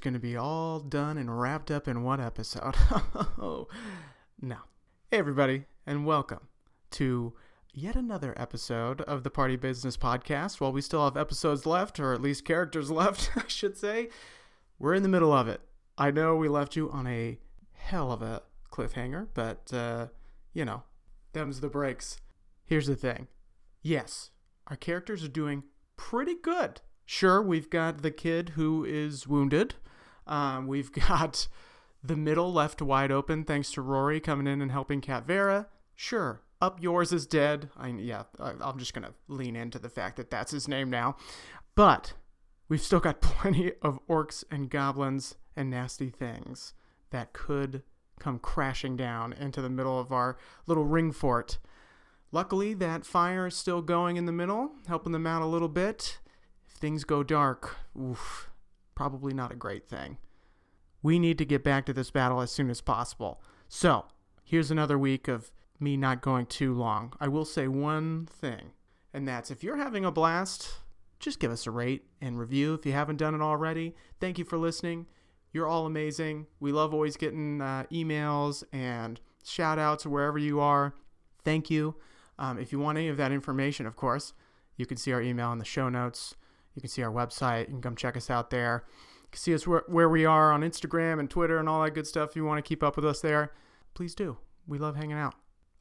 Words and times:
going 0.00 0.14
to 0.14 0.20
be 0.20 0.36
all 0.36 0.80
done 0.80 1.18
and 1.18 1.40
wrapped 1.40 1.70
up 1.70 1.86
in 1.86 2.02
one 2.02 2.20
episode. 2.20 2.74
oh, 3.38 3.68
no. 4.40 4.56
Hey, 5.10 5.18
everybody, 5.18 5.64
and 5.86 6.06
welcome 6.06 6.48
to 6.92 7.34
yet 7.74 7.96
another 7.96 8.32
episode 8.38 9.02
of 9.02 9.24
the 9.24 9.30
Party 9.30 9.56
Business 9.56 9.98
Podcast. 9.98 10.58
While 10.58 10.72
we 10.72 10.80
still 10.80 11.04
have 11.04 11.18
episodes 11.18 11.66
left, 11.66 12.00
or 12.00 12.14
at 12.14 12.22
least 12.22 12.46
characters 12.46 12.90
left, 12.90 13.30
I 13.36 13.42
should 13.46 13.76
say, 13.76 14.08
we're 14.78 14.94
in 14.94 15.02
the 15.02 15.08
middle 15.08 15.34
of 15.34 15.48
it. 15.48 15.60
I 15.98 16.10
know 16.10 16.34
we 16.34 16.48
left 16.48 16.76
you 16.76 16.90
on 16.90 17.06
a 17.06 17.38
hell 17.74 18.10
of 18.10 18.22
a 18.22 18.42
cliffhanger, 18.72 19.28
but, 19.34 19.70
uh, 19.70 20.06
you 20.54 20.64
know, 20.64 20.82
them's 21.34 21.60
the 21.60 21.68
breaks. 21.68 22.18
Here's 22.64 22.86
the 22.86 22.96
thing 22.96 23.28
yes, 23.82 24.30
our 24.68 24.76
characters 24.76 25.22
are 25.22 25.28
doing 25.28 25.64
pretty 25.98 26.36
good. 26.42 26.80
Sure, 27.04 27.42
we've 27.42 27.68
got 27.68 28.00
the 28.00 28.10
kid 28.10 28.50
who 28.50 28.82
is 28.82 29.26
wounded. 29.26 29.74
Um, 30.30 30.66
we've 30.66 30.90
got 31.08 31.48
the 32.02 32.16
middle 32.16 32.50
left 32.50 32.80
wide 32.80 33.12
open 33.12 33.44
thanks 33.44 33.70
to 33.72 33.82
Rory 33.82 34.20
coming 34.20 34.46
in 34.46 34.62
and 34.62 34.72
helping 34.72 35.02
Cat 35.02 35.26
Vera. 35.26 35.66
Sure, 35.94 36.40
up 36.62 36.82
yours 36.82 37.12
is 37.12 37.26
dead. 37.26 37.68
I 37.76 37.88
yeah, 37.88 38.22
I, 38.38 38.52
I'm 38.60 38.78
just 38.78 38.94
gonna 38.94 39.12
lean 39.28 39.56
into 39.56 39.78
the 39.78 39.90
fact 39.90 40.16
that 40.16 40.30
that's 40.30 40.52
his 40.52 40.68
name 40.68 40.88
now. 40.88 41.16
But 41.74 42.14
we've 42.68 42.80
still 42.80 43.00
got 43.00 43.20
plenty 43.20 43.72
of 43.82 44.00
orcs 44.08 44.44
and 44.50 44.70
goblins 44.70 45.34
and 45.54 45.68
nasty 45.68 46.08
things 46.08 46.72
that 47.10 47.32
could 47.32 47.82
come 48.18 48.38
crashing 48.38 48.96
down 48.96 49.32
into 49.32 49.60
the 49.60 49.70
middle 49.70 49.98
of 49.98 50.12
our 50.12 50.38
little 50.66 50.84
ring 50.84 51.10
fort. 51.10 51.58
Luckily, 52.32 52.74
that 52.74 53.04
fire 53.04 53.48
is 53.48 53.56
still 53.56 53.82
going 53.82 54.16
in 54.16 54.26
the 54.26 54.32
middle, 54.32 54.70
helping 54.86 55.12
them 55.12 55.26
out 55.26 55.42
a 55.42 55.46
little 55.46 55.68
bit. 55.68 56.20
If 56.68 56.74
things 56.74 57.02
go 57.02 57.24
dark, 57.24 57.76
oof, 58.00 58.49
probably 59.00 59.32
not 59.32 59.50
a 59.50 59.56
great 59.56 59.88
thing. 59.88 60.18
We 61.02 61.18
need 61.18 61.38
to 61.38 61.46
get 61.46 61.64
back 61.64 61.86
to 61.86 61.94
this 61.94 62.10
battle 62.10 62.42
as 62.42 62.50
soon 62.50 62.68
as 62.68 62.82
possible. 62.82 63.40
So, 63.66 64.04
here's 64.44 64.70
another 64.70 64.98
week 64.98 65.26
of 65.26 65.50
me 65.78 65.96
not 65.96 66.20
going 66.20 66.44
too 66.44 66.74
long. 66.74 67.14
I 67.18 67.26
will 67.26 67.46
say 67.46 67.66
one 67.66 68.26
thing, 68.26 68.72
and 69.14 69.26
that's 69.26 69.50
if 69.50 69.64
you're 69.64 69.78
having 69.78 70.04
a 70.04 70.12
blast, 70.12 70.80
just 71.18 71.40
give 71.40 71.50
us 71.50 71.66
a 71.66 71.70
rate 71.70 72.10
and 72.20 72.38
review 72.38 72.74
if 72.74 72.84
you 72.84 72.92
haven't 72.92 73.16
done 73.16 73.34
it 73.34 73.40
already. 73.40 73.94
Thank 74.20 74.38
you 74.38 74.44
for 74.44 74.58
listening. 74.58 75.06
You're 75.50 75.66
all 75.66 75.86
amazing. 75.86 76.46
We 76.60 76.70
love 76.70 76.92
always 76.92 77.16
getting 77.16 77.62
uh, 77.62 77.84
emails 77.90 78.64
and 78.70 79.18
shout 79.42 79.78
outs 79.78 80.04
wherever 80.04 80.36
you 80.36 80.60
are. 80.60 80.92
Thank 81.42 81.70
you. 81.70 81.94
Um, 82.38 82.58
if 82.58 82.70
you 82.70 82.78
want 82.78 82.98
any 82.98 83.08
of 83.08 83.16
that 83.16 83.32
information, 83.32 83.86
of 83.86 83.96
course, 83.96 84.34
you 84.76 84.84
can 84.84 84.98
see 84.98 85.14
our 85.14 85.22
email 85.22 85.52
in 85.52 85.58
the 85.58 85.64
show 85.64 85.88
notes. 85.88 86.34
You 86.74 86.82
can 86.82 86.90
see 86.90 87.02
our 87.02 87.12
website. 87.12 87.60
You 87.62 87.74
can 87.74 87.82
come 87.82 87.96
check 87.96 88.16
us 88.16 88.30
out 88.30 88.50
there. 88.50 88.84
You 89.22 89.28
can 89.32 89.40
see 89.40 89.54
us 89.54 89.66
where, 89.66 89.84
where 89.86 90.08
we 90.08 90.24
are 90.24 90.52
on 90.52 90.62
Instagram 90.62 91.18
and 91.18 91.28
Twitter 91.28 91.58
and 91.58 91.68
all 91.68 91.82
that 91.82 91.94
good 91.94 92.06
stuff. 92.06 92.30
If 92.30 92.36
you 92.36 92.44
want 92.44 92.64
to 92.64 92.68
keep 92.68 92.82
up 92.82 92.96
with 92.96 93.04
us 93.04 93.20
there, 93.20 93.52
please 93.94 94.14
do. 94.14 94.38
We 94.66 94.78
love 94.78 94.96
hanging 94.96 95.16
out. 95.16 95.34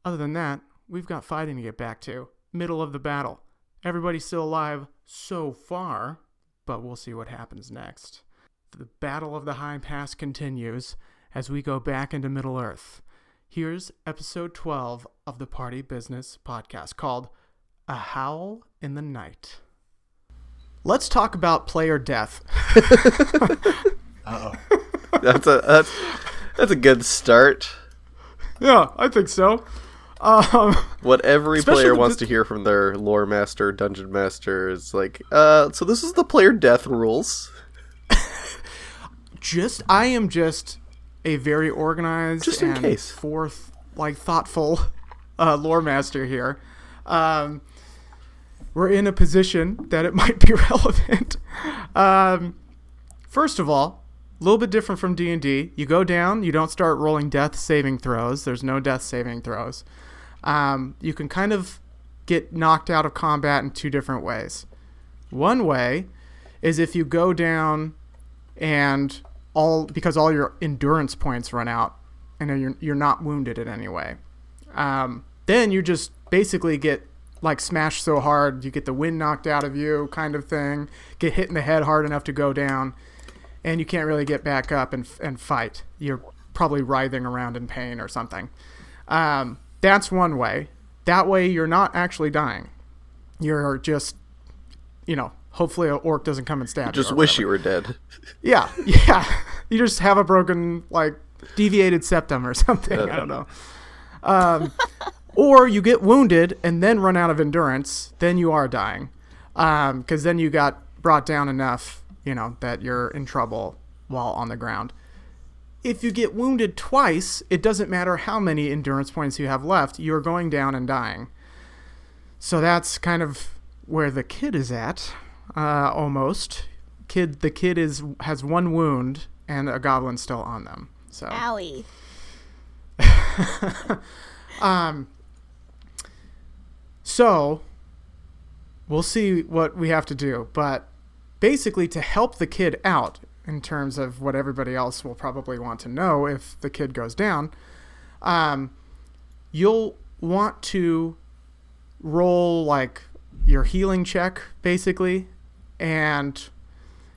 Other 0.04 0.18
than 0.18 0.34
that, 0.34 0.62
we've 0.88 1.06
got 1.06 1.26
fighting 1.26 1.58
to 1.58 1.62
get 1.62 1.78
back 1.78 2.02
to. 2.02 2.30
Middle 2.52 2.82
of 2.82 2.94
the 2.94 3.00
battle. 3.00 3.42
Everybody's 3.84 4.26
still 4.26 4.44
alive 4.44 4.88
so 5.06 5.52
far, 5.52 6.20
but 6.66 6.84
we'll 6.84 6.96
see 6.96 7.14
what 7.14 7.28
happens 7.28 7.72
next. 7.72 8.24
The 8.72 8.90
Battle 9.00 9.36
of 9.36 9.46
the 9.46 9.54
High 9.54 9.78
Pass 9.78 10.14
continues 10.14 10.96
as 11.34 11.50
we 11.50 11.62
go 11.62 11.80
back 11.80 12.14
into 12.14 12.30
Middle 12.30 12.60
Earth. 12.60 13.02
Here's 13.48 13.92
episode 14.06 14.54
12 14.54 15.08
of 15.26 15.40
the 15.40 15.48
Party 15.48 15.82
Business 15.82 16.38
podcast 16.46 16.96
called 16.98 17.30
A 17.88 17.96
Howl 17.96 18.64
in 18.82 18.94
the 18.94 19.02
Night. 19.02 19.60
Let's 20.90 21.08
talk 21.08 21.36
about 21.36 21.68
player 21.68 22.00
death. 22.00 22.42
oh 24.26 24.54
That's 25.22 25.46
a 25.46 25.62
that's 25.66 25.92
that's 26.58 26.72
a 26.72 26.76
good 26.76 27.06
start. 27.06 27.70
yeah, 28.60 28.88
I 28.98 29.08
think 29.08 29.30
so. 29.30 29.64
Um, 30.20 30.74
What 31.02 31.24
every 31.24 31.62
player 31.62 31.94
wants 31.94 32.16
to 32.18 32.26
hear 32.26 32.44
from 32.44 32.64
their 32.64 32.96
lore 32.98 33.28
master, 33.28 33.72
dungeon 33.72 34.12
master 34.12 34.68
is 34.68 34.94
like, 34.94 35.22
uh, 35.32 35.72
so 35.72 35.86
this 35.86 36.04
is 36.04 36.14
the 36.14 36.24
player 36.24 36.52
death 36.52 36.88
rules. 36.88 37.52
just 39.40 39.84
I 39.88 40.06
am 40.08 40.28
just 40.28 40.80
a 41.24 41.36
very 41.38 41.70
organized 41.70 42.46
Just 42.46 42.64
in 42.64 42.70
and 42.72 42.80
case. 42.80 43.12
forth 43.12 43.72
like 43.96 44.18
thoughtful 44.18 44.80
uh, 45.38 45.56
lore 45.56 45.82
master 45.84 46.26
here. 46.26 46.60
Um, 47.06 47.62
we're 48.80 48.90
in 48.90 49.06
a 49.06 49.12
position 49.12 49.78
that 49.90 50.06
it 50.06 50.14
might 50.22 50.40
be 50.40 50.54
relevant. 50.54 51.36
Um, 51.96 52.56
first 53.28 53.60
of 53.60 53.70
all, 53.70 54.06
a 54.40 54.44
little 54.44 54.58
bit 54.58 54.70
different 54.70 55.00
from 55.00 55.16
D 55.16 55.30
and 55.32 55.42
D. 55.42 55.72
You 55.76 55.86
go 55.86 56.06
down, 56.06 56.44
you 56.44 56.54
don't 56.54 56.72
start 56.72 56.98
rolling 56.98 57.30
death 57.30 57.58
saving 57.58 57.98
throws. 57.98 58.46
There's 58.46 58.64
no 58.64 58.80
death 58.80 59.02
saving 59.02 59.42
throws. 59.42 59.84
Um, 60.46 60.96
you 61.02 61.14
can 61.14 61.28
kind 61.28 61.52
of 61.52 61.82
get 62.26 62.54
knocked 62.54 62.90
out 62.90 63.06
of 63.06 63.14
combat 63.14 63.66
in 63.66 63.72
two 63.72 63.90
different 63.90 64.24
ways. 64.24 64.66
One 65.30 65.66
way 65.66 66.06
is 66.62 66.80
if 66.80 66.96
you 66.96 67.04
go 67.04 67.34
down 67.34 67.96
and 68.56 69.20
all 69.54 69.88
because 69.88 70.16
all 70.16 70.32
your 70.32 70.54
endurance 70.62 71.16
points 71.16 71.52
run 71.52 71.68
out 71.68 71.98
and 72.40 72.62
you're, 72.62 72.78
you're 72.80 72.96
not 72.96 73.24
wounded 73.24 73.58
in 73.58 73.68
any 73.68 73.88
way 73.88 74.16
um, 74.76 75.26
then 75.48 75.72
you 75.72 75.82
just 75.82 76.12
basically 76.30 76.78
get 76.78 77.09
like 77.42 77.60
smashed 77.60 78.04
so 78.04 78.20
hard 78.20 78.64
you 78.64 78.72
get 78.72 78.86
the 78.86 78.94
wind 78.94 79.18
knocked 79.18 79.48
out 79.48 79.64
of 79.64 79.76
you 79.76 80.08
kind 80.12 80.36
of 80.36 80.46
thing 80.46 80.90
get 81.20 81.34
hit 81.34 81.48
in 81.48 81.54
the 81.54 81.62
head 81.62 81.84
hard 81.84 82.06
enough 82.06 82.24
to 82.24 82.32
go 82.34 82.52
down 82.54 82.94
and 83.64 83.80
you 83.80 83.86
can't 83.86 84.06
really 84.08 84.26
get 84.26 84.44
back 84.44 84.72
up 84.72 84.94
and, 84.94 85.08
and 85.22 85.40
fight 85.40 85.84
you're 85.98 86.22
probably 86.54 86.82
writhing 86.82 87.26
around 87.26 87.56
in 87.56 87.68
pain 87.68 88.00
or 88.00 88.08
something 88.08 88.50
um, 89.08 89.58
that's 89.82 90.12
one 90.12 90.38
way 90.38 90.70
that 91.06 91.28
way 91.28 91.48
you're 91.48 91.68
not 91.68 91.96
actually 91.96 92.30
dying 92.30 92.70
you're 93.40 93.78
just 93.78 94.16
you 95.06 95.16
know 95.16 95.32
hopefully 95.52 95.90
an 95.90 96.00
orc 96.04 96.24
doesn't 96.24 96.46
come 96.46 96.62
and 96.62 96.70
stab 96.70 96.88
you 96.88 96.92
Just 96.92 97.12
or 97.12 97.16
wish 97.16 97.38
whatever. 97.38 97.42
you 97.42 97.48
were 97.48 97.58
dead. 97.58 97.96
Yeah, 98.42 98.70
yeah. 98.86 99.26
You 99.70 99.78
just 99.78 100.00
have 100.00 100.18
a 100.18 100.24
broken, 100.24 100.84
like, 100.90 101.16
deviated 101.56 102.04
septum 102.04 102.46
or 102.46 102.54
something. 102.66 103.00
I 103.00 103.16
don't 103.16 103.28
know. 103.28 103.46
Um, 104.24 104.72
or 105.36 105.68
you 105.68 105.82
get 105.82 106.02
wounded 106.02 106.58
and 106.64 106.82
then 106.84 107.00
run 107.00 107.18
out 107.18 107.30
of 107.30 107.40
endurance. 107.40 108.14
Then 108.20 108.38
you 108.38 108.52
are 108.52 108.68
dying, 108.68 109.10
because 109.54 110.24
then 110.24 110.40
you 110.40 110.50
got 110.50 110.84
brought 111.02 111.26
down 111.26 111.50
enough, 111.50 112.04
you 112.24 112.36
know, 112.36 112.58
that 112.60 112.82
you're 112.82 113.10
in 113.10 113.26
trouble 113.26 113.78
while 114.08 114.32
on 114.32 114.50
the 114.50 114.58
ground. 114.58 114.94
If 115.84 116.04
you 116.04 116.12
get 116.12 116.36
wounded 116.36 116.76
twice, 116.76 117.42
it 117.50 117.62
doesn't 117.62 117.90
matter 117.90 118.18
how 118.18 118.40
many 118.40 118.70
endurance 118.70 119.12
points 119.12 119.40
you 119.40 119.48
have 119.48 119.64
left. 119.64 119.98
You're 119.98 120.20
going 120.20 120.50
down 120.50 120.76
and 120.76 120.86
dying. 120.86 121.30
So 122.38 122.60
that's 122.60 122.98
kind 122.98 123.22
of 123.22 123.50
where 123.86 124.12
the 124.12 124.24
kid 124.24 124.56
is 124.56 124.72
at, 124.72 125.14
uh, 125.56 125.92
almost. 125.94 126.66
Kid, 127.08 127.40
the 127.40 127.50
kid 127.50 127.78
is 127.78 128.04
has 128.22 128.44
one 128.44 128.72
wound 128.72 129.28
and 129.48 129.70
a 129.70 129.80
goblin 129.80 130.18
still 130.18 130.42
on 130.42 130.64
them. 130.66 130.90
So, 131.10 131.26
owie 131.28 131.84
um, 134.62 135.08
so 137.10 137.62
we'll 138.88 139.02
see 139.02 139.42
what 139.42 139.76
we 139.76 139.90
have 139.90 140.06
to 140.06 140.16
do. 140.16 140.48
But 140.54 140.88
basically, 141.40 141.88
to 141.88 142.02
help 142.02 142.38
the 142.38 142.46
kid 142.46 142.80
out 142.86 143.20
in 143.48 143.62
terms 143.62 143.98
of 143.98 144.22
what 144.22 144.36
everybody 144.36 144.76
else 144.76 145.04
will 145.04 145.16
probably 145.16 145.58
want 145.58 145.80
to 145.82 145.90
know 145.90 146.28
if 146.28 146.56
the 146.62 146.70
kid 146.70 146.94
goes 146.94 147.16
down, 147.16 147.52
um, 148.22 148.70
you'll 149.52 149.98
want 150.22 150.62
to 150.62 151.18
roll 152.00 152.64
like 152.64 153.02
your 153.44 153.64
healing 153.64 154.04
check 154.04 154.42
basically 154.62 155.28
and 155.80 156.50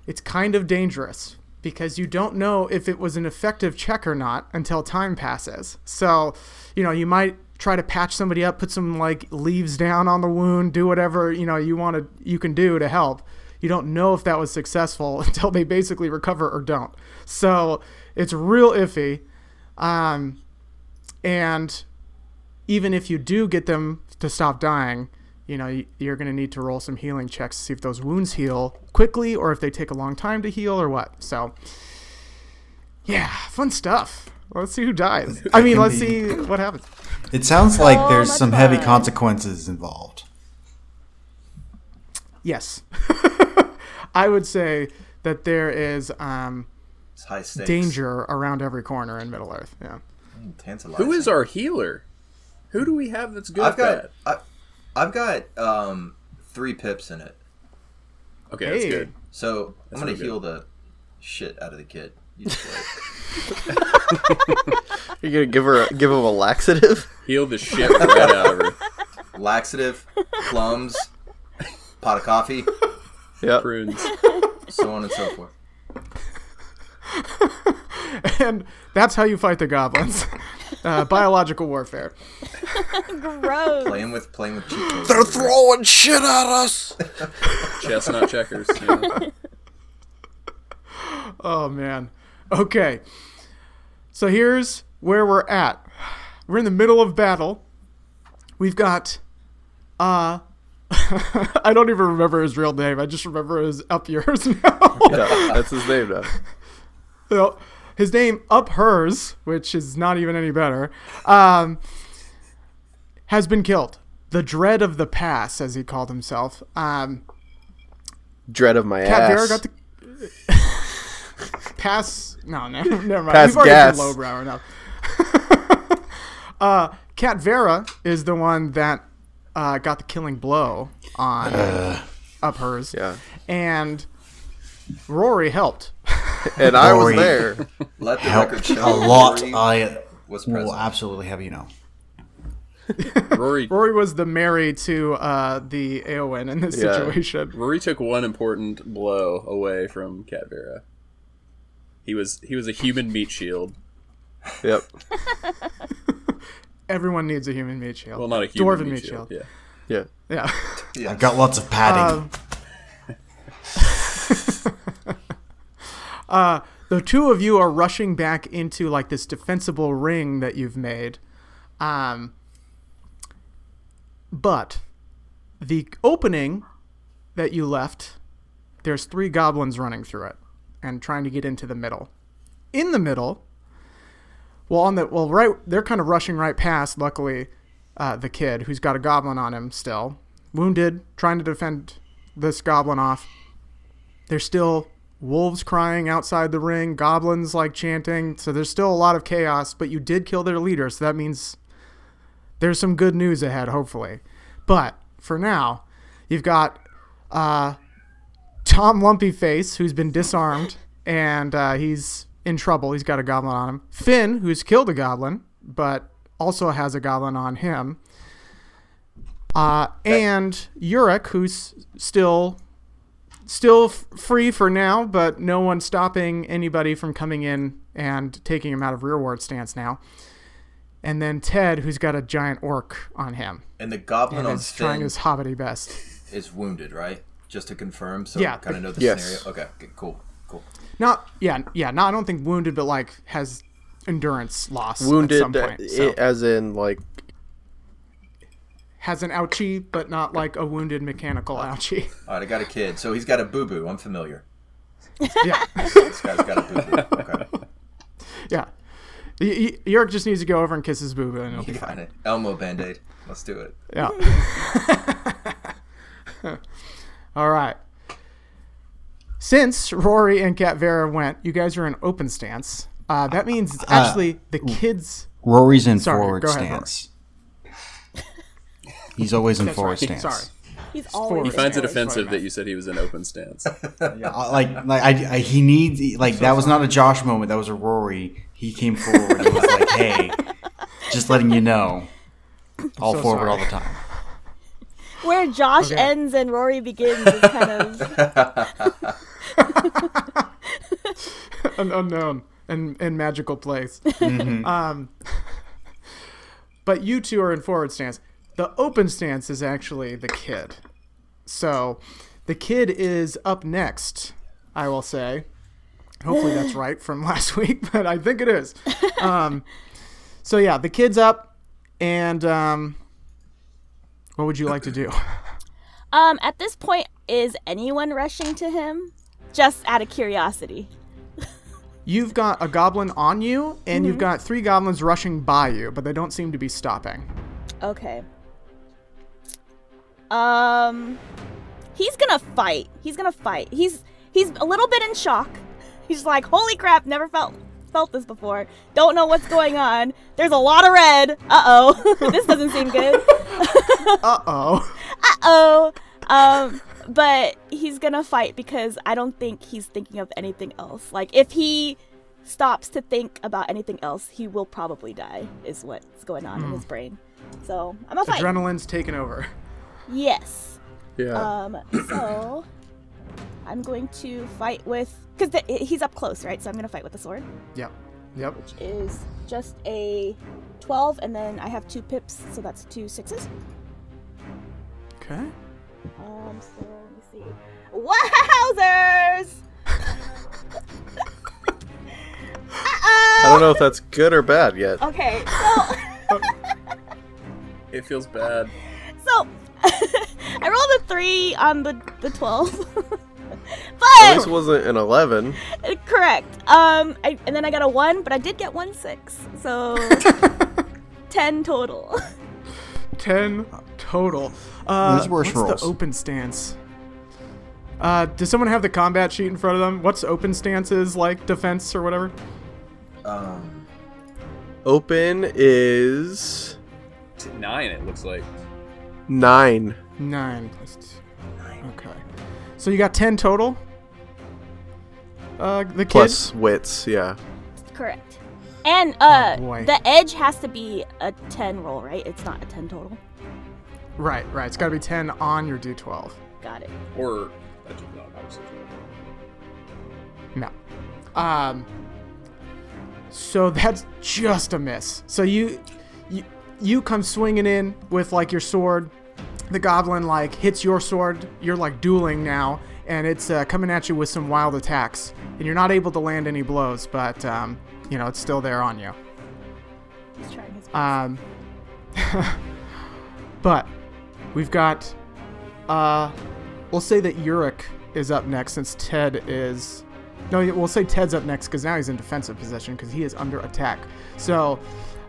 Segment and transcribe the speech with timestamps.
[0.07, 4.15] it's kind of dangerous because you don't know if it was an effective check or
[4.15, 5.79] not until time passes.
[5.85, 6.35] So,
[6.75, 10.21] you know, you might try to patch somebody up, put some like leaves down on
[10.21, 13.23] the wound, do whatever, you know, you want to you can do to help.
[13.61, 16.93] You don't know if that was successful until they basically recover or don't.
[17.25, 17.81] So,
[18.17, 19.21] it's real iffy.
[19.79, 20.43] Um
[21.23, 21.85] and
[22.67, 25.09] even if you do get them to stop dying,
[25.47, 28.01] you know, you're going to need to roll some healing checks to see if those
[28.01, 31.23] wounds heal quickly or if they take a long time to heal or what.
[31.23, 31.55] So,
[33.05, 34.31] yeah, fun stuff.
[34.55, 35.47] Let's see who dies.
[35.53, 36.85] I mean, let's see what happens.
[37.31, 40.25] It sounds like there's much some heavy consequences involved.
[42.43, 42.83] Yes.
[44.15, 44.89] I would say
[45.23, 46.67] that there is um,
[47.27, 49.77] high danger around every corner in Middle Earth.
[49.81, 49.99] Yeah.
[50.97, 52.05] Who is our healer?
[52.71, 54.03] Who do we have that's good I've at got.
[54.25, 54.45] that?
[54.97, 56.17] I, I've got um
[56.49, 57.35] three pips in it,
[58.53, 59.13] Okay, that's good.
[59.31, 60.25] so I'm gonna real good.
[60.25, 60.65] heal the
[61.21, 62.13] shit out of the kid.
[62.37, 62.67] You just
[63.69, 63.79] wait.
[65.23, 67.07] You're gonna give her a, give him a laxative?
[67.27, 69.39] Heal the shit right out of her.
[69.39, 70.05] Laxative,
[70.51, 70.97] plums,
[72.01, 72.65] pot of coffee,
[73.43, 73.63] Yep.
[73.63, 74.01] Prunes.
[74.69, 75.51] so on and so forth.
[78.41, 78.65] And
[78.95, 80.27] that's how you fight the goblins.
[80.85, 82.13] Uh, biological warfare.
[83.21, 83.85] Gross.
[83.87, 85.09] Playing with playing with cheat codes.
[85.09, 86.97] They're throwing shit at us.
[87.83, 88.69] Chestnut checkers.
[88.81, 89.31] Yeah.
[91.41, 92.11] Oh man.
[92.53, 93.01] Okay.
[94.11, 95.85] So here's where we're at.
[96.47, 97.63] We're in the middle of battle.
[98.59, 99.19] We've got
[99.99, 100.41] uh
[101.65, 103.01] I don't even remember his real name.
[103.01, 104.99] I just remember his up yours now.
[105.11, 106.23] Yeah, that's his name now.
[107.29, 107.59] So,
[107.97, 110.91] his name up hers, which is not even any better,
[111.25, 111.79] um,
[113.27, 113.99] has been killed.
[114.31, 116.63] The dread of the pass, as he called himself.
[116.77, 117.23] Um,
[118.51, 119.49] Dread of my Cat Vera ass.
[119.49, 119.71] got the
[121.83, 122.37] pass.
[122.47, 123.35] No, no, never mind.
[123.35, 123.97] Pass We've already gas.
[123.97, 124.63] been lowbrow enough.
[126.61, 129.05] uh, Cat Vera is the one that
[129.55, 131.53] uh, got the killing blow on
[132.43, 133.17] up hers, yeah,
[133.49, 134.07] and
[135.09, 135.93] Rory helped.
[136.59, 137.57] and I was there.
[138.01, 138.75] Let the Help record show.
[138.89, 139.41] a lot.
[139.41, 140.79] Rory I was will present.
[140.81, 141.67] absolutely have you know.
[143.31, 146.93] Rory Rory was the Merry to uh, the Eowyn in this Yeah.
[146.95, 147.51] situation.
[147.55, 150.83] Rory took one important blow away from Cat Vera.
[152.05, 153.75] He was he was a human meat shield.
[154.65, 154.83] Yep.
[156.89, 158.19] Everyone needs a human meat shield.
[158.19, 159.29] Well, not a human Dwarven meat, meat shield.
[159.29, 159.45] shield.
[159.89, 160.05] Yeah.
[160.29, 160.51] Yeah.
[160.97, 161.11] Yeah.
[161.13, 162.31] I've got lots of padding.
[166.89, 171.19] the two of you are rushing back into like this defensible ring that you've made.
[171.79, 172.35] Um,
[174.33, 174.81] but
[175.61, 176.65] the opening
[177.37, 178.15] that you left,
[178.83, 180.37] there's three goblins running through it
[180.83, 182.11] and trying to get into the middle.
[182.73, 183.45] In the middle,
[184.69, 186.99] well, on the well, right, they're kind of rushing right past.
[186.99, 187.49] Luckily,
[187.97, 190.19] uh, the kid who's got a goblin on him still,
[190.55, 191.99] wounded, trying to defend
[192.37, 193.29] this goblin off.
[194.29, 194.89] There's still
[195.21, 198.37] wolves crying outside the ring, goblins like chanting.
[198.39, 201.15] So there's still a lot of chaos, but you did kill their leader, so that
[201.15, 201.57] means
[202.59, 204.21] there's some good news ahead, hopefully.
[204.67, 205.85] But for now,
[206.29, 206.79] you've got
[207.31, 207.75] uh,
[208.65, 212.93] Tom Lumpy Face, who's been disarmed, and uh, he's in trouble.
[212.93, 213.83] He's got a goblin on him.
[213.91, 217.99] Finn, who's killed a goblin, but also has a goblin on him.
[219.55, 222.59] Uh, and Urek, who's still
[223.45, 228.73] still f- free for now, but no one stopping anybody from coming in and taking
[228.73, 230.01] him out of rearward stance now.
[231.03, 234.55] And then Ted, who's got a giant orc on him, And the goblin and on
[234.55, 235.91] is trying his hobbity best.
[236.33, 237.23] is wounded, right?
[237.53, 238.57] Just to confirm, so Yeah.
[238.57, 239.23] kind of know the Yes.
[239.23, 239.51] scenario.
[239.51, 240.19] Okay, okay, cool,
[240.49, 240.63] cool.
[240.99, 241.91] Not, yeah, yeah.
[241.91, 243.63] No, I don't think wounded, but like has
[244.09, 245.79] endurance loss Wounded, at some point.
[245.83, 246.09] uh, so.
[246.09, 246.99] i- as in like
[249.01, 252.09] has an ouchie, but not like a wounded mechanical ouchie.
[252.27, 253.87] All right, I got a kid, so he's got a boo boo.
[253.87, 254.45] I'm familiar.
[255.45, 257.19] yeah, This guy's got a boo boo.
[257.19, 257.47] Okay,
[258.49, 258.65] yeah.
[259.43, 261.67] Y- y- York just needs to go over and kiss his boo boo, and it'll
[261.67, 261.99] be you fine.
[261.99, 262.11] it.
[262.25, 262.99] Elmo band aid.
[263.29, 263.77] Let's do it.
[263.93, 264.09] Yeah.
[267.35, 267.77] All right.
[269.39, 272.89] Since Rory and Cat Vera went, you guys are in open stance.
[273.09, 275.27] Uh, that means it's actually the kids.
[275.45, 276.87] Rory's in Sorry, forward go ahead, Rory.
[276.87, 277.09] stance.
[279.17, 279.99] He's always in forward right.
[279.99, 280.23] stance.
[280.23, 280.45] Sorry.
[280.93, 283.67] He's always He finds it offensive that you said he was in open stance.
[284.01, 287.49] Uh, like, like I, I, he needs like that was not a Josh moment.
[287.49, 288.45] That was a Rory.
[288.53, 290.31] He came forward and was like, "Hey,
[291.13, 292.09] just letting you know,
[293.01, 293.51] all so forward sorry.
[293.51, 293.97] all the time."
[295.25, 296.01] Where Josh Okay.
[296.01, 298.01] ends and Rory begins is kind of
[301.79, 304.01] An unknown and, and magical place.
[304.21, 305.09] Um,
[306.85, 308.21] but you two are in forward stance.
[308.57, 310.77] The open stance is actually the kid.
[311.47, 311.99] So
[312.47, 314.33] the kid is up next,
[314.75, 315.45] I will say.
[316.25, 318.75] Hopefully that's right from last week, but I think it is.
[319.21, 319.65] Um,
[320.43, 321.57] so yeah, the kid's up,
[322.01, 322.97] and um,
[324.37, 325.11] what would you like to do?
[326.13, 329.13] um at this point is anyone rushing to him?
[329.53, 330.89] Just out of curiosity.
[332.05, 336.03] You've got a goblin on you, and you've got three goblins rushing by you, but
[336.03, 337.23] they don't seem to be stopping.
[337.83, 338.25] Okay.
[340.31, 341.19] Um
[341.95, 342.89] he's gonna fight.
[343.03, 343.69] He's gonna fight.
[343.73, 345.49] He's he's a little bit in shock.
[346.09, 347.07] He's like, "Holy crap!
[347.07, 347.55] Never felt
[347.93, 348.67] felt this before.
[348.95, 350.13] Don't know what's going on.
[350.37, 351.33] There's a lot of red.
[351.49, 353.21] Uh oh, this doesn't seem good.
[354.23, 354.95] Uh oh.
[355.23, 355.93] uh oh.
[356.29, 361.13] Um, but he's gonna fight because I don't think he's thinking of anything else.
[361.13, 361.97] Like if he
[362.45, 365.47] stops to think about anything else, he will probably die.
[365.65, 367.19] Is what's going on in his brain.
[367.65, 368.43] So I'm gonna fight.
[368.43, 369.47] Adrenaline's taken over.
[370.13, 370.81] yes.
[371.17, 371.35] Yeah.
[371.35, 371.79] Um.
[372.09, 372.65] So
[373.67, 376.63] I'm going to fight with because he's up close, right?
[376.63, 377.43] So I'm gonna fight with the sword,
[377.75, 377.91] Yep.
[378.37, 378.57] Yep.
[378.57, 380.37] which is just a
[380.81, 383.49] 12, and then I have two pips, so that's two sixes.
[385.23, 385.35] Okay.
[386.19, 387.45] Um, so let me see.
[387.95, 389.55] Wowzers!
[392.75, 395.03] I don't know if that's good or bad yet.
[395.03, 395.43] Okay,
[396.31, 396.41] so
[397.93, 398.71] It feels bad.
[399.27, 399.47] so
[399.85, 402.31] I rolled a three on the the
[403.99, 405.55] twelve, At least but it wasn't an 11.
[406.07, 406.57] correct.
[406.69, 409.97] Um, I, and then I got a one, but I did get one six, so
[411.31, 412.19] ten total.
[413.19, 413.67] Ten
[413.99, 414.53] total.
[414.87, 415.81] Uh, There's worse what's rolls.
[415.81, 416.77] the open stance?
[418.01, 420.03] Uh, does someone have the combat sheet in front of them?
[420.03, 422.33] What's open stances like defense or whatever?
[423.25, 423.87] Um,
[424.85, 426.77] Open is
[427.59, 428.43] nine, it looks like.
[429.29, 429.95] 9.
[430.19, 431.07] Nine plus two.
[431.59, 431.93] Nine.
[431.97, 432.11] Okay.
[432.83, 433.77] So you got ten total.
[435.61, 436.11] Uh, the kid.
[436.11, 437.37] Plus wits, yeah.
[437.95, 438.41] correct.
[438.85, 442.27] And uh, Oh, the edge has to be a ten roll, right?
[442.27, 443.17] It's not a ten total.
[444.17, 444.67] Right, right.
[444.67, 446.33] It's got to be ten on your d12.
[446.61, 446.91] Got it.
[447.17, 447.53] Or.
[447.89, 448.65] I don't know, obviously.
[450.57, 450.69] No.
[451.37, 451.87] Um.
[453.31, 455.23] So that's just a miss.
[455.29, 455.81] So you,
[456.31, 456.43] you,
[456.81, 459.09] you come swinging in with like your sword.
[459.73, 461.49] The goblin like hits your sword.
[461.63, 465.33] You're like dueling now, and it's uh, coming at you with some wild attacks.
[465.57, 468.83] And you're not able to land any blows, but um, you know it's still there
[468.83, 469.13] on you.
[470.37, 470.95] He's trying his best.
[470.95, 471.39] Um,
[473.63, 473.89] but
[474.53, 475.15] we've got,
[475.89, 476.31] uh,
[476.91, 480.05] we'll say that Uric is up next since Ted is.
[480.51, 483.35] No, we'll say Ted's up next because now he's in defensive position because he is
[483.37, 483.99] under attack.
[484.37, 484.79] So,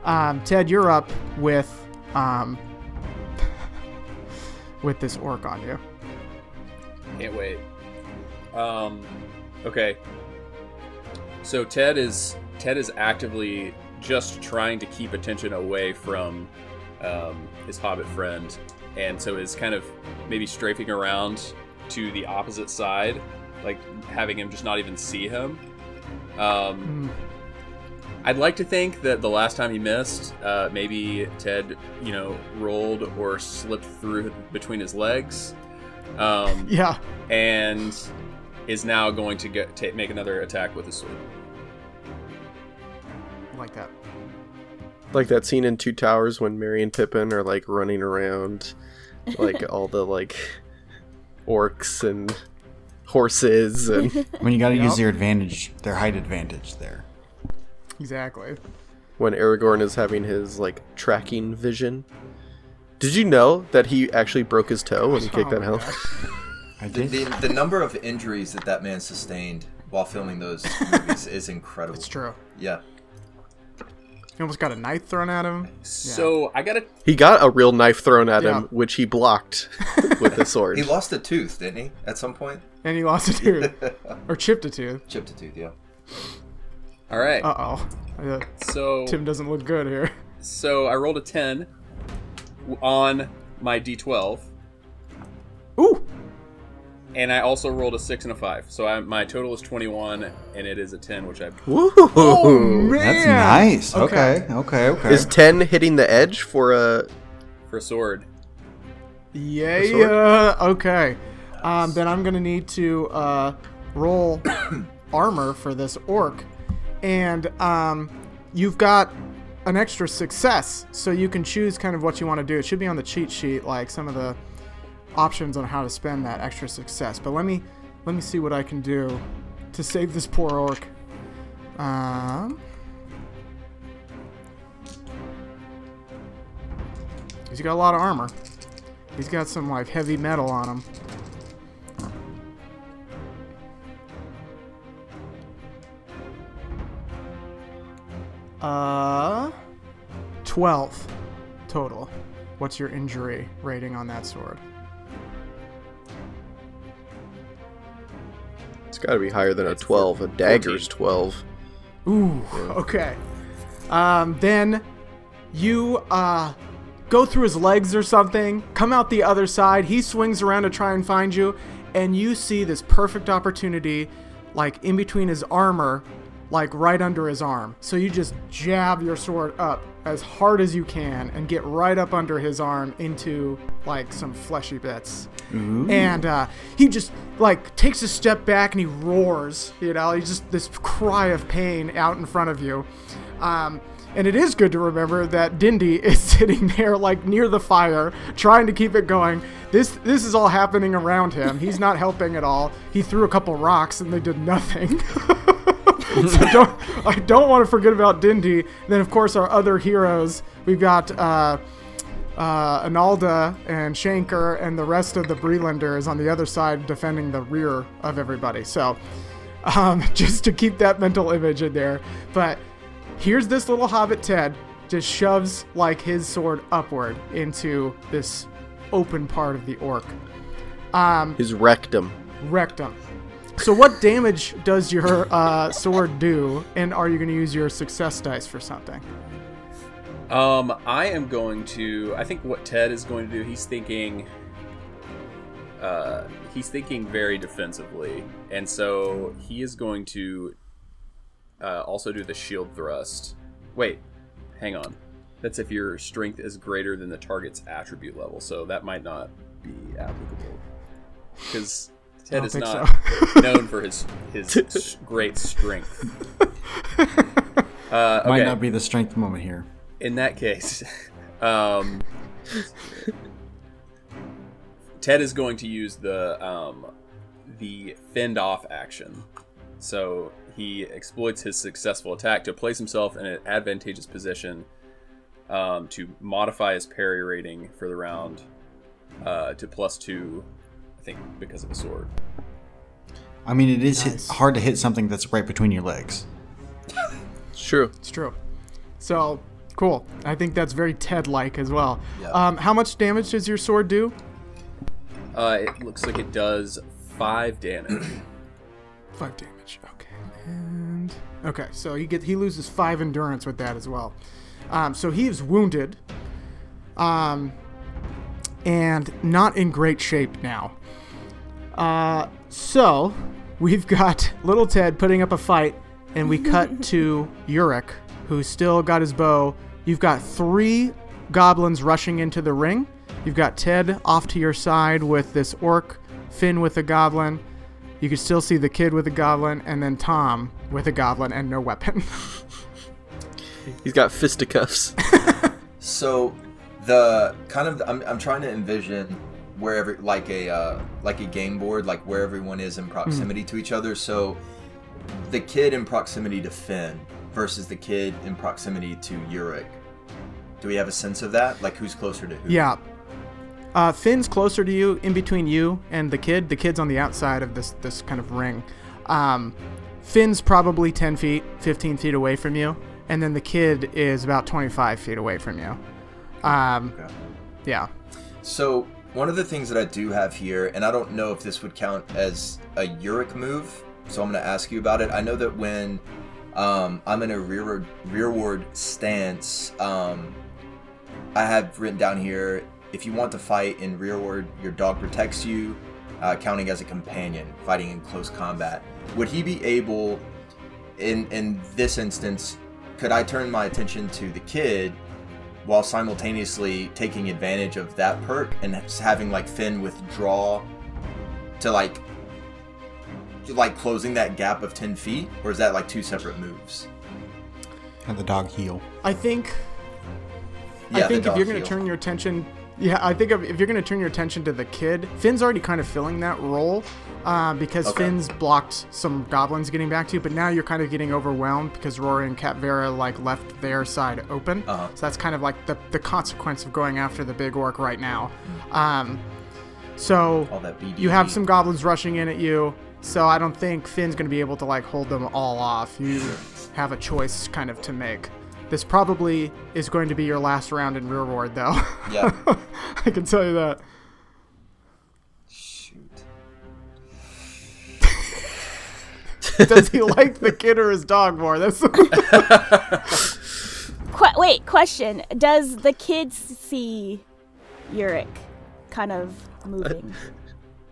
[0.03, 2.57] um, Ted, you're up with, um,
[4.83, 5.79] with this orc on you.
[7.17, 7.57] Can't wait.
[8.53, 9.01] Um,
[9.65, 9.97] okay.
[11.41, 16.47] So Ted is Ted is actively just trying to keep attention away from
[17.01, 18.57] um, his hobbit friend,
[18.97, 19.83] and so is kind of
[20.29, 21.53] maybe strafing around
[21.89, 23.21] to the opposite side,
[23.63, 25.59] like having him just not even see him.
[26.37, 27.09] Um, Hmm.
[28.25, 32.37] I'd like to think that the last time he missed, uh, maybe Ted, you know,
[32.57, 35.53] rolled or slipped through between his legs.
[36.17, 36.97] Um, Yeah.
[37.29, 37.93] and
[38.67, 41.11] is now going to get ta make another attack with his sword.
[43.57, 43.89] Like that.
[45.11, 48.73] Like that scene in Two Towers when Merry and Pippin are like running around,
[49.37, 50.35] like all the like
[51.47, 52.35] orcs and
[53.05, 54.83] horses and When you got to Yep.
[54.85, 57.03] use their advantage, their height advantage there.
[57.99, 58.57] Exactly.
[59.17, 62.03] when Aragorn is having his like tracking vision.
[62.99, 65.65] Did you know that he actually broke his toe when he kicked Oh that my
[65.65, 65.89] helmet?
[66.81, 67.27] I the, did.
[67.33, 71.97] the, the number of injuries that that man sustained while filming those movies is incredible.
[71.97, 72.33] It's true.
[72.57, 72.79] Yeah.
[74.35, 75.67] He almost got a knife thrown at him.
[75.83, 76.85] So I got a.
[77.05, 78.61] He got a real knife thrown at Yeah.
[78.61, 79.69] him, which he blocked
[80.19, 80.77] with the sword.
[80.77, 81.91] He lost a tooth, didn't he?
[82.07, 82.59] At some point?
[82.83, 83.73] And he lost a tooth.
[84.27, 85.07] or chipped a tooth.
[85.07, 85.69] Chipped a tooth, yeah.
[87.13, 87.43] All right.
[87.43, 87.77] Uh
[88.17, 88.39] oh.
[88.63, 90.09] So Tim doesn't look good here.
[90.39, 91.67] so I rolled a ten
[92.81, 93.29] on
[93.61, 94.39] my d12,
[95.79, 96.03] Ooh!
[97.13, 98.65] and I also rolled a six and a five.
[98.67, 100.23] So I, my total is twenty-one,
[100.55, 101.51] and it is a ten, which I.
[101.67, 102.89] Woo!
[102.97, 103.95] That's nice.
[103.95, 104.47] Okay.
[104.49, 104.89] Okay.
[104.89, 105.13] Okay.
[105.13, 107.07] Is ten hitting the edge for a?
[107.69, 108.25] For sword.
[109.33, 109.99] Yeah, sword?
[109.99, 110.55] yeah.
[110.61, 111.17] Okay.
[111.61, 113.55] Um, then I'm gonna need to uh,
[113.93, 114.41] roll
[115.13, 116.43] armor for this orc,
[117.03, 118.09] and um,
[118.53, 119.13] you've got
[119.65, 122.57] an extra success, so you can choose kind of what you want to do.
[122.57, 124.35] It should be on the cheat sheet, like some of the
[125.15, 127.19] options on how to spend that extra success.
[127.19, 127.61] But let me
[128.05, 129.21] let me see what I can do
[129.73, 130.87] to save this poor orc.
[131.77, 132.59] Um.
[137.49, 138.29] He's got a lot of armor.
[139.15, 140.83] He's got some like heavy metal on him.
[148.63, 149.51] Uh,
[150.45, 151.07] 12
[151.67, 152.09] total.
[152.59, 154.57] What's your injury rating on that sword?
[158.87, 160.21] It's got to be higher than a 12.
[160.21, 161.43] A dagger's 12.
[162.07, 163.15] Ooh, okay.
[163.89, 164.81] Um, then
[165.53, 166.53] you uh
[167.09, 169.85] go through his legs or something, come out the other side.
[169.85, 171.55] He swings around to try and find you,
[171.93, 174.09] and you see this perfect opportunity,
[174.55, 176.03] like in between his armor,
[176.53, 177.75] like right under his arm.
[177.81, 181.97] So you just jab your sword up as hard as you can and get right
[181.97, 183.57] up under his arm into
[183.87, 185.27] like some fleshy bits.
[185.89, 189.73] And uh, he just like takes a step back and he roars.
[189.81, 192.85] You know, he's just this cry of pain out in front of you.
[193.39, 193.81] Um,
[194.15, 198.13] and it is good to remember that Dindy is sitting there like near the fire,
[198.35, 199.41] trying to keep it going.
[199.71, 201.57] This this is all happening around him.
[201.57, 202.71] He's not helping at all.
[202.91, 205.01] He threw a couple rocks and they did nothing.
[206.29, 208.59] so don't, I don't want to forget about Dindy.
[208.61, 210.43] And then of course our other heroes.
[210.65, 211.57] We've got uh,
[212.37, 217.31] uh, Analda and Shanker and the rest of the Bree-landers on the other side defending
[217.31, 218.63] the rear of everybody.
[218.63, 218.97] So
[219.63, 222.01] um, just to keep that mental image in there.
[222.33, 222.57] But
[223.17, 224.55] here's this little hobbit Ted
[224.89, 228.47] just shoves like his sword upward into this
[228.91, 230.05] open part of the orc.
[230.93, 232.11] Um, His rectum.
[232.49, 232.95] rectum.
[233.57, 237.69] So what damage does your uh, sword do, and are you going to use your
[237.69, 239.01] success dice for something?
[240.29, 242.13] Um, I am going to.
[242.17, 243.43] I think what Ted is going to do.
[243.43, 244.27] He's thinking.
[245.81, 250.55] Uh, he's thinking very defensively, and so he is going to
[251.61, 253.35] uh, also do the shield thrust.
[253.75, 253.99] Wait,
[254.59, 254.95] hang on.
[255.41, 259.29] That's if your strength is greater than the target's attribute level, so that might not
[259.61, 260.59] be applicable.
[261.35, 261.91] Because
[262.33, 262.95] Ted don't is think not
[263.33, 263.41] so.
[263.41, 266.03] known for his his great strength.
[267.91, 269.67] Uh, Might not be the strength moment here.
[269.99, 270.81] in that case,
[271.43, 272.01] um,
[274.99, 276.87] Ted is going to use the um,
[277.59, 279.23] the fend off action.
[279.77, 284.65] So he exploits his successful attack to place himself in an advantageous position
[285.49, 288.41] um, to modify his parry rating for the round
[289.25, 290.43] uh, to plus two,
[291.03, 292.07] I think, because of the sword.
[293.45, 296.25] I mean, it is hit- hard to hit something that's right between your legs.
[297.51, 297.91] It's true.
[297.97, 298.33] It's true.
[298.99, 299.41] So
[299.75, 300.05] cool.
[300.23, 301.99] I think that's very Ted-like as well.
[302.21, 302.29] Yeah.
[302.29, 304.13] Um, how much damage does your sword do?
[305.35, 306.79] Uh, it looks like it does
[307.17, 308.03] five damage.
[309.11, 309.79] Five damage.
[309.95, 310.09] Okay.
[310.45, 311.13] And
[311.45, 314.13] okay, so he get he loses five endurance with that as well.
[314.71, 315.97] Um, so he is wounded.
[316.97, 317.53] Um,
[318.65, 320.71] and not in great shape now.
[321.75, 323.13] Uh, so
[323.59, 325.75] we've got little Ted putting up a fight,
[326.15, 327.89] and we cut to Urek,
[328.27, 329.55] who's still got his bow.
[329.85, 330.91] You've got three
[331.31, 332.87] goblins rushing into the ring.
[333.25, 335.99] You've got Ted off to your side with this orc,
[336.29, 337.39] Finn with a goblin.
[337.99, 341.31] You can still see the kid with a goblin, and then Tom with a goblin
[341.31, 342.03] and no weapon.
[343.83, 344.95] He's got fisticuffs.
[345.83, 346.33] So
[346.85, 349.07] the kind of I'm, I'm trying to envision
[349.57, 353.57] wherever like a uh, like a game board like where everyone is in proximity to
[353.57, 353.95] each other.
[353.95, 354.37] So
[355.31, 356.99] the kid in proximity to Finn
[357.31, 359.67] versus the kid in proximity to Uric.
[360.61, 361.61] Do we have a sense of that?
[361.61, 362.49] Like who's closer to who?
[362.49, 362.77] yeah.
[363.75, 366.47] Uh, Finn's closer to you, in between you and the kid.
[366.47, 368.63] The kid's on the outside of this this kind of ring.
[369.07, 369.53] Um,
[370.03, 372.75] Finn's probably 10 feet, 15 feet away from you,
[373.09, 375.77] and then the kid is about 25 feet away from you.
[376.43, 377.13] Um, Okay.
[377.65, 377.87] yeah.
[378.41, 381.41] So one of the things that I do have here, and I don't know if
[381.41, 385.11] this would count as a Uric move, so I'm going to ask you about it.
[385.11, 385.99] I know that when
[386.55, 390.33] um, I'm in a rearward rearward stance, um,
[391.35, 395.45] I have written down here: if you want to fight in rearward, your dog protects
[395.45, 395.75] you,
[396.21, 398.83] uh, counting as a companion, fighting in close combat.
[399.15, 400.19] Would he be able,
[400.97, 402.57] in in this instance,
[402.97, 404.91] could I turn my attention to the kid
[405.65, 410.61] while simultaneously taking advantage of that perk and having like Finn withdraw
[411.59, 412.01] to like
[413.49, 416.87] like closing that gap of 10 feet or is that like two separate moves
[418.05, 418.81] Have the dog heal.
[419.03, 419.53] I think
[420.91, 421.65] Yeah, I think if you're going heal.
[421.65, 422.45] to turn your attention,
[422.77, 425.41] yeah, I think if, if you're going to turn your attention to the kid, Finn's
[425.43, 426.83] already kind of filling that role
[427.25, 428.05] uh, because Okay.
[428.05, 431.73] Finn's blocked some goblins getting back to you, but now you're kind of getting overwhelmed
[431.73, 434.63] because Rory and Cat Vera like left their side open.
[434.67, 434.87] Uh-huh.
[434.95, 437.99] So that's kind of like the the consequence of going after the big orc right
[437.99, 438.31] now.
[438.71, 439.19] Um,
[439.95, 440.47] so
[440.97, 444.29] you have some goblins rushing in at you, so I don't think Finn's going to
[444.29, 445.95] be able to like hold them all off.
[445.99, 446.21] You
[446.73, 448.29] have a choice kind of to make.
[448.69, 451.79] This probably is going to be your last round in rear ward, though.
[452.11, 452.31] yeah
[453.05, 453.79] I can tell you that.
[459.67, 461.59] Does he like the kid or his dog more?
[461.59, 461.79] That's
[464.11, 465.23] Qu- wait, question.
[465.37, 467.23] Does the kid see
[467.91, 468.27] Yurik
[468.89, 469.33] kind of
[469.65, 470.13] moving?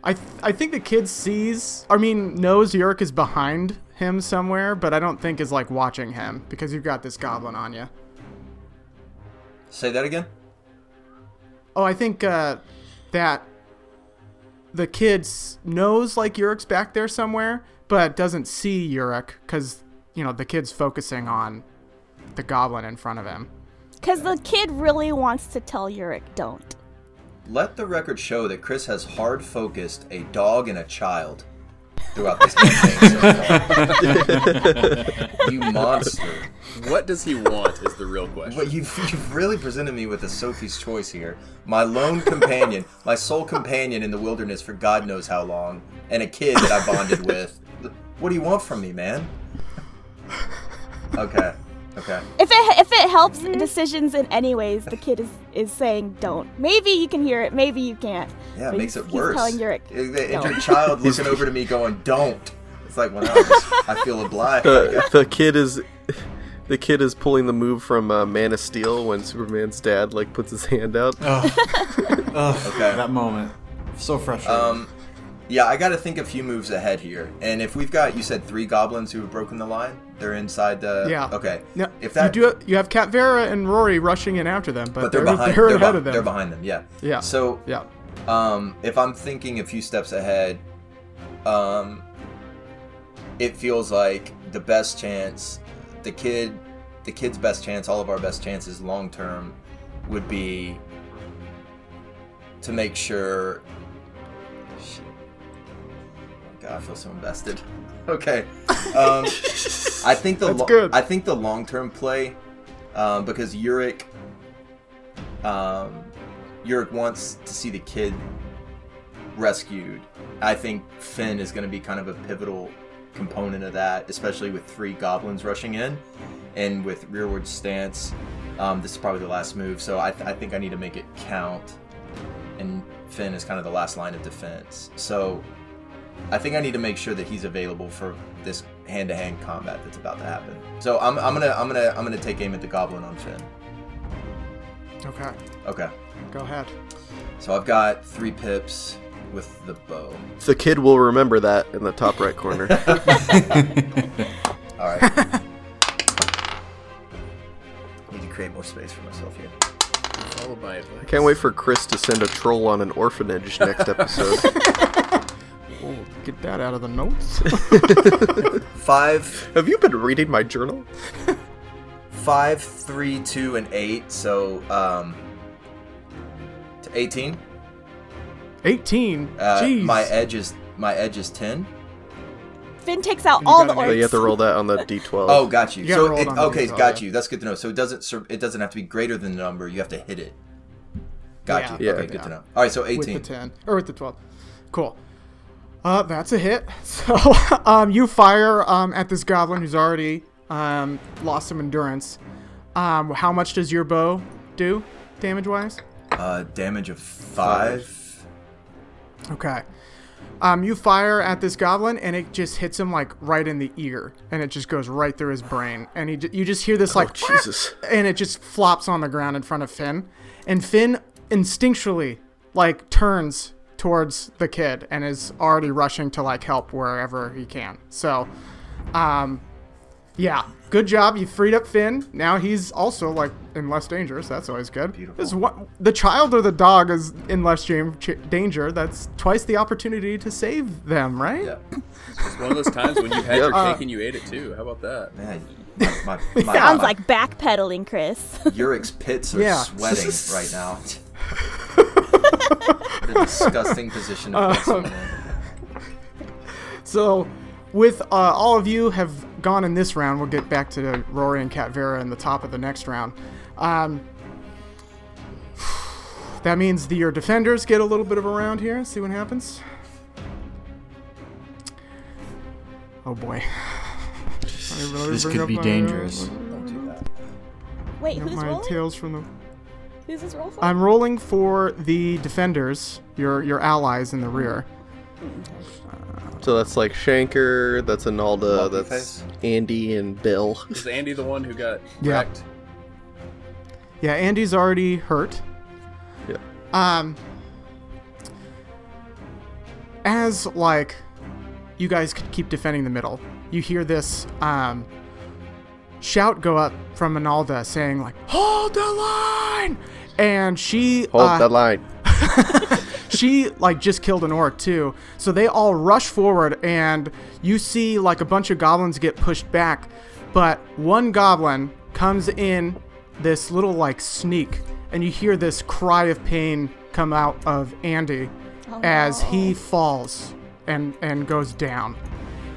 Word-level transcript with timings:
I 0.04 0.13
th- 0.13 0.28
I 0.43 0.52
think 0.52 0.71
the 0.71 0.80
kid 0.80 1.08
sees. 1.08 1.86
I 1.89 1.97
mean, 1.97 2.36
knows 2.36 2.74
Yurik 2.74 3.02
is 3.02 3.12
behind 3.12 3.78
him 3.95 4.19
somewhere, 4.21 4.76
but 4.76 4.93
I 4.93 5.00
don't 5.00 5.21
think 5.21 5.39
is 5.39 5.52
like 5.52 5.69
watching 5.69 6.13
him 6.13 6.43
because 6.50 6.74
you've 6.74 6.84
got 6.84 7.04
this 7.04 7.17
goblin 7.17 7.56
on 7.56 7.74
you. 7.74 7.88
Say 9.69 9.91
that 9.91 10.04
again. 10.04 10.26
Oh, 11.76 11.84
I 11.84 11.93
think 11.93 12.24
uh, 12.24 12.58
that 13.12 13.43
the 14.73 14.88
kid 14.88 15.27
knows 15.63 16.17
like 16.17 16.36
Yurik's 16.36 16.65
back 16.65 16.93
there 16.93 17.07
somewhere, 17.07 17.63
but 17.88 18.15
doesn't 18.15 18.47
see 18.47 18.89
Yurik 18.93 19.31
because 19.41 19.84
you 20.13 20.23
know 20.23 20.31
the 20.31 20.45
kid's 20.45 20.71
focusing 20.71 21.27
on 21.27 21.63
the 22.36 22.43
goblin 22.43 22.86
in 22.86 22.95
front 22.95 23.19
of 23.19 23.25
him. 23.25 23.49
Because 23.93 24.21
the 24.21 24.39
kid 24.43 24.71
really 24.71 25.12
wants 25.12 25.47
to 25.47 25.60
tell 25.60 25.89
Yurik, 25.89 26.23
don't. 26.36 26.75
Let 27.47 27.75
the 27.75 27.86
record 27.86 28.19
show 28.19 28.47
that 28.47 28.62
Chris 28.62 28.86
has 28.86 29.03
hard 29.03 29.43
focused 29.43 30.07
a 30.10 30.23
dog 30.25 30.69
and 30.69 30.79
a 30.79 30.84
child 30.84 31.43
throughout 32.13 32.39
this 32.39 32.54
campaign 32.54 33.10
so 33.10 33.19
far. 35.19 35.52
you 35.52 35.60
monster. 35.60 36.50
What 36.88 37.08
does 37.08 37.24
he 37.24 37.36
want 37.36 37.82
is 37.84 37.95
the 37.95 38.06
real 38.06 38.28
question. 38.28 38.58
But 38.58 38.71
you've, 38.71 38.95
you've 39.12 39.36
really 39.36 39.58
presented 39.58 39.93
me 39.93 40.06
with 40.06 40.24
a 40.24 40.30
Sophie's 40.30 40.78
choice 40.78 41.10
here. 41.10 41.38
My 41.65 41.84
lone 41.84 42.21
companion, 42.21 42.86
my 43.06 43.15
sole 43.15 43.45
companion 43.45 44.04
in 44.04 44.12
the 44.12 44.17
wilderness 44.17 44.62
for 44.62 44.74
God 44.74 45.08
knows 45.08 45.28
how 45.28 45.43
long, 45.43 45.82
and 46.10 46.24
a 46.24 46.28
kid 46.28 46.58
that 46.58 46.71
I 46.71 46.86
bonded 46.86 47.26
with. 47.26 47.60
What 48.19 48.30
do 48.30 48.36
you 48.36 48.41
want 48.41 48.62
from 48.62 48.82
me, 48.82 48.93
man? 48.93 49.28
Okay. 51.17 51.54
Okay. 51.97 52.21
If 52.39 52.49
it 52.51 52.80
if 52.80 52.91
it 52.91 53.10
helps 53.10 53.39
decisions 53.39 54.13
in 54.13 54.25
any 54.27 54.56
ways, 54.56 54.86
the 54.86 54.95
kid 54.97 55.19
is 55.19 55.30
is 55.54 55.71
saying 55.71 56.15
don't. 56.21 56.47
Maybe 56.58 56.91
you 56.91 57.08
can 57.08 57.23
hear 57.23 57.41
it, 57.41 57.54
maybe 57.54 57.82
you 57.82 57.95
can't. 57.95 58.32
Yeah, 58.58 58.69
it 58.69 58.71
But 58.71 58.77
makes 58.77 58.93
he's- 58.93 59.06
it 59.06 59.10
he's 59.12 59.13
worse. 59.13 59.36
telling 59.36 59.56
Yurik, 59.58 59.82
The 59.89 60.04
the 60.04 60.27
don't. 60.30 60.45
injured 60.45 60.62
child 60.63 61.01
looking 61.04 61.27
over 61.27 61.45
to 61.45 61.51
me 61.51 61.65
going, 61.65 61.99
don't. 62.04 62.51
It's 62.86 62.97
like, 62.97 63.13
well, 63.13 63.23
now 63.23 63.32
I, 63.34 63.43
just, 63.43 63.89
I 63.89 64.04
feel 64.04 64.25
obliged. 64.25 64.65
the 64.65 65.04
the 65.12 65.25
kid 65.25 65.56
is 65.56 65.82
the 66.67 66.77
kid 66.77 67.01
is 67.01 67.13
pulling 67.13 67.45
the 67.47 67.54
move 67.54 67.84
from 67.84 68.10
uh, 68.12 68.25
Man 68.25 68.54
of 68.54 68.60
Steel 68.62 69.06
when 69.06 69.23
Superman's 69.23 69.82
dad 69.82 70.13
like 70.13 70.32
puts 70.32 70.51
his 70.51 70.65
hand 70.65 70.95
out. 70.95 71.15
Ugh. 71.21 71.51
Ugh, 72.34 72.67
Okay. 72.73 72.95
That 72.95 73.10
moment. 73.10 73.51
So 73.97 74.17
frustrating. 74.17 74.63
Um, 74.63 74.88
yeah, 75.49 75.65
I 75.65 75.75
got 75.75 75.89
to 75.89 75.97
think 75.97 76.17
a 76.17 76.23
few 76.23 76.43
moves 76.43 76.69
ahead 76.71 77.01
here. 77.01 77.30
And 77.41 77.62
if 77.62 77.75
we've 77.75 77.91
got, 77.91 78.15
you 78.15 78.23
said 78.23 78.45
three 78.45 78.65
goblins 78.65 79.12
who 79.12 79.19
have 79.19 79.30
broken 79.30 79.58
the 79.58 79.65
line, 79.65 79.99
they're 80.21 80.34
inside 80.36 80.79
the. 80.79 81.07
Yeah. 81.10 81.29
Okay. 81.34 81.62
No, 81.75 81.88
If 81.99 82.13
that, 82.13 82.34
you 82.36 82.51
do, 82.51 82.60
you 82.65 82.75
have 82.77 82.88
Cat 82.89 83.10
Vera 83.10 83.45
and 83.47 83.67
Rory 83.69 83.99
rushing 83.99 84.38
in 84.38 84.47
after 84.47 84.71
them, 84.71 84.88
but, 84.93 85.01
but 85.01 85.12
they're, 85.12 85.25
they're, 85.25 85.34
behind. 85.34 85.55
they're 85.55 85.67
they're, 85.67 85.75
ahead 85.77 85.93
be- 85.93 85.97
of 85.97 86.03
them. 86.05 86.13
They're 86.13 86.21
behind 86.21 86.51
them. 86.53 86.63
Yeah. 86.63 86.84
Yeah. 87.01 87.19
So, 87.19 87.60
Yeah. 87.65 87.84
um, 88.27 88.75
if 88.84 88.97
I'm 88.97 89.13
thinking 89.13 89.60
a 89.60 89.63
few 89.65 89.81
steps 89.81 90.12
ahead, 90.13 90.60
um, 91.45 92.03
it 93.39 93.57
feels 93.57 93.91
like 93.91 94.31
the 94.51 94.60
best 94.60 94.97
chance, 94.99 95.60
the 96.03 96.12
kid, 96.12 96.57
the 97.03 97.12
kid's 97.12 97.38
best 97.38 97.63
chance, 97.63 97.89
all 97.89 97.99
of 97.99 98.10
our 98.10 98.19
best 98.19 98.43
chances 98.43 98.79
long 98.81 99.10
term, 99.10 99.53
would 100.07 100.27
be 100.27 100.77
to 102.62 102.71
make 102.71 102.95
sure. 102.95 103.62
God, 106.60 106.73
I 106.73 106.79
feel 106.79 106.95
so 106.95 107.10
invested. 107.10 107.60
Okay. 108.07 108.45
Um, 108.95 109.25
I 110.05 110.15
think 110.15 110.39
the 110.39 110.53
lo-. 110.53 110.89
I 110.91 111.01
think 111.01 111.25
the 111.25 111.35
long 111.35 111.65
term 111.65 111.89
play, 111.89 112.35
um, 112.95 113.25
because 113.25 113.55
Yurik, 113.55 114.03
um, 115.43 116.03
Yurik 116.65 116.91
wants 116.91 117.37
to 117.45 117.53
see 117.53 117.69
the 117.69 117.79
kid 117.79 118.13
rescued. 119.37 120.01
I 120.41 120.55
think 120.55 120.83
Finn 120.99 121.39
is 121.39 121.51
going 121.51 121.63
to 121.63 121.69
be 121.69 121.79
kind 121.79 121.99
of 121.99 122.07
a 122.07 122.13
pivotal 122.27 122.69
component 123.13 123.63
of 123.63 123.73
that, 123.73 124.09
especially 124.09 124.51
with 124.51 124.65
three 124.65 124.93
goblins 124.93 125.43
rushing 125.43 125.75
in, 125.75 125.97
and 126.55 126.83
with 126.83 127.07
rearward 127.09 127.47
stance. 127.47 128.13
Um, 128.59 128.81
this 128.81 128.91
is 128.91 128.97
probably 128.97 129.21
the 129.21 129.27
last 129.27 129.55
move, 129.55 129.81
so 129.81 129.99
I, 129.99 130.11
th- 130.11 130.27
I 130.27 130.33
think 130.33 130.53
I 130.53 130.57
need 130.57 130.71
to 130.71 130.77
make 130.77 130.97
it 130.97 131.05
count. 131.15 131.75
And 132.59 132.83
Finn 133.07 133.33
is 133.33 133.43
kind 133.43 133.57
of 133.57 133.65
the 133.65 133.71
last 133.71 133.97
line 133.97 134.13
of 134.13 134.21
defense. 134.21 134.91
So 134.95 135.43
I 136.29 136.38
think 136.38 136.55
I 136.55 136.62
need 136.62 136.73
to 136.73 136.79
make 136.79 136.97
sure 136.97 137.13
that 137.13 137.27
he's 137.27 137.43
available 137.43 137.89
for 137.89 138.15
this 138.43 138.63
hand-to-hand 138.88 139.41
combat 139.41 139.79
that's 139.84 139.97
about 139.97 140.17
to 140.19 140.23
happen. 140.23 140.55
So 140.79 140.99
I'm, 140.99 141.17
I'm 141.19 141.34
gonna 141.34 141.53
I'm 141.57 141.67
gonna 141.67 141.93
I'm 141.97 142.03
gonna 142.03 142.17
take 142.17 142.39
aim 142.41 142.53
at 142.53 142.62
the 142.62 142.67
goblin 142.67 143.03
on 143.03 143.15
Finn. 143.17 143.41
Okay. 145.05 145.29
Okay. 145.65 145.89
Go 146.31 146.39
ahead. 146.41 146.67
So 147.39 147.55
I've 147.55 147.65
got 147.65 148.05
three 148.05 148.31
pips 148.31 148.97
with 149.34 149.65
the 149.65 149.73
bow. 149.73 150.15
The 150.45 150.55
kid 150.55 150.79
will 150.79 150.99
remember 150.99 151.39
that 151.39 151.67
in 151.73 151.84
the 151.84 151.91
top 151.91 152.19
right 152.19 152.36
corner. 152.36 152.67
All 154.79 154.88
right. 154.88 155.41
Need 158.12 158.21
to 158.21 158.27
create 158.29 158.53
more 158.53 158.63
space 158.63 158.91
for 158.91 159.01
myself 159.03 159.36
here. 159.38 159.49
Follow 160.41 160.55
my 160.57 160.75
advice. 160.77 161.05
Can't 161.07 161.23
wait 161.23 161.38
for 161.38 161.51
Chris 161.51 161.86
to 161.88 161.97
send 161.97 162.21
a 162.23 162.27
troll 162.27 162.67
on 162.67 162.81
an 162.81 162.91
orphanage 162.91 163.60
next 163.60 163.88
episode. 163.89 164.39
Oh, 165.84 165.96
get 166.24 166.39
that 166.41 166.60
out 166.60 166.74
of 166.74 166.82
the 166.82 166.88
notes. 166.88 167.39
Five, 168.76 169.52
Have 169.56 169.67
you 169.67 169.78
been 169.78 169.96
reading 169.96 170.30
my 170.30 170.44
journal? 170.44 170.84
five, 172.12 172.62
three, 172.62 173.20
two, 173.22 173.56
and 173.56 173.67
eight. 173.72 174.12
So 174.12 174.62
um, 174.70 175.15
to 176.84 176.98
eighteen. 176.98 177.38
18. 178.63 179.28
Uh, 179.39 179.60
Jeez. 179.62 179.82
my 179.82 180.04
edge 180.04 180.36
is 180.36 180.54
my 180.78 180.94
edge 180.94 181.17
is 181.17 181.30
ten. 181.32 181.65
Finn 182.78 183.02
takes 183.02 183.26
out 183.26 183.41
You 183.41 183.48
all 183.48 183.65
gotta 183.65 183.74
the 183.74 183.76
make- 183.82 183.86
So 183.89 183.91
you 183.94 184.02
have 184.04 184.12
to 184.12 184.17
orcs. 184.17 184.24
roll 184.24 184.36
that 184.38 184.56
on 184.56 184.67
the 184.67 184.78
d12. 184.86 185.26
Oh, 185.30 185.48
got 185.48 185.76
you. 185.76 185.84
You 185.84 185.89
gotta 185.89 186.02
so 186.02 186.08
roll 186.10 186.17
it 186.20 186.22
it, 186.24 186.28
on 186.28 186.36
the 186.36 186.41
okay, 186.44 186.67
d12, 186.67 186.78
got 186.78 187.02
yeah. 187.02 187.06
you. 187.06 187.12
That's 187.12 187.28
good 187.28 187.39
to 187.39 187.46
know. 187.48 187.56
So 187.56 187.70
it 187.70 187.76
doesn't 187.76 188.04
sur- 188.04 188.26
it 188.30 188.39
doesn't 188.39 188.62
have 188.62 188.70
to 188.72 188.76
be 188.76 188.82
greater 188.84 189.17
than 189.17 189.32
the 189.36 189.44
number. 189.44 189.67
You 189.67 189.80
have 189.80 189.88
to 189.89 189.98
hit 190.00 190.20
it. 190.20 190.34
Got 191.46 191.63
Yeah. 191.63 191.78
you. 191.80 191.86
Yeah. 191.88 191.91
Okay, 191.94 192.06
good 192.08 192.15
Yeah. 192.15 192.22
to 192.22 192.30
know. 192.30 192.44
All 192.56 192.62
right, 192.63 192.72
so 192.72 192.82
with 192.84 193.06
the 193.06 193.12
eighteen. 193.13 193.22
10 193.24 193.52
or 193.65 193.76
with 193.78 193.88
the 193.88 193.94
12 193.94 194.15
cool 194.72 194.96
uh 195.84 196.04
that's 196.04 196.32
a 196.32 196.38
hit 196.38 196.65
so 196.84 197.15
um 197.65 197.91
you 197.91 198.08
fire 198.08 198.67
um 198.70 198.94
at 198.94 199.10
this 199.10 199.24
goblin 199.24 199.62
who's 199.62 199.76
already 199.76 200.24
um 200.50 201.00
lost 201.24 201.48
some 201.48 201.60
endurance 201.60 202.20
um 202.76 203.10
how 203.12 203.32
much 203.32 203.54
does 203.54 203.72
your 203.72 203.84
bow 203.84 204.22
do 204.56 204.84
damage 205.20 205.48
wise 205.48 205.80
Uh, 206.12 206.44
damage 206.54 206.89
of 206.89 207.00
five. 207.00 208.26
okay 209.32 209.62
um 210.41 210.63
you 210.63 210.76
fire 210.76 211.22
at 211.22 211.39
this 211.41 211.56
goblin 211.56 211.98
and 212.00 212.15
it 212.15 212.32
just 212.34 212.58
hits 212.58 212.80
him 212.80 212.91
like 212.91 213.13
right 213.22 213.48
in 213.48 213.60
the 213.60 213.72
ear 213.78 214.13
and 214.32 214.41
it 214.41 214.48
just 214.50 214.67
goes 214.67 214.88
right 214.89 215.17
through 215.17 215.30
his 215.32 215.41
brain 215.41 215.88
and 215.96 216.10
he 216.10 216.17
you 216.32 216.44
just 216.46 216.65
hear 216.65 216.78
this 216.78 216.96
like 216.96 217.10
Oh, 217.10 217.28
Jesus. 217.36 217.74
and 217.89 218.08
it 218.08 218.15
just 218.17 218.41
flops 218.41 218.88
on 218.88 219.02
the 219.02 219.10
ground 219.10 219.36
in 219.36 219.41
front 219.44 219.62
of 219.63 219.70
Finn. 219.70 220.08
And 220.48 220.63
Finn 220.65 221.00
instinctually 221.30 222.17
like 222.56 222.89
turns 222.89 223.54
towards 223.82 224.30
the 224.38 224.48
kid 224.48 224.88
and 224.91 225.04
is 225.04 225.34
already 225.39 225.72
rushing 225.72 226.12
to 226.12 226.22
like 226.22 226.44
help 226.44 226.72
wherever 226.72 227.34
he 227.34 227.48
can. 227.48 227.80
So, 227.89 228.28
um, 228.94 229.41
yeah, 230.17 230.44
good 230.70 230.86
job. 230.86 231.17
You 231.17 231.26
freed 231.26 231.56
up 231.56 231.65
Finn. 231.65 232.06
Now 232.13 232.38
he's 232.38 232.72
also 232.72 233.10
like 233.10 233.32
in 233.56 233.70
less 233.70 233.88
danger. 233.88 234.22
So 234.22 234.36
that's 234.36 234.50
always 234.50 234.70
good. 234.70 234.94
Beautiful. 234.94 235.24
Is 235.24 235.34
what 235.34 235.58
the 235.80 235.91
child 235.91 236.36
or 236.36 236.44
the 236.44 236.52
dog 236.52 236.91
is 236.91 237.12
in 237.28 237.44
less 237.44 237.65
jam- 237.65 237.98
ch- 237.98 238.20
danger. 238.30 238.72
That's 238.72 239.10
twice 239.17 239.46
the 239.46 239.58
opportunity 239.58 240.15
to 240.15 240.30
save 240.30 240.86
them, 240.86 241.20
right? 241.20 241.46
Yeah. 241.46 241.56
It's 242.10 242.39
one 242.39 242.52
of 242.52 242.56
those 242.63 242.70
times 242.70 243.02
when 243.02 243.12
you 243.12 243.24
had 243.24 243.38
your 243.38 243.52
Uh, 243.56 243.74
cake 243.74 243.82
and 243.82 243.89
you 243.89 244.00
ate 244.00 244.13
it 244.13 244.28
too. 244.28 244.54
How 244.54 244.62
about 244.62 244.82
that? 244.82 245.15
Man, 245.17 245.44
my, 245.80 245.88
my, 246.06 246.20
my, 246.44 246.54
Sounds 246.54 246.78
my 246.78 246.84
like 246.84 247.08
backpedaling, 247.08 247.88
Chris. 247.88 248.38
Uric's 248.54 248.91
pits 248.91 249.34
are 249.34 249.41
Yeah. 249.41 249.63
sweating 249.63 250.12
right 250.36 250.52
now. 250.52 250.78
what 252.49 253.10
a 253.10 253.13
disgusting 253.13 253.89
position 253.89 254.32
to 254.34 254.47
put 254.49 254.58
someone 254.65 254.86
in. 254.86 254.93
So, 256.84 257.25
with 257.71 258.01
uh, 258.01 258.06
all 258.12 258.58
of 258.58 258.67
you 258.67 258.89
have 258.89 259.41
gone 259.41 259.63
in 259.63 259.75
this 259.75 259.95
round, 259.95 260.19
we'll 260.19 260.30
get 260.30 260.49
back 260.49 260.69
to 260.71 261.06
Rory 261.10 261.41
and 261.41 261.49
Cat 261.49 261.71
Vera 261.71 262.01
in 262.01 262.10
the 262.10 262.17
top 262.17 262.43
of 262.43 262.51
the 262.51 262.58
next 262.58 262.86
round. 262.86 263.13
Um, 263.58 264.01
that 266.43 266.58
means 266.58 266.88
the, 266.89 266.97
your 266.97 267.12
defenders 267.13 267.65
get 267.65 267.80
a 267.80 267.86
little 267.86 268.04
bit 268.04 268.17
of 268.17 268.25
a 268.25 268.30
round 268.30 268.60
here. 268.60 268.84
See 268.84 268.99
what 268.99 269.10
happens. 269.12 269.62
Oh 273.06 273.15
boy. 273.15 273.41
This 274.41 275.25
could 275.25 275.47
be 275.47 275.58
dangerous. 275.58 276.23
Don't 276.25 276.65
do 276.65 276.86
that. 276.88 277.08
Wait, 278.01 278.17
Got 278.17 278.27
who's 278.30 278.36
my 278.36 278.47
rolling? 278.47 278.67
tails 278.67 278.95
from 278.95 279.13
the. 279.13 279.23
Who's 280.12 280.19
this 280.21 280.36
roll 280.36 280.50
for? 280.52 280.62
I'm 280.62 280.82
rolling 280.82 281.17
for 281.17 281.71
the 281.71 282.17
defenders, 282.17 283.00
your 283.15 283.43
your 283.43 283.62
allies 283.62 284.12
in 284.12 284.19
the 284.19 284.28
rear. 284.28 284.65
So 286.41 286.58
that's 286.58 286.76
like 286.76 286.91
Shanker, 286.91 287.86
that's 287.86 288.04
Analda, 288.04 288.58
Monkey 288.58 288.76
that's 288.76 288.89
face? 288.89 289.24
Andy 289.41 289.95
and 289.95 290.21
Bill. 290.21 290.58
Is 290.69 290.86
Andy 290.86 291.13
the 291.13 291.24
one 291.24 291.45
who 291.45 291.54
got 291.54 291.80
Yeah. 292.02 292.12
wrecked? 292.13 292.43
Yeah, 294.02 294.13
Andy's 294.15 294.54
already 294.54 294.97
hurt. 294.97 295.41
Yeah. 296.28 296.38
Um, 296.74 297.15
as 300.04 300.45
like 300.47 300.95
you 301.78 301.88
guys 301.88 302.13
could 302.13 302.30
keep 302.34 302.50
defending 302.50 302.84
the 302.84 302.89
middle, 302.89 303.17
you 303.50 303.62
hear 303.62 303.86
this 303.86 304.28
um 304.41 304.84
shout 306.02 306.41
go 306.41 306.58
up 306.58 306.74
from 306.95 307.15
Analda 307.15 307.65
saying 307.65 308.02
like, 308.02 308.15
"Hold 308.28 308.74
the 308.74 308.84
line!" 308.86 309.78
And 310.17 310.60
she 310.60 311.08
Hold 311.12 311.24
uh, 311.24 311.38
that 311.39 311.52
line. 311.52 311.86
she 313.10 313.50
like 313.60 313.80
just 313.80 314.02
killed 314.02 314.24
an 314.24 314.32
orc 314.32 314.58
too. 314.58 314.93
So 315.17 315.32
they 315.32 315.47
all 315.47 315.76
rush 315.76 316.08
forward 316.08 316.63
and 316.63 317.12
you 317.41 317.58
see 317.58 318.00
like 318.00 318.21
a 318.21 318.26
bunch 318.26 318.50
of 318.50 318.58
goblins 318.58 319.00
get 319.00 319.15
pushed 319.15 319.52
back, 319.52 319.89
but 320.34 320.60
one 320.78 321.12
goblin 321.12 321.71
comes 321.93 322.30
in 322.30 322.76
this 323.19 323.52
little 323.52 323.74
like 323.74 324.02
sneak 324.02 324.62
and 324.91 325.04
you 325.04 325.12
hear 325.12 325.38
this 325.38 325.62
cry 325.62 326.06
of 326.06 326.24
pain 326.26 326.69
come 326.91 327.13
out 327.13 327.38
of 327.45 327.74
Andy 327.84 328.30
as 328.84 329.21
he 329.21 329.54
falls 329.54 330.34
and 330.67 330.93
and 331.02 331.28
goes 331.28 331.54
down. 331.54 331.95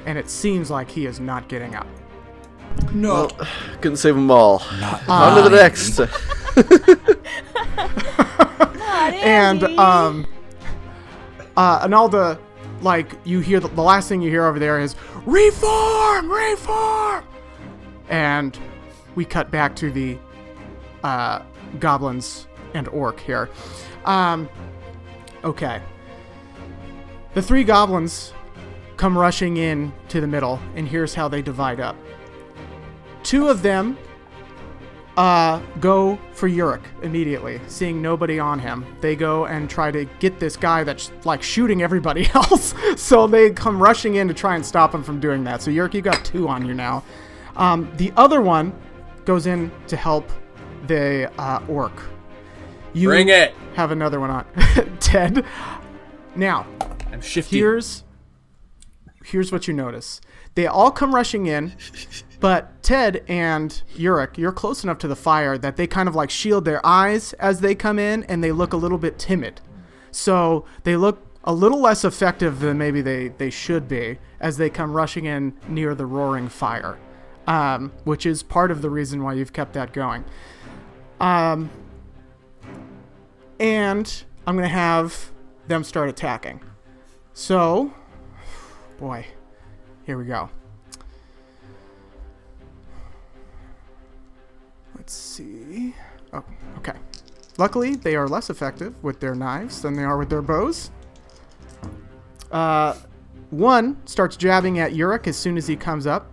And 0.05 0.17
it 0.17 0.29
seems 0.29 0.69
like 0.69 0.89
he 0.89 1.05
is 1.05 1.19
not 1.19 1.47
getting 1.47 1.75
up. 1.75 1.87
No. 2.93 3.29
Couldn't 3.81 3.97
save 3.97 4.15
them 4.15 4.29
all. 4.29 4.63
Not 4.79 5.09
On 5.09 5.43
to 5.43 5.49
the 5.49 5.55
next. 5.55 5.99
And 9.25 9.63
um 9.63 10.27
uh 11.57 11.79
and 11.83 11.93
all 11.93 12.09
the 12.09 12.39
like 12.81 13.13
you 13.23 13.39
hear 13.39 13.59
the, 13.59 13.67
the 13.69 13.81
last 13.81 14.09
thing 14.09 14.21
you 14.21 14.29
hear 14.29 14.45
over 14.45 14.59
there 14.59 14.79
is 14.79 14.95
reform! 15.25 16.31
Reform! 16.31 17.23
And 18.09 18.57
we 19.15 19.25
cut 19.25 19.51
back 19.51 19.75
to 19.77 19.91
the 19.91 20.17
uh 21.03 21.41
goblins 21.79 22.47
and 22.73 22.87
orc 22.89 23.19
here. 23.19 23.49
Um 24.05 24.49
okay. 25.43 25.81
The 27.33 27.41
three 27.41 27.63
goblins 27.63 28.33
come 28.97 29.17
rushing 29.17 29.57
in 29.57 29.91
to 30.09 30.21
the 30.21 30.27
middle 30.27 30.59
and 30.75 30.87
here's 30.87 31.13
how 31.13 31.27
they 31.27 31.41
divide 31.41 31.79
up. 31.79 31.95
Two 33.23 33.47
of 33.47 33.61
them 33.61 33.97
uh, 35.17 35.61
go 35.79 36.19
for 36.33 36.49
Yurik 36.49 36.81
immediately, 37.01 37.61
seeing 37.67 38.01
nobody 38.01 38.39
on 38.39 38.59
him. 38.59 38.85
They 39.01 39.15
go 39.15 39.45
and 39.45 39.69
try 39.69 39.89
to 39.91 40.05
get 40.19 40.39
this 40.39 40.57
guy 40.57 40.83
that's 40.83 41.11
like 41.23 41.41
shooting 41.41 41.81
everybody 41.81 42.29
else. 42.33 42.73
so 42.97 43.25
they 43.27 43.51
come 43.51 43.81
rushing 43.81 44.15
in 44.15 44.27
to 44.27 44.33
try 44.33 44.55
and 44.55 44.65
stop 44.65 44.93
him 44.93 45.03
from 45.03 45.19
doing 45.19 45.43
that. 45.45 45.61
So 45.61 45.71
Yurik, 45.71 45.93
you 45.93 46.01
got 46.01 46.23
two 46.25 46.47
on 46.47 46.65
you 46.65 46.73
now. 46.73 47.03
Um, 47.55 47.89
the 47.95 48.11
other 48.17 48.41
one 48.41 48.73
goes 49.23 49.47
in 49.47 49.71
to 49.87 49.95
help 49.95 50.29
the 50.87 51.31
uh, 51.39 51.61
orc. 51.67 51.93
You 52.93 53.09
Bring 53.09 53.29
it. 53.29 53.53
have 53.75 53.91
another 53.91 54.19
one 54.19 54.29
on. 54.29 54.45
Ted. 54.99 55.45
Now, 56.35 56.65
I'm 57.11 57.21
shifty. 57.21 57.57
here's 57.59 58.03
here's 59.23 59.51
what 59.51 59.67
you 59.67 59.73
notice. 59.73 60.21
They 60.55 60.67
all 60.67 60.91
come 60.91 61.15
rushing 61.15 61.47
in, 61.47 61.73
but 62.39 62.81
Ted 62.83 63.23
and 63.27 63.81
Yurik, 63.95 64.37
you're 64.37 64.51
close 64.51 64.83
enough 64.83 64.97
to 64.99 65.07
the 65.07 65.15
fire 65.15 65.57
that 65.57 65.77
they 65.77 65.87
kind 65.87 66.09
of 66.09 66.15
like 66.15 66.29
shield 66.29 66.65
their 66.65 66.85
eyes 66.85 67.33
as 67.33 67.61
they 67.61 67.75
come 67.75 67.99
in 67.99 68.23
and 68.25 68.43
they 68.43 68.51
look 68.51 68.73
a 68.73 68.77
little 68.77 68.97
bit 68.97 69.17
timid. 69.17 69.61
So 70.11 70.65
they 70.83 70.95
look 70.95 71.25
a 71.43 71.53
little 71.53 71.79
less 71.79 72.03
effective 72.03 72.59
than 72.59 72.77
maybe 72.77 73.01
they, 73.01 73.29
they 73.29 73.49
should 73.49 73.87
be 73.87 74.17
as 74.39 74.57
they 74.57 74.69
come 74.69 74.93
rushing 74.93 75.25
in 75.25 75.53
near 75.67 75.95
the 75.95 76.05
roaring 76.05 76.49
fire, 76.49 76.97
um, 77.47 77.91
which 78.03 78.25
is 78.25 78.43
part 78.43 78.71
of 78.71 78.81
the 78.81 78.89
reason 78.89 79.23
why 79.23 79.33
you've 79.33 79.53
kept 79.53 79.73
that 79.73 79.93
going. 79.93 80.25
Um, 81.19 81.69
and 83.59 84.23
I'm 84.45 84.55
going 84.55 84.67
to 84.67 84.75
have 84.75 85.31
them 85.67 85.83
start 85.83 86.09
attacking. 86.09 86.61
So, 87.33 87.93
boy, 88.97 89.25
here 90.05 90.17
we 90.17 90.25
go. 90.25 90.49
Let's 95.05 95.13
see. 95.13 95.93
Oh, 96.33 96.43
okay. 96.79 96.93
Luckily, 97.59 97.95
they 97.95 98.15
are 98.15 98.27
less 98.27 98.49
effective 98.49 98.95
with 99.03 99.19
their 99.19 99.35
knives 99.35 99.83
than 99.83 99.93
they 99.93 100.03
are 100.03 100.17
with 100.17 100.31
their 100.31 100.41
bows. 100.41 100.89
Uh, 102.51 102.95
one 103.51 104.01
starts 104.07 104.35
jabbing 104.35 104.79
at 104.79 104.93
Yurik 104.93 105.27
as 105.27 105.37
soon 105.37 105.57
as 105.57 105.67
he 105.67 105.75
comes 105.75 106.07
up, 106.07 106.31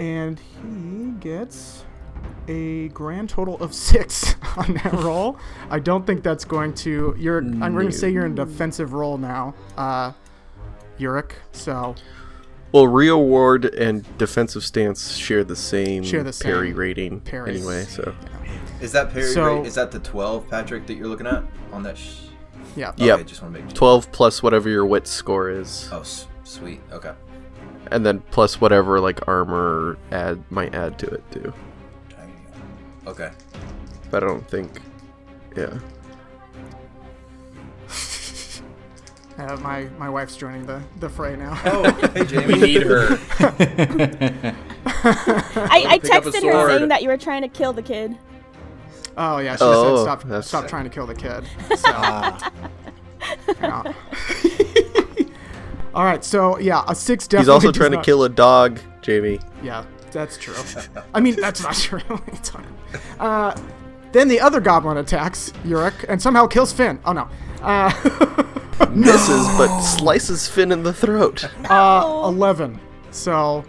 and 0.00 0.40
he 0.40 1.12
gets 1.20 1.84
a 2.48 2.88
grand 2.88 3.28
total 3.28 3.62
of 3.62 3.72
six 3.92 4.34
on 4.56 4.74
that 4.74 4.92
roll. 4.94 5.38
I 5.70 5.78
don't 5.78 6.04
think 6.04 6.24
that's 6.24 6.44
going 6.44 6.74
to. 6.82 7.14
You're. 7.16 7.38
I'm 7.38 7.74
going 7.74 7.86
to 7.86 7.92
say 7.92 8.10
you're 8.10 8.26
in 8.26 8.34
defensive 8.34 8.92
role 8.92 9.18
now, 9.18 9.54
uh, 9.76 10.10
Yurik. 10.98 11.30
So 11.52 11.94
well, 12.72 12.86
rearward 12.86 13.64
and 13.66 14.04
defensive 14.18 14.64
stance 14.64 15.16
share 15.16 15.44
the 15.44 15.56
same, 15.56 16.02
Share 16.04 16.22
the 16.22 16.38
parry 16.42 16.72
rating 16.72 17.20
parries. 17.20 17.58
anyway. 17.58 17.84
So 17.84 18.14
Is 18.80 18.92
that 18.92 19.10
parry 19.12 19.24
So- 19.32 19.58
rate? 19.58 19.66
Is 19.66 19.74
that 19.74 19.90
the 19.90 19.98
12, 19.98 20.48
Patrick, 20.48 20.86
that 20.86 20.94
you're 20.94 21.08
looking 21.08 21.26
at 21.26 21.42
on 21.72 21.82
that? 21.82 21.96
Sh- 21.98 22.26
yeah. 22.76 22.90
okay, 22.90 23.06
Yep. 23.06 23.26
just 23.26 23.42
want 23.42 23.54
to 23.54 23.60
make 23.60 23.70
sure. 23.70 23.76
twelve 23.76 24.12
plus 24.12 24.42
whatever 24.42 24.68
your 24.68 24.86
wit 24.86 25.06
score 25.08 25.50
is, 25.50 25.88
Oh, 25.92 26.00
s- 26.00 26.26
sweet. 26.44 26.80
Okay. 26.92 27.12
and 27.90 28.04
then 28.06 28.20
plus 28.30 28.60
whatever 28.60 29.00
like 29.00 29.26
armor 29.26 29.96
add 30.12 30.42
might 30.50 30.74
add 30.74 30.98
to 31.00 31.06
it 31.06 31.24
too. 31.32 31.52
Okay. 33.06 33.30
But 34.10 34.22
I 34.22 34.26
don't 34.26 34.46
think. 34.48 34.80
Yeah. 35.56 35.78
Uh, 39.38 39.56
my 39.62 39.84
my 39.98 40.08
wife's 40.10 40.36
joining 40.36 40.66
the 40.66 40.82
the 40.98 41.08
fray 41.08 41.36
now. 41.36 41.58
Oh, 41.64 41.90
hey 42.12 42.22
We 42.22 42.26
Jamie. 42.26 42.54
need 42.60 42.82
her. 42.82 43.06
I, 44.86 45.84
I 45.88 45.98
Pick 46.00 46.12
up 46.12 46.26
a 46.26 46.30
texted 46.30 46.42
her 46.52 46.68
saying 46.68 46.88
that 46.88 47.02
you 47.02 47.08
were 47.08 47.16
trying 47.16 47.42
to 47.42 47.48
kill 47.48 47.72
the 47.72 47.82
kid. 47.82 48.18
Oh 49.16 49.38
yeah, 49.38 49.54
she 49.56 49.62
Oh, 49.64 49.96
said 49.96 50.02
stop 50.02 50.22
that's- 50.24 50.46
stop 50.48 50.66
trying 50.68 50.84
to 50.84 50.90
kill 50.90 51.06
the 51.06 51.14
kid. 51.14 51.44
So, 51.76 51.88
Ah. 51.92 52.52
All 55.94 56.04
right, 56.04 56.22
so 56.24 56.58
yeah, 56.58 56.84
a 56.86 56.94
six 56.94 57.26
definitely. 57.26 57.42
He's 57.44 57.48
also 57.48 57.68
does 57.68 57.76
trying 57.76 57.92
to 57.92 58.02
kill 58.02 58.22
a 58.24 58.28
dog, 58.28 58.78
Jamie. 59.02 59.40
Yeah, 59.62 59.84
that's 60.12 60.36
true. 60.36 60.54
I 61.14 61.20
mean, 61.20 61.36
that's 61.40 61.62
not 61.62 61.74
true. 61.74 61.98
What 62.00 62.20
are 62.28 62.32
you 62.32 62.38
talking 62.42 62.66
about? 63.16 63.56
uh, 63.58 63.60
then 64.12 64.28
the 64.28 64.40
other 64.40 64.60
goblin 64.60 64.96
attacks 64.98 65.50
Yurik 65.64 66.04
and 66.08 66.20
somehow 66.22 66.46
kills 66.46 66.72
Finn. 66.72 67.00
Oh 67.04 67.12
no. 67.12 67.28
Uh, 67.62 67.90
Misses, 68.90 69.46
but 69.56 69.80
slices 69.80 70.48
Finn 70.48 70.72
in 70.72 70.82
the 70.82 70.92
throat. 70.92 71.44
uh, 71.70 72.22
11. 72.26 72.78
So 73.10 73.64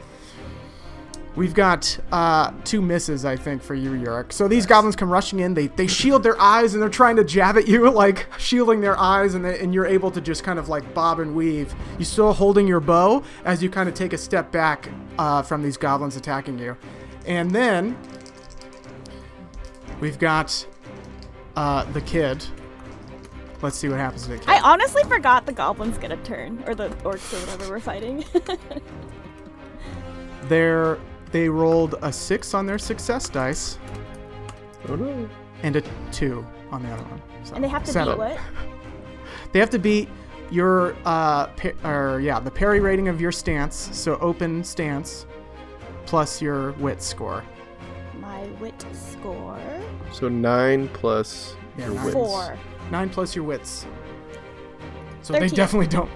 we've 1.35 1.53
got 1.53 1.97
uh, 2.11 2.51
two 2.63 2.81
misses, 2.81 3.25
I 3.25 3.35
think, 3.35 3.61
for 3.63 3.73
you, 3.73 3.91
Yurik. 3.91 4.31
So 4.31 4.47
these 4.47 4.65
goblins 4.65 4.95
come 4.95 5.09
rushing 5.09 5.39
in. 5.39 5.53
They, 5.53 5.67
they 5.67 5.87
shield 5.87 6.21
their 6.23 6.39
eyes 6.39 6.73
and 6.73 6.81
they're 6.81 6.89
trying 6.89 7.15
to 7.15 7.23
jab 7.23 7.57
at 7.57 7.67
you, 7.67 7.89
like 7.91 8.27
shielding 8.37 8.81
their 8.81 8.99
eyes, 8.99 9.33
and, 9.33 9.43
they, 9.45 9.59
and 9.59 9.73
you're 9.73 9.85
able 9.85 10.11
to 10.11 10.21
just 10.21 10.43
kind 10.43 10.59
of 10.59 10.69
like 10.69 10.93
bob 10.93 11.19
and 11.19 11.33
weave. 11.35 11.73
You 11.97 12.05
still 12.05 12.33
holding 12.33 12.67
your 12.67 12.79
bow 12.81 13.23
as 13.45 13.63
you 13.63 13.69
kind 13.69 13.87
of 13.89 13.95
take 13.95 14.13
a 14.13 14.17
step 14.17 14.51
back 14.51 14.89
uh, 15.17 15.41
from 15.41 15.63
these 15.63 15.77
goblins 15.77 16.15
attacking 16.15 16.59
you. 16.59 16.77
And 17.25 17.51
then 17.51 17.97
we've 19.99 20.19
got 20.19 20.65
uh, 21.55 21.83
the 21.91 22.01
kid. 22.01 22.45
Let's 23.61 23.77
see 23.77 23.89
what 23.89 23.97
happens 23.99 24.23
to 24.23 24.29
the 24.29 24.37
kid. 24.37 24.47
I 24.49 24.59
honestly 24.61 25.03
forgot 25.03 25.45
the 25.45 25.51
goblins 25.51 25.97
get 25.97 26.11
a 26.11 26.17
turn, 26.17 26.63
or 26.65 26.73
the 26.75 26.89
orcs 27.03 27.33
or 27.33 27.39
whatever 27.45 27.69
we're 27.73 27.79
fighting. 27.79 28.23
They're, 30.43 30.97
they 31.31 31.49
rolled 31.49 31.95
a 32.01 32.11
six 32.11 32.53
on 32.53 32.65
their 32.65 32.79
success 32.79 33.29
dice 33.29 33.77
Oh 34.87 34.95
no. 34.95 35.29
and 35.63 35.75
a 35.75 35.83
two 36.11 36.45
on 36.71 36.81
the 36.83 36.89
other 36.89 37.03
one. 37.03 37.21
So 37.43 37.55
and 37.55 37.63
they 37.63 37.67
have 37.67 37.83
to 37.83 37.91
seven. 37.91 38.13
beat 38.13 38.19
what? 38.19 38.39
They 39.51 39.59
have 39.59 39.69
to 39.71 39.79
beat 39.79 40.09
your 40.51 40.95
uh, 41.05 41.47
pa- 41.47 41.87
or 41.87 42.19
yeah, 42.19 42.39
the 42.39 42.51
parry 42.51 42.79
rating 42.79 43.07
of 43.07 43.19
your 43.19 43.31
stance, 43.31 43.89
so 43.91 44.15
open 44.19 44.63
stance, 44.63 45.25
plus 46.05 46.39
your 46.41 46.71
wit 46.73 47.01
score. 47.01 47.43
My 48.19 48.43
wit 48.59 48.85
score. 48.93 49.59
So 50.13 50.29
nine 50.29 50.87
plus 50.89 51.55
Yeah, 51.77 51.85
your 51.87 51.95
nine. 51.95 52.05
wits. 52.05 52.13
Four. 52.15 52.57
Nine 52.91 53.09
plus 53.09 53.35
your 53.35 53.45
wits. 53.45 53.85
So 55.21 55.33
they 55.33 55.47
definitely 55.47 55.87
don't. 55.87 56.09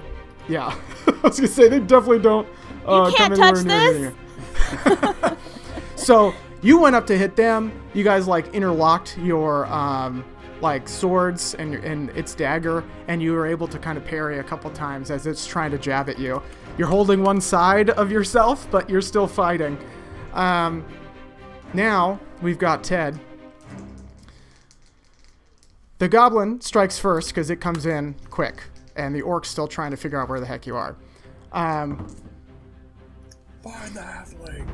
Yeah, 0.47 0.75
I 1.07 1.11
was 1.23 1.37
gonna 1.37 1.47
say 1.47 1.69
they 1.69 1.79
definitely 1.79 2.19
don't. 2.19 2.47
Uh, 2.85 3.07
You 3.09 3.15
can't 3.15 3.35
come 3.35 3.65
touch 3.65 3.95
you. 3.95 5.37
so 5.95 6.33
you 6.61 6.79
went 6.79 6.95
up 6.95 7.05
to 7.07 7.17
hit 7.17 7.35
them. 7.35 7.71
You 7.93 8.03
guys 8.03 8.27
like 8.27 8.53
interlocked 8.53 9.17
your 9.19 9.65
um, 9.67 10.25
like 10.61 10.89
swords 10.89 11.53
and 11.55 11.75
and 11.75 12.09
its 12.11 12.33
dagger, 12.35 12.83
and 13.07 13.21
you 13.21 13.33
were 13.33 13.45
able 13.45 13.67
to 13.67 13.77
kind 13.79 13.97
of 13.97 14.03
parry 14.05 14.39
a 14.39 14.43
couple 14.43 14.69
times 14.71 15.11
as 15.11 15.27
it's 15.27 15.45
trying 15.45 15.71
to 15.71 15.77
jab 15.77 16.09
at 16.09 16.19
you. 16.19 16.41
You're 16.77 16.87
holding 16.87 17.21
one 17.21 17.39
side 17.39 17.91
of 17.91 18.11
yourself, 18.11 18.67
but 18.71 18.89
you're 18.89 19.01
still 19.01 19.27
fighting. 19.27 19.77
Um, 20.33 20.83
now 21.73 22.19
we've 22.41 22.57
got 22.57 22.83
Ted. 22.83 23.19
The 25.99 26.07
goblin 26.09 26.59
strikes 26.61 26.97
first 26.99 27.29
because 27.29 27.49
it 27.49 27.57
comes 27.61 27.85
in 27.85 28.15
quick, 28.29 28.63
and 28.95 29.15
the 29.15 29.21
orc's 29.21 29.49
still 29.49 29.67
trying 29.67 29.91
to 29.91 29.97
figure 29.97 30.19
out 30.21 30.27
where 30.29 30.39
the 30.39 30.45
heck 30.45 30.65
you 30.67 30.75
are. 30.75 30.95
Um, 31.51 32.07
Find 33.63 33.93
the 33.93 34.01
halfling. 34.01 34.67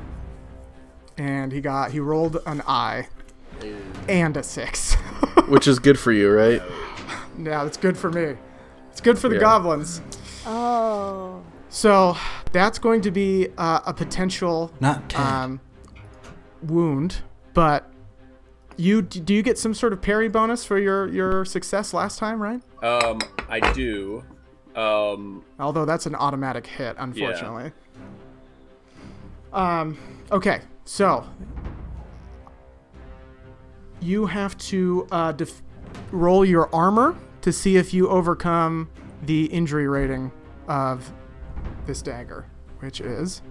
and 1.18 1.52
he 1.52 1.62
got 1.62 1.92
he 1.92 2.00
rolled 2.00 2.38
an 2.48 2.62
eye 2.68 3.08
and 4.08 4.36
a 4.38 4.44
six. 4.44 4.94
Which 5.48 5.68
is 5.68 5.78
good 5.80 6.00
for 6.00 6.12
you, 6.12 6.32
right? 6.32 6.62
yeah, 7.38 7.64
that's 7.64 7.78
good 7.78 7.98
for 7.98 8.10
me. 8.12 8.36
It's 8.92 9.02
good 9.02 9.20
for 9.20 9.30
the 9.30 9.36
Yeah. 9.36 9.42
goblins. 9.42 10.02
Oh. 10.46 11.44
So 11.70 12.18
that's 12.52 12.80
going 12.80 13.02
to 13.02 13.12
be 13.12 13.50
uh, 13.58 13.82
a 13.86 13.94
potential 13.94 14.72
Not 14.80 15.16
um, 15.16 15.60
wound, 16.64 17.18
but 17.54 17.92
you 18.80 19.02
do 19.02 19.34
you 19.34 19.44
get 19.44 19.58
some 19.58 19.74
sort 19.74 19.92
of 19.92 20.02
parry 20.02 20.30
bonus 20.30 20.64
for 20.66 20.80
your 20.80 21.08
your 21.10 21.44
success 21.46 21.94
last 21.94 22.18
time, 22.18 22.42
right? 22.42 22.62
Um, 22.84 23.20
I 23.50 23.60
do. 23.74 24.24
Um, 24.76 25.44
Although 25.60 25.86
that's 25.86 26.06
an 26.06 26.16
automatic 26.16 26.66
hit, 26.66 26.96
unfortunately. 26.98 27.72
Yeah. 29.54 29.82
Um, 29.82 29.98
okay, 30.32 30.62
so 30.86 31.28
you 34.00 34.28
have 34.28 34.58
to 34.58 35.08
uh, 35.12 35.32
def- 35.34 35.62
roll 36.12 36.46
your 36.46 36.74
armor 36.74 37.18
to 37.42 37.52
see 37.52 37.76
if 37.76 37.94
you 37.94 38.08
overcome 38.08 38.90
the 39.24 39.46
injury 39.46 39.88
rating 39.88 40.32
of 40.68 41.12
this 41.86 42.02
dagger, 42.02 42.46
which 42.80 43.02
is. 43.02 43.42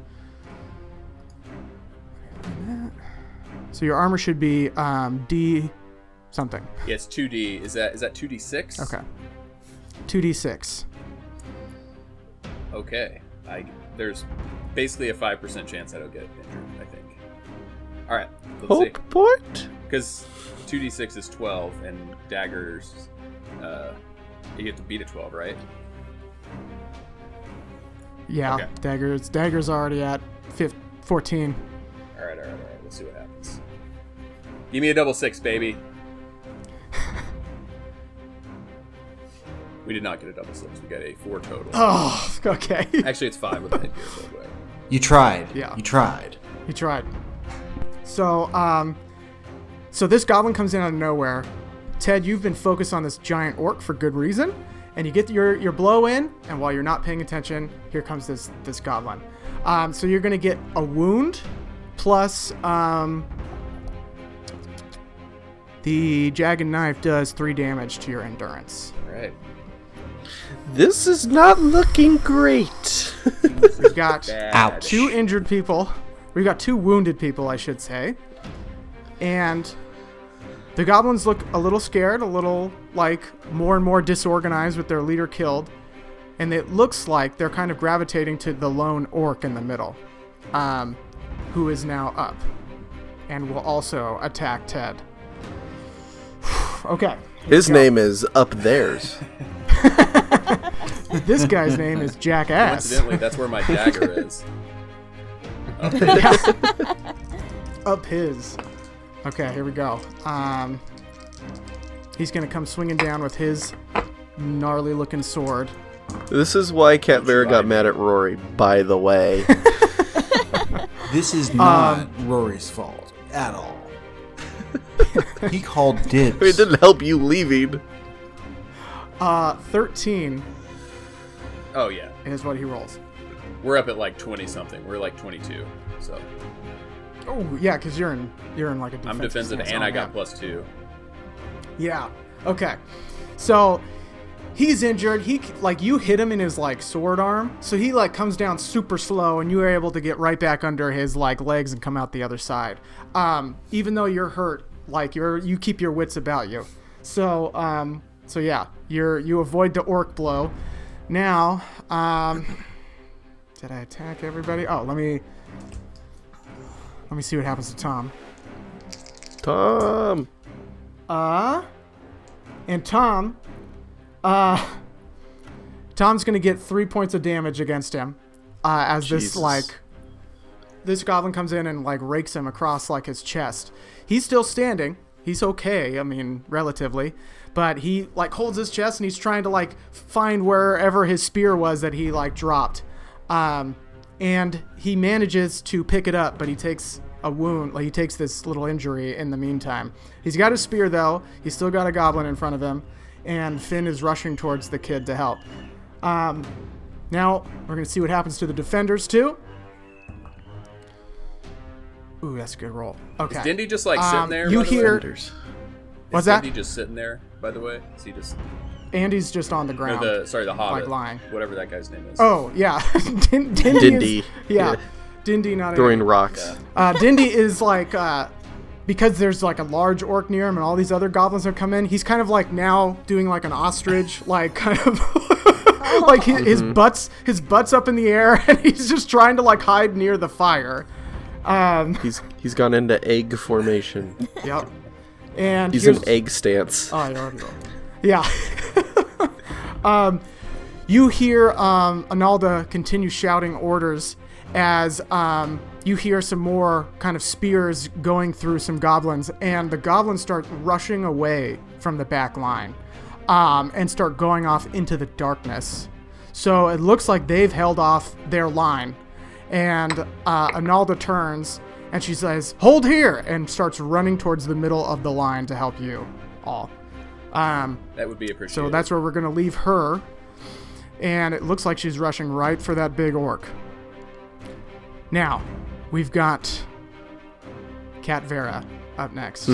So 3.78 3.84
your 3.84 3.94
armor 3.94 4.18
should 4.18 4.40
be 4.40 4.70
um, 4.70 5.24
D 5.28 5.70
something. 6.32 6.66
yeah, 6.84 6.96
it's 6.96 7.06
two 7.06 7.28
D. 7.28 7.58
Is 7.58 7.74
that 7.74 7.94
is 7.94 8.00
that 8.00 8.12
two 8.12 8.26
D 8.26 8.36
six? 8.36 8.80
Okay. 8.80 9.04
2d6. 10.08 10.84
Okay. 12.74 13.20
I 13.48 13.64
there's 13.96 14.24
basically 14.74 15.10
a 15.10 15.14
five 15.14 15.40
percent 15.40 15.68
chance 15.68 15.94
I 15.94 16.00
don't 16.00 16.12
get 16.12 16.22
injured. 16.24 16.64
I 16.80 16.84
think. 16.86 17.04
All 18.10 18.16
right. 18.16 18.28
Let's 18.62 18.80
see. 18.80 18.90
Hope 18.98 19.10
point. 19.10 19.68
Because 19.84 20.26
two 20.66 20.80
D 20.80 20.90
six 20.90 21.16
is 21.16 21.28
twelve, 21.28 21.72
and 21.84 22.16
daggers, 22.28 23.10
uh, 23.62 23.92
you 24.56 24.64
get 24.64 24.76
to 24.76 24.82
beat 24.82 25.02
a 25.02 25.04
twelve, 25.04 25.32
right? 25.32 25.56
Yeah, 28.28 28.56
Okay. 28.56 28.66
daggers. 28.80 29.28
Daggers 29.28 29.68
already 29.70 30.02
at 30.02 30.20
fif- 30.50 30.74
14. 31.02 31.54
All 32.18 32.24
right, 32.26 32.32
all 32.32 32.44
right, 32.44 32.44
all 32.44 32.50
right. 32.58 32.82
Let's 32.82 32.96
see 32.98 33.04
what 33.04 33.14
happens. 33.14 33.60
Give 34.72 34.82
me 34.82 34.90
a 34.90 34.94
double 34.94 35.14
six, 35.14 35.40
baby. 35.40 35.76
we 39.86 39.94
did 39.94 40.02
not 40.02 40.20
get 40.20 40.28
a 40.28 40.32
double 40.32 40.52
six. 40.52 40.70
We 40.82 40.88
got 40.88 41.00
a 41.02 41.14
four 41.14 41.40
total. 41.40 41.70
Oh, 41.72 42.38
okay. 42.44 42.86
Actually, 43.04 43.28
it's 43.28 43.36
five 43.36 43.62
with 43.62 43.72
the 43.72 43.78
headgear, 43.78 43.94
by 43.94 44.28
the 44.28 44.36
way. 44.38 44.46
you 44.90 44.98
tried. 44.98 45.54
Yeah. 45.56 45.74
You 45.76 45.82
tried. 45.82 46.36
he 46.66 46.72
tried. 46.72 47.04
So, 48.04 48.52
um, 48.54 48.96
so 49.90 50.06
this 50.06 50.24
goblin 50.24 50.52
comes 50.54 50.74
in 50.74 50.82
out 50.82 50.88
of 50.88 50.94
nowhere. 50.94 51.44
Ted, 51.98 52.24
you've 52.24 52.42
been 52.42 52.54
focused 52.54 52.92
on 52.92 53.02
this 53.02 53.18
giant 53.18 53.58
orc 53.58 53.80
for 53.80 53.94
good 53.94 54.14
reason, 54.14 54.54
and 54.96 55.06
you 55.06 55.12
get 55.12 55.30
your 55.30 55.56
your 55.56 55.72
blow 55.72 56.06
in, 56.06 56.30
and 56.48 56.60
while 56.60 56.72
you're 56.72 56.82
not 56.82 57.02
paying 57.02 57.20
attention, 57.22 57.70
here 57.90 58.02
comes 58.02 58.26
this 58.26 58.50
this 58.64 58.80
goblin. 58.80 59.20
Um, 59.64 59.92
so 59.92 60.06
you're 60.06 60.20
gonna 60.20 60.36
get 60.38 60.58
a 60.76 60.84
wound, 60.84 61.40
plus 61.96 62.52
um, 62.62 63.26
the 65.88 66.30
jagged 66.32 66.66
knife 66.66 67.00
does 67.00 67.32
three 67.32 67.54
damage 67.54 67.98
to 68.00 68.10
your 68.10 68.20
endurance. 68.20 68.92
All 69.06 69.14
right. 69.14 69.32
This 70.72 71.06
is 71.06 71.26
not 71.26 71.60
looking 71.60 72.18
great. 72.18 73.14
We've 73.42 73.94
got 73.94 74.26
Bad. 74.26 74.54
Ouch. 74.54 74.86
two 74.86 75.08
injured 75.10 75.46
people. 75.46 75.90
We've 76.34 76.44
got 76.44 76.60
two 76.60 76.76
wounded 76.76 77.18
people, 77.18 77.48
I 77.48 77.56
should 77.56 77.80
say. 77.80 78.16
And 79.22 79.74
the 80.74 80.84
goblins 80.84 81.26
look 81.26 81.40
a 81.54 81.58
little 81.58 81.80
scared, 81.80 82.20
a 82.20 82.26
little 82.26 82.70
like 82.92 83.22
more 83.50 83.74
and 83.76 83.84
more 83.84 84.02
disorganized 84.02 84.76
with 84.76 84.88
their 84.88 85.00
leader 85.00 85.26
killed. 85.26 85.70
And 86.38 86.52
it 86.52 86.70
looks 86.70 87.08
like 87.08 87.38
they're 87.38 87.48
kind 87.48 87.70
of 87.70 87.78
gravitating 87.78 88.36
to 88.38 88.52
the 88.52 88.68
lone 88.68 89.08
orc 89.10 89.42
in 89.42 89.54
the 89.54 89.62
middle, 89.62 89.96
um, 90.52 90.98
who 91.54 91.70
is 91.70 91.86
now 91.86 92.12
up 92.14 92.36
and 93.30 93.48
will 93.48 93.60
also 93.60 94.18
attack 94.20 94.66
Ted. 94.66 95.00
Okay. 96.86 97.16
His 97.44 97.70
name 97.70 97.96
is 97.98 98.26
Up 98.34 98.50
Theirs. 98.50 99.18
This 101.24 101.46
guy's 101.46 101.78
name 101.78 102.02
is 102.02 102.16
Jackass. 102.16 102.84
Incidentally, 102.84 103.16
that's 103.16 103.38
where 103.38 103.48
my 103.48 103.62
dagger 103.62 104.12
is. 104.12 104.44
up 107.86 108.04
his. 108.04 108.58
Okay, 109.24 109.50
here 109.54 109.64
we 109.64 109.72
go. 109.72 110.00
Um, 110.26 110.78
he's 112.18 112.30
gonna 112.30 112.46
come 112.46 112.66
swinging 112.66 112.98
down 112.98 113.22
with 113.22 113.34
his 113.34 113.72
gnarly 114.36 114.92
looking 114.92 115.22
sword. 115.22 115.70
This 116.28 116.54
is 116.54 116.74
why 116.74 116.98
Cat 116.98 117.22
Vera 117.22 117.48
got 117.48 117.64
mad 117.66 117.86
at 117.86 117.96
Rory, 117.96 118.36
by 118.36 118.82
the 118.82 118.98
way. 118.98 119.46
This 121.10 121.32
is 121.32 121.54
not 121.54 122.00
Um, 122.00 122.28
Rory's 122.28 122.68
fault 122.68 123.14
at 123.32 123.54
all. 123.54 123.77
he 125.50 125.60
called 125.60 126.00
dibs. 126.08 126.36
it 126.40 126.56
didn't 126.56 126.80
help 126.80 127.02
you 127.02 127.16
leaving. 127.22 127.80
Uh, 129.20 129.54
13 129.56 130.42
Oh 131.74 131.88
yeah, 131.88 132.10
is 132.24 132.44
what 132.44 132.56
he 132.56 132.64
rolls. 132.64 132.98
we're 133.62 133.76
up 133.76 133.88
at 133.88 133.98
like 133.98 134.16
twenty 134.16 134.46
something. 134.46 134.84
We're 134.86 134.98
like 134.98 135.16
twenty-two. 135.16 135.66
So 136.00 136.20
Oh 137.26 137.46
yeah, 137.60 137.76
because 137.76 137.98
you're 137.98 138.12
in 138.14 138.32
you're 138.56 138.70
in 138.70 138.80
like 138.80 138.92
a 138.94 138.96
I'm 138.96 139.18
defensive 139.18 139.32
defensive, 139.32 139.56
stance. 139.58 139.70
and 139.72 139.82
Oh, 139.82 139.86
I 139.86 139.90
got 139.90 140.08
yeah. 140.08 140.12
plus 140.12 140.38
two. 140.38 140.64
Yeah. 141.78 142.08
Okay. 142.46 142.76
So 143.36 143.80
he's 144.54 144.82
injured. 144.82 145.22
He 145.22 145.40
like 145.60 145.82
you 145.82 145.98
hit 145.98 146.18
him 146.18 146.32
in 146.32 146.38
his 146.38 146.56
like 146.58 146.80
sword 146.80 147.20
arm, 147.20 147.56
so 147.60 147.76
he 147.76 147.92
like 147.92 148.14
comes 148.14 148.36
down 148.36 148.58
super 148.58 148.96
slow, 148.98 149.40
and 149.40 149.50
you 149.50 149.60
are 149.60 149.68
able 149.68 149.90
to 149.90 150.00
get 150.00 150.18
right 150.18 150.38
back 150.40 150.64
under 150.64 150.90
his 150.90 151.14
like 151.16 151.40
legs 151.40 151.72
and 151.72 151.82
come 151.82 151.96
out 151.96 152.12
the 152.12 152.22
other 152.22 152.38
side. 152.38 152.80
Um, 153.14 153.56
even 153.72 153.94
though 153.94 154.06
you're 154.06 154.30
hurt, 154.30 154.67
like 154.88 155.14
you're 155.14 155.38
you 155.38 155.58
keep 155.58 155.80
your 155.80 155.92
wits 155.92 156.16
about 156.16 156.48
you. 156.48 156.66
So 157.02 157.54
um, 157.54 158.02
so 158.26 158.40
yeah, 158.40 158.66
you're 158.88 159.18
you 159.18 159.40
avoid 159.40 159.74
the 159.74 159.80
orc 159.82 160.14
blow. 160.14 160.50
Now, 161.08 161.62
um, 161.88 162.44
did 163.60 163.70
I 163.70 163.80
attack 163.80 164.22
everybody? 164.22 164.66
Oh, 164.66 164.82
let 164.82 164.96
me 164.96 165.20
let 167.10 167.16
me 167.16 167.22
see 167.22 167.36
what 167.36 167.46
happens 167.46 167.70
to 167.70 167.76
Tom. 167.76 168.12
Tom. 169.42 170.28
Uh, 171.08 171.62
and 172.66 172.84
Tom, 172.84 173.38
uh, 174.22 174.62
Tom's 175.96 176.24
gonna 176.24 176.38
get 176.38 176.58
three 176.58 176.84
points 176.84 177.14
of 177.14 177.22
damage 177.22 177.60
against 177.60 177.94
him, 177.94 178.14
uh, 178.62 178.84
as 178.86 179.06
Jesus. 179.06 179.32
this 179.32 179.36
like, 179.40 179.78
this 180.84 181.02
goblin 181.02 181.32
comes 181.32 181.54
in 181.54 181.66
and 181.66 181.82
like 181.82 182.00
rakes 182.02 182.36
him 182.36 182.46
across 182.46 182.90
like 182.90 183.06
his 183.06 183.22
chest. 183.22 183.72
He's 184.08 184.24
still 184.24 184.42
standing. 184.42 184.96
He's 185.22 185.42
okay. 185.42 185.98
I 185.98 186.02
mean, 186.02 186.42
relatively, 186.48 187.12
but 187.52 187.80
he 187.80 188.08
like 188.14 188.32
holds 188.32 188.56
his 188.56 188.70
chest 188.70 188.98
and 189.00 189.04
he's 189.04 189.18
trying 189.18 189.42
to 189.42 189.50
like 189.50 189.76
find 189.92 190.46
wherever 190.46 191.04
his 191.04 191.22
spear 191.22 191.54
was 191.54 191.82
that 191.82 191.92
he 191.92 192.10
like 192.10 192.34
dropped. 192.34 192.82
Um, 193.28 193.76
and 194.18 194.62
he 194.78 194.96
manages 194.96 195.60
to 195.62 195.84
pick 195.84 196.08
it 196.08 196.14
up, 196.14 196.38
but 196.38 196.48
he 196.48 196.56
takes 196.56 197.02
a 197.22 197.30
wound. 197.30 197.74
Like 197.74 197.84
he 197.84 197.90
takes 197.90 198.16
this 198.16 198.46
little 198.46 198.64
injury 198.64 199.14
in 199.14 199.30
the 199.30 199.36
meantime. 199.36 199.92
He's 200.24 200.38
got 200.38 200.52
his 200.52 200.62
spear 200.62 200.88
though. 200.88 201.22
He's 201.44 201.54
still 201.54 201.70
got 201.70 201.86
a 201.86 201.92
goblin 201.92 202.24
in 202.24 202.34
front 202.34 202.54
of 202.54 202.62
him, 202.62 202.82
and 203.26 203.60
Finn 203.60 203.86
is 203.86 204.02
rushing 204.02 204.38
towards 204.38 204.70
the 204.70 204.78
kid 204.78 205.04
to 205.04 205.14
help. 205.14 205.38
Um, 206.02 206.46
now 207.10 207.44
we're 207.66 207.74
gonna 207.74 207.84
see 207.84 208.00
what 208.00 208.08
happens 208.08 208.38
to 208.38 208.46
the 208.46 208.54
defenders 208.54 209.06
too. 209.06 209.36
Ooh, 212.24 212.36
that's 212.36 212.54
a 212.54 212.58
good 212.58 212.70
roll. 212.72 212.96
Okay. 213.20 213.38
Is 213.38 213.44
Dindy 213.44 213.66
just 213.66 213.86
like 213.86 214.02
sitting 214.02 214.18
Um, 214.20 214.30
there? 214.30 214.48
you 214.50 214.58
by 214.58 214.64
the 214.64 214.70
way? 214.70 214.76
hear- 214.76 215.16
What's 216.10 216.22
Is 216.22 216.26
that? 216.26 216.42
Dindy 216.42 216.56
just 216.56 216.74
sitting 216.74 216.94
there? 216.94 217.20
By 217.40 217.50
the 217.50 217.60
way, 217.60 217.80
is 217.96 218.02
he 218.04 218.12
just 218.12 218.34
Andy's 218.92 219.30
just 219.30 219.52
on 219.52 219.66
the 219.66 219.74
ground. 219.74 220.02
the 220.02 220.24
sorry 220.26 220.44
the 220.46 220.54
Hobbit, 220.54 220.88
lying. 220.88 221.20
whatever 221.30 221.54
that 221.56 221.70
guy's 221.70 221.90
name 221.90 222.06
is. 222.12 222.18
Oh 222.18 222.50
yeah, 222.54 222.80
Din- 223.30 223.52
Dindy. 223.54 223.80
Dindy. 223.80 224.18
Is, 224.20 224.24
yeah, 224.48 224.70
Yeah. 224.72 224.76
Dindy 225.24 225.54
not 225.54 225.76
Throwing 225.76 226.00
in. 226.00 226.06
rocks. 226.06 226.56
Uh, 226.74 226.94
Dindy 226.94 227.24
is 227.30 227.60
like 227.60 227.94
uh, 227.94 228.28
because 228.86 229.18
there's 229.18 229.42
like 229.42 229.58
a 229.58 229.64
large 229.64 230.02
orc 230.02 230.30
near 230.30 230.48
him 230.48 230.56
and 230.56 230.64
all 230.64 230.74
these 230.74 230.90
other 230.90 231.10
goblins 231.10 231.44
have 231.44 231.54
come 231.54 231.74
in, 231.74 231.84
he's 231.84 232.02
kind 232.02 232.22
of 232.22 232.30
like 232.30 232.50
now 232.50 232.96
doing 233.06 233.28
like 233.28 233.44
an 233.44 233.52
ostrich, 233.52 234.22
like 234.26 234.54
kind 234.54 234.78
of 234.86 234.98
like 236.06 236.24
his, 236.24 236.38
his 236.46 236.62
butt's 236.62 237.10
his 237.26 237.40
butt's 237.42 237.74
up 237.74 237.86
in 237.88 237.94
the 237.96 238.08
air 238.08 238.42
and 238.48 238.58
he's 238.60 238.88
just 238.88 239.10
trying 239.10 239.36
to 239.36 239.42
like 239.42 239.60
hide 239.60 239.94
near 239.96 240.16
the 240.16 240.28
fire. 240.30 240.86
Um, 241.44 241.94
He's 241.96 242.22
he's 242.40 242.54
gone 242.54 242.74
into 242.74 243.02
egg 243.06 243.36
formation. 243.38 244.14
yep. 244.44 244.68
And 245.36 245.72
He's 245.72 245.86
in 245.86 246.06
egg 246.08 246.30
stance. 246.30 246.92
Oh, 246.92 247.08
you're 247.08 247.18
already 247.18 247.38
rolling. 247.38 247.56
Yeah. 248.02 248.28
um, 249.84 250.20
you 250.86 251.08
hear 251.08 251.52
um, 251.52 252.04
Analda 252.04 252.68
continue 252.70 253.08
shouting 253.08 253.54
orders 253.56 254.16
as 254.54 255.00
um, 255.10 255.60
you 255.84 255.96
hear 255.96 256.20
some 256.22 256.38
more 256.38 256.88
kind 256.98 257.16
of 257.16 257.22
spears 257.22 257.88
going 258.02 258.32
through 258.32 258.58
some 258.58 258.78
goblins, 258.78 259.30
and 259.40 259.70
the 259.70 259.76
goblins 259.76 260.20
start 260.22 260.46
rushing 260.62 261.04
away 261.04 261.58
from 261.78 261.98
the 261.98 262.04
back 262.04 262.36
line 262.36 262.74
um, 263.28 263.70
and 263.74 263.90
start 263.90 264.16
going 264.16 264.46
off 264.46 264.72
into 264.74 264.96
the 264.96 265.06
darkness. 265.06 265.88
So 266.32 266.68
it 266.68 266.80
looks 266.80 267.08
like 267.08 267.26
they've 267.26 267.52
held 267.52 267.78
off 267.78 268.14
their 268.30 268.48
line. 268.48 268.94
And 269.50 270.00
uh, 270.26 270.48
Analda 270.50 270.98
turns 270.98 271.60
and 271.92 272.02
she 272.02 272.14
says, 272.14 272.54
Hold 272.58 272.84
here! 272.84 273.24
and 273.26 273.48
starts 273.48 273.80
running 273.80 274.18
towards 274.18 274.46
the 274.46 274.54
middle 274.54 274.84
of 274.84 275.02
the 275.02 275.10
line 275.10 275.46
to 275.46 275.56
help 275.56 275.80
you 275.80 276.06
all. 276.44 276.68
Um, 277.32 277.78
That 277.96 278.08
would 278.08 278.18
be 278.18 278.30
appreciated. 278.30 278.54
so 278.66 278.70
that's 278.70 278.90
where 278.90 279.00
we're 279.00 279.10
going 279.10 279.24
to 279.24 279.30
leave 279.30 279.54
her. 279.54 280.02
And 281.00 281.32
it 281.32 281.42
looks 281.44 281.64
like 281.64 281.78
she's 281.78 281.98
rushing 281.98 282.28
right 282.28 282.60
for 282.60 282.74
that 282.74 282.96
big 282.96 283.14
orc. 283.14 283.46
Now, 285.10 285.40
we've 285.92 286.10
got 286.10 286.64
Cat 288.02 288.24
Vera 288.24 288.64
up 288.98 289.12
next. 289.14 289.48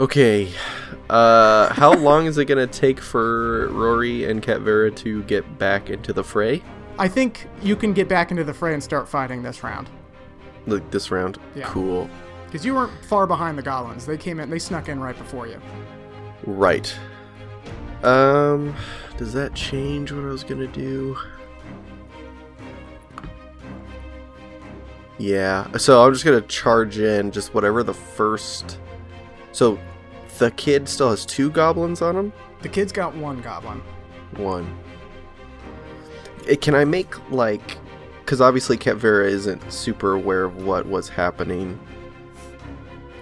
Okay. 0.00 0.50
Uh, 1.10 1.72
how 1.74 1.92
long 1.92 2.26
is 2.26 2.38
it 2.38 2.46
gonna 2.46 2.66
take 2.66 3.00
for 3.00 3.68
Rory 3.68 4.24
and 4.24 4.42
Cat 4.42 4.60
Vera 4.62 4.90
to 4.92 5.22
get 5.24 5.58
back 5.58 5.90
into 5.90 6.12
the 6.12 6.24
fray? 6.24 6.62
I 7.00 7.08
think 7.08 7.48
you 7.62 7.76
can 7.76 7.94
get 7.94 8.10
back 8.10 8.30
into 8.30 8.44
the 8.44 8.52
fray 8.52 8.74
and 8.74 8.84
start 8.84 9.08
fighting 9.08 9.42
this 9.42 9.64
round. 9.64 9.88
Like 10.66 10.90
this 10.90 11.10
round? 11.10 11.38
Yeah. 11.54 11.64
Cool. 11.64 12.10
Because 12.44 12.62
you 12.66 12.74
weren't 12.74 12.92
far 13.06 13.26
behind 13.26 13.56
the 13.56 13.62
goblins. 13.62 14.04
They 14.04 14.18
came 14.18 14.38
in, 14.38 14.50
they 14.50 14.58
snuck 14.58 14.90
in 14.90 15.00
right 15.00 15.16
before 15.16 15.46
you. 15.46 15.58
Right. 16.44 16.94
Um, 18.02 18.76
does 19.16 19.32
that 19.32 19.54
change 19.54 20.12
what 20.12 20.24
I 20.24 20.26
was 20.26 20.44
gonna 20.44 20.66
do? 20.66 21.16
Yeah. 25.16 25.74
So 25.78 26.04
I'm 26.04 26.12
just 26.12 26.26
gonna 26.26 26.42
charge 26.42 26.98
in 26.98 27.30
just 27.30 27.54
whatever 27.54 27.82
the 27.82 27.94
first. 27.94 28.78
So, 29.52 29.78
the 30.36 30.50
kid 30.50 30.86
still 30.86 31.08
has 31.08 31.24
two 31.24 31.50
goblins 31.50 32.02
on 32.02 32.14
him. 32.14 32.32
The 32.60 32.68
kid's 32.68 32.92
got 32.92 33.14
one 33.14 33.40
goblin. 33.40 33.80
One. 34.36 34.78
Can 36.56 36.74
I 36.74 36.84
make 36.84 37.30
like, 37.30 37.78
because 38.20 38.40
obviously 38.40 38.76
Cat 38.76 38.96
Vera 38.96 39.26
isn't 39.28 39.72
super 39.72 40.12
aware 40.14 40.44
of 40.44 40.64
what 40.64 40.86
was 40.86 41.08
happening, 41.08 41.78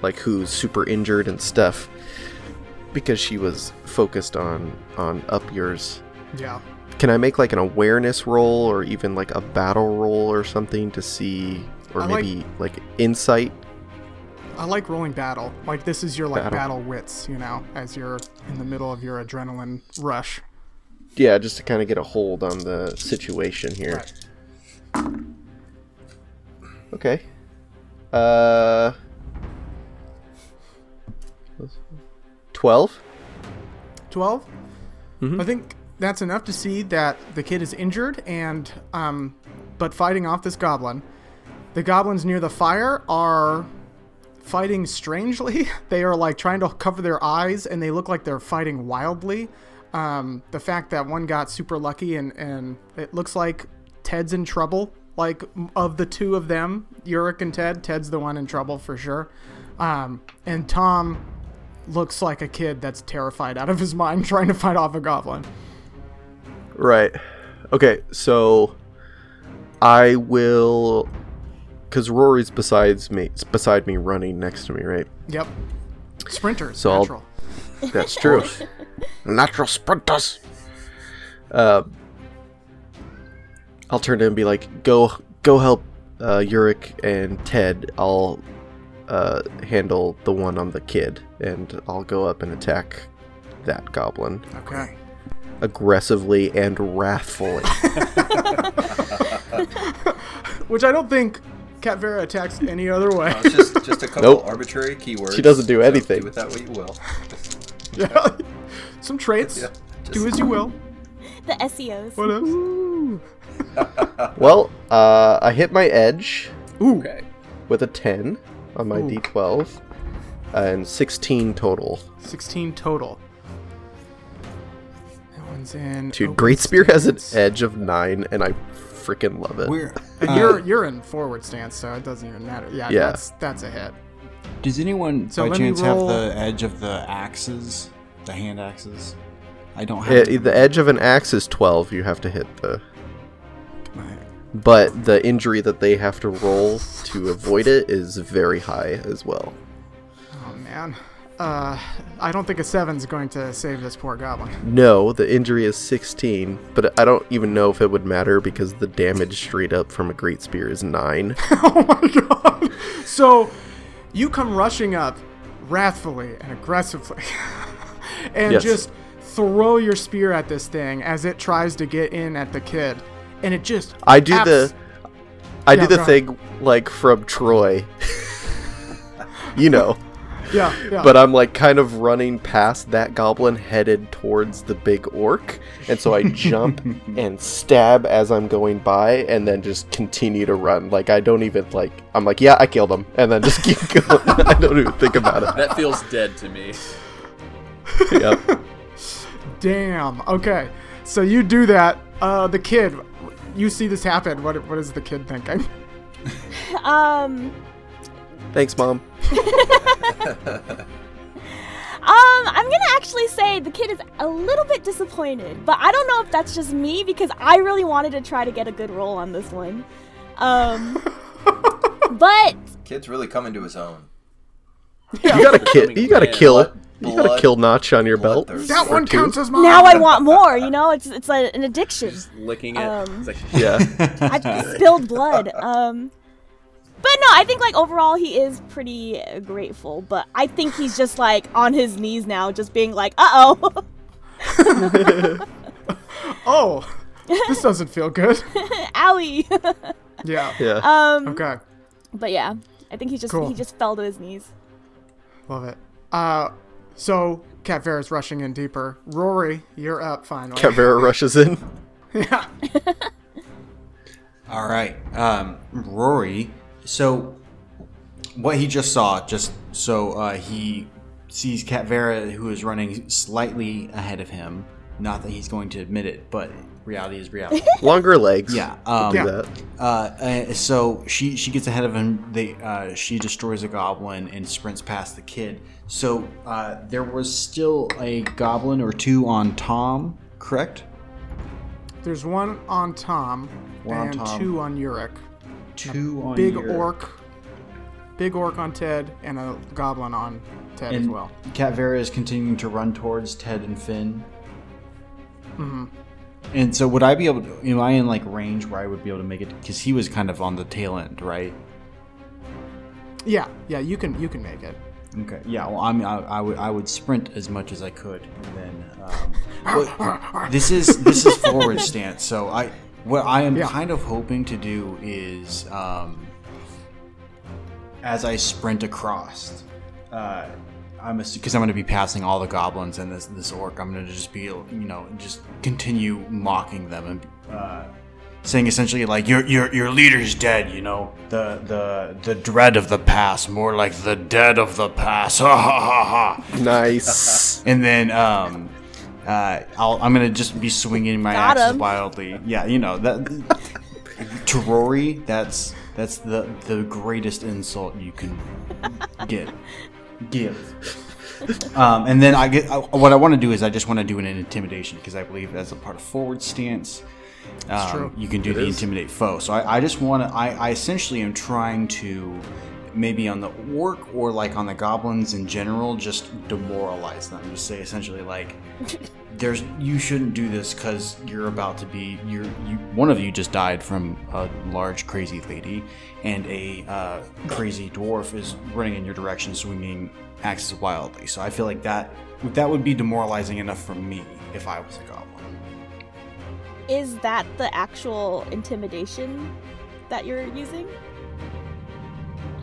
like 0.03 0.16
who's 0.16 0.51
super 0.51 0.87
injured 0.89 1.29
and 1.29 1.41
stuff, 1.41 1.89
because 2.93 3.18
she 3.20 3.39
was 3.39 3.72
focused 3.85 4.37
on 4.37 4.72
on 4.97 5.22
up 5.29 5.43
yours. 5.53 6.03
Yeah. 6.37 6.61
Can 6.99 7.11
I 7.11 7.16
make 7.16 7.39
like 7.39 7.53
an 7.53 7.59
awareness 7.59 8.26
roll 8.26 8.66
or 8.66 8.83
even 8.83 9.14
like 9.14 9.35
a 9.35 9.41
battle 9.41 9.97
roll 9.97 10.31
or 10.33 10.43
something 10.45 10.91
to 10.93 11.03
see, 11.03 11.64
or 11.95 12.03
I 12.03 12.07
like- 12.07 12.24
maybe 12.24 12.45
like 12.59 12.74
insight? 12.99 13.53
I 14.57 14.64
like 14.64 14.89
rolling 14.89 15.12
battle. 15.12 15.53
Like 15.66 15.85
this 15.85 16.03
is 16.03 16.18
your 16.18 16.26
like 16.26 16.43
Battle. 16.43 16.59
battle 16.59 16.81
wits, 16.81 17.29
you 17.29 17.39
know, 17.39 17.62
as 17.76 17.97
you're 17.97 18.18
in 18.49 18.59
the 18.59 18.64
middle 18.64 18.93
of 18.93 19.05
your 19.05 19.24
adrenaline 19.24 19.81
rush. 20.03 20.41
Yeah, 21.19 21.37
just 21.39 21.57
to 21.57 21.62
kind 21.62 21.83
of 21.83 21.89
get 21.89 21.99
a 21.99 22.03
hold 22.03 22.43
on 22.43 22.59
the 22.61 22.95
situation 22.97 23.75
here. 23.75 24.05
Right. 24.95 25.14
Okay. 26.95 27.21
Uh. 28.12 28.93
12? 32.53 33.01
12 34.11 34.47
Mhm. 35.21 35.41
i 35.41 35.45
think 35.45 35.75
that's 36.01 36.23
enough 36.23 36.43
to 36.45 36.53
see 36.53 36.83
that 36.83 37.16
the 37.35 37.43
kid 37.43 37.62
is 37.62 37.73
injured 37.75 38.21
and 38.27 38.73
um 38.93 39.35
but 39.79 39.93
fighting 39.95 40.27
off 40.27 40.43
this 40.43 40.57
goblin 40.57 41.03
the 41.75 41.83
goblins 41.85 42.25
near 42.25 42.41
the 42.41 42.51
fire 42.51 43.03
are 43.09 43.64
fighting 44.43 44.87
strangely 44.87 45.69
they 45.89 46.03
are 46.03 46.16
like 46.16 46.37
trying 46.39 46.59
to 46.61 46.69
cover 46.69 47.01
their 47.03 47.23
eyes 47.23 47.64
and 47.66 47.81
they 47.83 47.91
look 47.93 48.09
like 48.09 48.25
they're 48.25 48.41
fighting 48.41 48.87
wildly 48.89 49.49
um 49.93 50.43
the 50.51 50.61
fact 50.61 50.91
that 50.91 51.07
one 51.07 51.26
got 51.26 51.51
super 51.51 51.78
lucky 51.78 52.16
and 52.16 52.32
and 52.36 52.76
it 52.97 53.12
looks 53.14 53.34
like 53.34 53.66
ted's 54.03 54.32
in 54.32 54.45
trouble 54.45 54.93
like 55.16 55.43
of 55.74 55.97
the 55.97 56.07
two 56.07 56.34
of 56.36 56.49
them 56.49 56.86
Yurik 57.05 57.41
and 57.41 57.53
ted 57.53 57.82
ted's 57.82 58.11
the 58.11 58.18
one 58.18 58.36
in 58.36 58.47
trouble 58.47 58.78
for 58.78 58.97
sure 58.97 59.30
um 59.78 60.20
and 60.47 60.68
tom 60.68 61.24
looks 61.89 62.20
like 62.22 62.43
a 62.43 62.49
kid 62.49 62.80
that's 62.80 63.03
terrified 63.03 63.57
out 63.57 63.68
of 63.68 63.78
his 63.78 63.95
mind 63.95 64.24
trying 64.26 64.49
to 64.49 64.55
fight 64.55 64.76
off 64.76 64.95
a 64.95 65.01
goblin. 65.01 65.45
Right. 66.74 67.14
Okay, 67.72 68.03
so 68.11 68.76
I 69.82 70.16
will 70.16 71.09
cuz 71.91 72.11
Rory's 72.11 72.51
besides 72.51 73.11
me 73.11 73.30
beside 73.51 73.86
me 73.86 73.97
running 73.97 74.39
next 74.39 74.66
to 74.66 74.74
me, 74.74 74.82
right? 74.82 75.07
Yep. 75.28 75.47
Sprinters. 76.28 76.76
So 76.76 76.91
I'll- 76.91 77.01
natural. 77.01 77.22
That's 77.93 78.14
true. 78.16 78.43
Natural 79.24 79.66
sprinters. 79.68 80.41
Uh, 81.51 81.83
I'll 83.91 83.99
turn 84.01 84.18
to 84.18 84.24
him 84.24 84.29
and 84.31 84.37
be 84.37 84.45
like, 84.45 84.83
"Go, 84.83 85.12
go 85.43 85.59
help 85.59 85.83
uh, 86.20 86.39
Yurik 86.39 87.03
and 87.05 87.45
Ted. 87.47 87.91
I'll 87.99 88.39
uh, 89.09 89.43
handle 89.62 90.16
the 90.24 90.33
one 90.33 90.59
on 90.59 90.70
the 90.72 90.81
kid, 90.83 91.20
and 91.41 91.81
I'll 91.89 92.05
go 92.05 92.24
up 92.26 92.43
and 92.43 92.53
attack 92.53 93.01
that 93.64 93.91
goblin 93.93 94.45
Okay. 94.66 94.95
aggressively 95.62 96.51
and 96.57 96.79
wrathfully." 96.99 97.62
Which 100.68 100.85
I 100.85 100.93
don't 100.93 101.09
think 101.09 101.41
Cat 101.81 101.99
Vera 101.99 102.22
attacks 102.22 102.61
any 102.61 102.91
other 102.91 103.11
way. 103.11 103.31
Uh, 103.31 103.41
it's 103.45 103.55
just 103.57 103.85
just 103.87 104.03
a 104.03 104.07
couple 104.09 104.22
Nope. 104.22 104.45
arbitrary 104.47 104.97
keywords. 104.97 105.35
She 105.35 105.41
doesn't 105.43 105.66
do 105.66 105.76
so 105.76 105.81
anything. 105.81 106.20
Do 106.20 106.26
with 106.26 106.35
that 106.35 106.51
what 106.51 106.61
you 106.61 106.70
will. 106.72 106.95
Yeah. 107.99 108.37
Some 109.01 109.19
traits. 109.19 109.61
Yeah, 109.61 109.69
Do 110.13 110.27
as 110.27 110.39
you 110.39 110.47
will. 110.47 110.73
The 111.47 111.53
SEOs. 111.55 112.17
What 112.17 112.31
else? 112.31 114.31
well, 114.39 114.71
uh, 114.91 115.39
I 115.41 115.53
hit 115.53 115.73
my 115.73 115.87
edge 115.87 116.51
Ooh. 116.81 116.99
Okay. 116.99 117.23
with 117.69 117.83
a 117.83 117.87
ten 117.87 118.39
on 118.77 118.89
my 118.89 118.99
Ooh. 118.99 119.09
d12, 119.09 119.81
and 120.55 120.87
16 120.87 121.55
total. 121.55 121.99
16 122.19 122.73
total. 122.75 123.19
That 125.37 125.47
one's 125.49 125.75
in. 125.75 126.11
Dude, 126.11 126.29
open 126.29 126.37
Great 126.37 126.59
Spear 126.59 126.85
has 126.85 127.07
an 127.07 127.19
edge 127.39 127.63
of 127.63 127.77
nine, 127.77 128.27
and 128.31 128.43
I 128.43 128.53
freaking 128.73 129.41
love 129.41 129.59
it. 129.59 129.69
Where 129.69 129.95
And 130.21 130.31
uh, 130.31 130.35
you're 130.35 130.59
you're 130.61 130.85
in 130.85 131.01
forward 131.01 131.45
stance, 131.45 131.75
so 131.75 131.95
it 131.95 132.05
doesn't 132.05 132.29
even 132.29 132.45
matter. 132.45 132.69
Yeah, 132.73 132.91
Yeah. 132.91 133.07
that's 133.07 133.31
that's 133.41 133.63
a 133.63 133.71
hit. 133.71 133.93
Does 134.63 134.79
anyone 134.79 135.31
So 135.31 135.49
by 135.49 135.57
chance 135.57 135.81
roll- 135.81 136.09
have 136.09 136.33
the 136.33 136.39
edge 136.39 136.63
of 136.63 136.81
the 136.81 137.05
axes, 137.09 137.91
the 138.25 138.33
hand 138.33 138.61
axes? 138.61 139.15
I 139.77 139.85
don't 139.85 140.03
have. 140.03 140.29
It- 140.29 140.43
the 140.45 140.57
edge 140.57 140.79
of 140.79 140.89
an 140.89 140.99
axe 140.99 141.33
is 141.33 141.47
12. 141.47 141.93
You 141.93 142.03
have 142.05 142.21
to 142.23 142.31
hit 142.31 142.47
the. 142.59 142.81
But 144.55 145.05
the 145.05 145.25
injury 145.27 145.61
that 145.61 145.79
they 145.81 145.97
have 145.97 146.21
to 146.21 146.31
roll 146.31 146.79
to 147.05 147.29
avoid 147.29 147.67
it 147.67 147.91
is 147.91 148.17
very 148.17 148.61
high 148.61 149.01
as 149.05 149.25
well. 149.25 149.53
Oh 150.47 150.55
man. 150.57 150.97
Uh, 151.39 151.79
I 152.19 152.33
don't 152.33 152.47
think 152.47 152.59
a 152.59 152.65
seven's 152.65 153.07
going 153.07 153.29
to 153.31 153.53
save 153.53 153.81
this 153.81 153.95
poor 153.95 154.17
goblin. 154.17 154.51
No, 154.75 155.13
the 155.13 155.33
injury 155.33 155.67
is 155.67 155.77
16, 155.77 156.59
but 156.75 156.99
I 156.99 157.05
don't 157.05 157.25
even 157.31 157.55
know 157.55 157.71
if 157.71 157.81
it 157.81 157.91
would 157.91 158.05
matter 158.05 158.41
because 158.41 158.75
the 158.75 158.89
damage 158.89 159.39
straight 159.39 159.73
up 159.73 159.93
from 159.93 160.11
a 160.11 160.15
Great 160.15 160.43
Spear 160.43 160.69
is 160.69 160.83
9. 160.83 161.37
oh 161.53 161.85
my 161.87 162.09
god. 162.09 162.73
So 163.05 163.51
you 164.13 164.29
come 164.31 164.55
rushing 164.55 164.95
up 164.95 165.19
wrathfully 165.69 166.37
and 166.41 166.53
aggressively 166.53 167.23
and 168.35 168.53
Yes. 168.53 168.63
just 168.63 168.91
throw 169.21 169.77
your 169.77 169.95
spear 169.97 170.33
at 170.33 170.49
this 170.49 170.67
thing 170.67 171.03
as 171.03 171.25
it 171.25 171.39
tries 171.39 171.77
to 171.77 171.87
get 171.87 172.13
in 172.13 172.35
at 172.37 172.53
the 172.53 172.61
kid. 172.61 172.97
And 173.43 173.55
it 173.55 173.63
just 173.63 173.95
I 174.05 174.19
do 174.21 174.33
abs- 174.35 174.51
the 174.51 174.73
I 175.67 175.75
Yeah, 175.75 175.87
do 175.87 175.97
the 175.97 176.05
thing 176.05 176.39
like 176.61 176.89
from 176.89 177.25
Troy. 177.25 177.85
you 179.57 179.71
know. 179.71 179.97
Yeah, 180.53 180.75
yeah. 180.91 181.03
But 181.03 181.17
I'm 181.17 181.33
like 181.33 181.55
kind 181.55 181.79
of 181.79 181.97
running 181.97 182.39
past 182.39 182.91
that 182.91 183.15
goblin 183.15 183.57
headed 183.57 184.11
towards 184.13 184.63
the 184.63 184.75
big 184.75 185.13
orc. 185.15 185.61
And 185.89 185.99
so 185.99 186.15
I 186.15 186.25
jump 186.25 186.81
and 187.17 187.41
stab 187.41 188.07
as 188.07 188.31
I'm 188.31 188.49
going 188.49 188.79
by 188.79 189.25
and 189.25 189.47
then 189.47 189.63
just 189.63 189.91
continue 189.91 190.47
to 190.47 190.55
run. 190.55 190.91
Like 190.91 191.11
I 191.11 191.21
don't 191.21 191.43
even 191.43 191.69
like 191.71 191.93
I'm 192.15 192.25
like, 192.25 192.41
yeah, 192.41 192.57
I 192.61 192.67
killed 192.67 192.91
him 192.91 193.07
and 193.17 193.31
then 193.31 193.43
just 193.43 193.63
keep 193.63 193.79
going. 194.07 194.21
I 194.47 194.55
don't 194.61 194.79
even 194.79 194.93
think 194.95 195.17
about 195.17 195.43
it. 195.43 195.55
That 195.57 195.77
feels 195.77 196.03
dead 196.11 196.37
to 196.39 196.49
me. 196.49 196.73
Yep. 198.13 198.61
Damn. 199.61 200.21
Okay. 200.29 200.69
So 201.05 201.23
you 201.23 201.43
do 201.43 201.67
that. 201.67 201.99
Uh, 202.21 202.47
the 202.47 202.59
kid, 202.59 202.95
you 203.57 203.71
see 203.71 203.87
this 203.89 204.05
happen. 204.05 204.43
What 204.43 204.63
what 204.69 204.79
is 204.79 204.93
the 204.93 205.01
kid 205.01 205.27
thinking? 205.27 205.67
Um, 206.85 207.53
Thanks, 208.53 208.76
mom. 208.76 209.01
um, 209.30 210.64
I'm 212.03 212.64
gonna 212.64 212.84
actually 212.97 213.28
say 213.28 213.61
the 213.61 213.70
kid 213.70 213.91
is 213.91 213.99
a 214.18 214.26
little 214.26 214.64
bit 214.64 214.84
disappointed, 214.84 215.64
but 215.64 215.76
I 215.80 215.91
don't 215.93 216.07
know 216.09 216.22
if 216.22 216.30
that's 216.30 216.55
just 216.55 216.72
me 216.72 217.05
because 217.05 217.30
I 217.39 217.57
really 217.57 217.84
wanted 217.84 218.12
to 218.12 218.20
try 218.20 218.45
to 218.45 218.51
get 218.53 218.66
a 218.68 218.72
good 218.72 218.91
roll 218.91 219.16
on 219.16 219.32
this 219.32 219.51
one. 219.53 219.84
Um, 220.39 221.03
but 222.12 222.57
Kid's 222.84 223.09
really 223.09 223.26
coming 223.26 223.53
to 223.55 223.62
his 223.62 223.76
own. 223.76 224.05
You 225.22 225.30
got 225.30 225.55
a 225.55 225.59
kill. 225.59 225.91
You 225.91 226.09
got 226.09 226.22
a 226.22 226.26
Man, 226.26 226.34
kill. 226.34 226.55
blood- 226.55 226.78
You 227.01 227.07
got 227.16 227.18
a 227.18 227.22
blood- 227.28 227.41
kill 227.41 227.57
notch 227.57 227.93
on 227.93 228.07
your 228.07 228.16
belt. 228.18 228.49
bloodthirst. 228.49 228.68
that 228.68 228.89
one 228.91 229.07
counts 229.07 229.36
as 229.36 229.51
mine. 229.51 229.62
now 229.62 229.82
I 229.84 229.97
want 229.99 230.22
more. 230.32 230.57
You 230.57 230.70
know, 230.70 230.91
it's 230.91 231.07
it's 231.07 231.28
like 231.28 231.51
an 231.55 231.64
addiction. 231.64 232.11
Just 232.11 232.32
licking 232.34 232.76
it. 232.76 232.82
Um, 232.82 233.18
It's 233.18 233.26
like, 233.28 233.36
Yeah. 233.53 233.78
I 234.20 234.62
spilled 234.74 235.09
blood. 235.09 235.51
Um, 235.55 236.11
but 237.03 237.11
no, 237.21 237.27
I 237.33 237.45
think 237.45 237.61
like 237.61 237.75
overall 237.77 238.15
he 238.17 238.39
is 238.41 238.61
pretty 238.69 239.21
uh, 239.23 239.41
grateful. 239.41 240.03
But 240.03 240.27
I 240.35 240.47
think 240.47 240.75
he's 240.75 240.97
just 240.97 241.19
like 241.19 241.47
on 241.55 241.73
his 241.73 241.97
knees 241.99 242.27
now, 242.27 242.51
just 242.53 242.73
being 242.73 242.93
like, 242.93 243.15
"Uh 243.19 243.55
oh, 243.61 243.85
Oh, 246.47 246.89
this 247.27 247.63
doesn't 247.63 247.89
feel 247.89 248.11
good. 248.11 248.37
owie." 248.95 249.95
Yeah. 250.25 250.53
Yeah. 250.59 250.81
um, 250.83 251.29
Okay. 251.29 251.55
but 252.13 252.33
yeah, 252.33 252.55
I 252.91 252.97
think 252.97 253.13
he 253.13 253.19
just 253.19 253.31
Cool. 253.33 253.47
he 253.47 253.55
just 253.55 253.77
fell 253.79 253.95
to 253.95 254.03
his 254.03 254.19
knees. 254.19 254.51
Love 255.49 255.63
it. 255.63 255.79
Uh, 256.11 256.49
so 256.97 257.45
Cat 257.63 257.85
Vera's 257.85 258.11
rushing 258.11 258.41
in 258.41 258.53
deeper. 258.53 258.99
Rory, 259.07 259.63
you're 259.77 260.03
up 260.03 260.27
finally. 260.27 260.61
Cavera 260.61 261.01
rushes 261.01 261.37
in. 261.37 261.57
yeah. 262.15 262.47
All 264.51 264.67
right, 264.67 264.97
um, 265.17 265.59
Rory. 265.71 266.51
So, 266.89 267.36
what 268.36 268.57
he 268.57 268.66
just 268.66 268.95
saw, 268.95 269.24
just 269.26 269.53
so 269.72 270.12
uh, 270.12 270.34
he 270.36 270.89
sees 271.28 271.62
Cat 271.62 271.84
Vera, 271.84 272.30
who 272.30 272.49
is 272.49 272.64
running 272.64 273.11
slightly 273.11 273.91
ahead 273.93 274.22
of 274.22 274.30
him. 274.30 274.64
Not 274.99 275.22
that 275.22 275.28
he's 275.28 275.49
going 275.49 275.68
to 275.70 275.80
admit 275.80 276.07
it, 276.07 276.30
but 276.30 276.51
reality 276.86 277.18
is 277.18 277.30
reality. 277.30 277.61
Longer 277.82 278.16
legs. 278.16 278.55
yeah. 278.55 278.78
Um, 278.86 279.14
Yeah. 279.14 279.43
Uh, 279.78 279.82
uh, 279.82 280.55
so 280.55 281.05
she 281.07 281.36
she 281.36 281.51
gets 281.51 281.66
ahead 281.66 281.84
of 281.84 281.95
him. 281.95 282.26
They 282.32 282.55
uh, 282.55 282.95
she 282.95 283.18
destroys 283.18 283.64
a 283.64 283.68
goblin 283.68 284.28
and 284.30 284.49
sprints 284.49 284.80
past 284.80 285.14
the 285.14 285.22
kid. 285.22 285.61
So 285.89 286.26
uh, 286.47 286.78
there 286.89 287.05
was 287.05 287.32
still 287.32 287.89
a 288.01 288.22
goblin 288.22 288.80
or 288.80 288.93
two 288.95 289.28
on 289.28 289.55
Tom, 289.57 290.16
correct? 290.39 290.84
There's 292.03 292.24
one 292.24 292.59
on 292.66 292.95
Tom 292.95 293.47
One 293.84 293.99
on 293.99 294.07
and 294.09 294.14
Tom. 294.20 294.41
two 294.41 294.61
on 294.61 294.78
Yurik. 294.78 295.12
Two 295.79 296.22
on 296.24 296.37
Big 296.37 296.55
your- 296.55 296.72
orc. 296.72 297.11
Big 298.16 298.35
orc 298.35 298.59
on 298.59 298.72
Ted 298.72 299.12
and 299.22 299.39
a 299.39 299.57
goblin 299.74 300.12
on 300.12 300.41
Ted 300.74 300.93
as 300.93 301.07
well. 301.07 301.31
Cat 301.55 301.74
Vera 301.74 301.99
is 302.01 302.11
continuing 302.11 302.57
to 302.57 302.68
run 302.68 302.93
towards 302.93 303.37
Ted 303.37 303.61
and 303.62 303.81
Finn. 303.81 304.24
Mm-hmm. 305.53 305.85
And 306.55 306.74
so, 306.76 306.89
would 306.89 307.03
I 307.05 307.14
be 307.14 307.26
able 307.26 307.43
to? 307.43 307.61
Am 307.70 307.79
I 307.81 307.93
in 307.93 308.07
like 308.09 308.22
range 308.26 308.66
where 308.66 308.81
I 308.81 308.87
would 308.89 309.05
be 309.05 309.11
able 309.11 309.20
to 309.20 309.24
make 309.24 309.41
it? 309.41 309.49
Because 309.61 309.79
he 309.79 309.93
was 309.93 310.09
kind 310.09 310.31
of 310.31 310.43
on 310.43 310.57
the 310.57 310.64
tail 310.64 310.99
end, 310.99 311.22
right? 311.22 311.55
Yeah, 313.24 313.47
yeah, 313.68 313.79
you 313.79 313.97
can 313.97 314.20
you 314.20 314.29
can 314.29 314.43
make 314.43 314.62
it. 314.62 314.76
Okay. 315.20 315.41
Yeah. 315.47 315.66
Well, 315.66 315.81
I 315.81 315.93
mean, 315.93 316.05
I, 316.05 316.18
I 316.18 316.41
would 316.41 316.59
I 316.59 316.70
would 316.70 316.89
sprint 316.89 317.31
as 317.35 317.49
much 317.49 317.70
as 317.70 317.83
I 317.83 317.91
could, 317.91 318.22
and 318.45 318.57
then 318.57 318.91
um, 319.03 319.33
what- 319.99 320.51
this 320.51 320.70
is 320.70 321.03
this 321.05 321.24
is 321.26 321.37
forward 321.37 321.81
stance. 321.81 322.22
So 322.24 322.49
I 322.49 322.70
what 323.09 323.25
I 323.27 323.43
am 323.43 323.57
Yeah. 323.57 323.67
kind 323.69 323.91
of 323.91 324.03
hoping 324.03 324.45
to 324.47 324.57
do 324.57 324.99
is 325.03 325.67
um, 325.71 326.27
as 328.03 328.25
I 328.25 328.37
sprint 328.37 328.83
across, 328.83 329.65
uh, 330.13 330.47
I'm 331.01 331.19
because 331.19 331.55
I'm 331.55 331.61
going 331.61 331.69
to 331.69 331.75
be 331.75 331.85
passing 331.85 332.25
all 332.25 332.41
the 332.41 332.47
goblins 332.47 332.99
and 332.99 333.11
this 333.11 333.27
this 333.27 333.53
orc. 333.53 333.79
I'm 333.79 333.93
going 333.93 334.07
to 334.07 334.13
just 334.13 334.33
be 334.33 334.43
you 334.43 334.65
know 334.71 335.07
just 335.19 335.41
continue 335.63 336.19
mocking 336.29 336.89
them 336.89 337.07
and. 337.07 337.27
Uh, 337.55 337.85
saying 338.45 338.67
essentially 338.69 339.05
like 339.05 339.27
your 339.29 339.45
your 339.47 339.75
your 339.75 339.91
leader's 339.91 340.35
dead 340.35 340.71
you 340.71 340.81
know 340.81 341.13
the 341.29 341.61
the 341.67 342.17
the 342.23 342.35
dread 342.37 342.77
of 342.77 342.89
the 342.89 342.99
past 342.99 343.51
more 343.51 343.75
like 343.75 343.93
the 343.93 344.15
dead 344.17 344.59
of 344.59 344.77
the 344.77 344.89
past 344.89 345.41
ha 345.47 345.57
ha 345.57 345.81
ha 345.81 346.05
ha 346.05 346.57
Nice. 346.63 347.63
and 347.67 347.85
then 347.85 348.11
um 348.13 348.71
uh 349.29 349.61
I'll, 349.79 349.99
i'm 350.03 350.12
gonna 350.12 350.29
just 350.31 350.61
be 350.61 350.68
swinging 350.68 351.22
my 351.22 351.33
Got 351.35 351.57
axes 351.59 351.70
him. 351.72 351.79
wildly 351.79 352.41
yeah 352.45 352.64
you 352.66 352.79
know 352.81 352.99
that 352.99 353.26
to 354.47 354.59
rory 354.61 355.14
that's 355.26 355.74
that's 355.95 356.18
the 356.18 356.49
the 356.66 356.83
greatest 356.85 357.43
insult 357.45 357.95
you 357.97 358.11
can 358.12 358.37
get 359.29 359.49
give 360.31 360.57
um, 361.76 362.07
and 362.07 362.20
then 362.20 362.35
I 362.35 362.49
get 362.49 362.68
I, 362.68 362.79
what 362.79 363.12
I 363.12 363.16
want 363.16 363.33
to 363.33 363.39
do 363.39 363.53
is 363.53 363.62
I 363.62 363.70
just 363.70 363.87
want 363.87 363.99
to 364.01 364.05
do 364.05 364.18
an 364.18 364.26
intimidation 364.26 364.99
because 364.99 365.14
I 365.14 365.22
believe 365.22 365.55
as 365.55 365.70
a 365.70 365.76
part 365.76 365.95
of 365.95 366.03
forward 366.03 366.43
stance, 366.43 367.05
um, 367.68 367.91
true. 367.93 368.12
you 368.16 368.26
can 368.26 368.43
do 368.43 368.51
It 368.51 368.55
the 368.55 368.66
is. 368.66 368.74
intimidate 368.74 369.09
foe. 369.09 369.39
So 369.39 369.53
I, 369.53 369.76
I 369.76 369.81
just 369.81 370.01
want 370.01 370.24
to. 370.24 370.35
I, 370.37 370.49
I 370.55 370.70
essentially 370.70 371.20
am 371.22 371.33
trying 371.33 371.87
to 371.89 372.37
maybe 372.93 373.29
on 373.29 373.41
the 373.41 373.53
orc 373.72 374.12
or 374.12 374.33
like 374.33 374.57
on 374.57 374.66
the 374.66 374.74
goblins 374.74 375.35
in 375.35 375.47
general, 375.47 375.95
just 375.95 376.26
demoralize 376.49 377.31
them. 377.31 377.41
Just 377.51 377.68
say 377.68 377.79
essentially 377.81 378.22
like, 378.22 378.57
there's 379.39 379.62
you 379.78 379.99
shouldn't 379.99 380.34
do 380.34 380.49
this 380.49 380.74
because 380.74 381.16
you're 381.24 381.47
about 381.47 381.78
to 381.78 381.86
be 381.86 382.18
you're 382.26 382.45
you 382.66 382.76
one 382.95 383.11
of 383.11 383.20
you 383.20 383.30
just 383.30 383.53
died 383.53 383.82
from 383.82 384.16
a 384.32 384.49
large 384.70 385.07
crazy 385.07 385.41
lady, 385.43 385.84
and 386.24 386.45
a 386.47 386.84
uh, 386.89 387.22
crazy 387.47 387.89
dwarf 387.91 388.34
is 388.34 388.57
running 388.74 388.95
in 388.95 389.05
your 389.05 389.14
direction, 389.14 389.55
swinging 389.55 390.11
axes 390.43 390.78
wildly. 390.80 391.26
So 391.26 391.41
I 391.41 391.51
feel 391.51 391.66
like 391.66 391.82
that 391.82 392.11
that 392.55 392.68
would 392.68 392.84
be 392.84 392.95
demoralizing 392.95 393.59
enough 393.59 393.82
for 393.82 393.95
me 393.95 394.24
if 394.55 394.66
I 394.66 394.80
was 394.80 394.99
a 394.99 395.09
goblin. 395.09 395.28
Is 396.89 397.16
that 397.18 397.47
the 397.59 397.72
actual 397.74 398.47
intimidation 398.51 399.55
that 400.09 400.26
you're 400.26 400.47
using? 400.55 400.89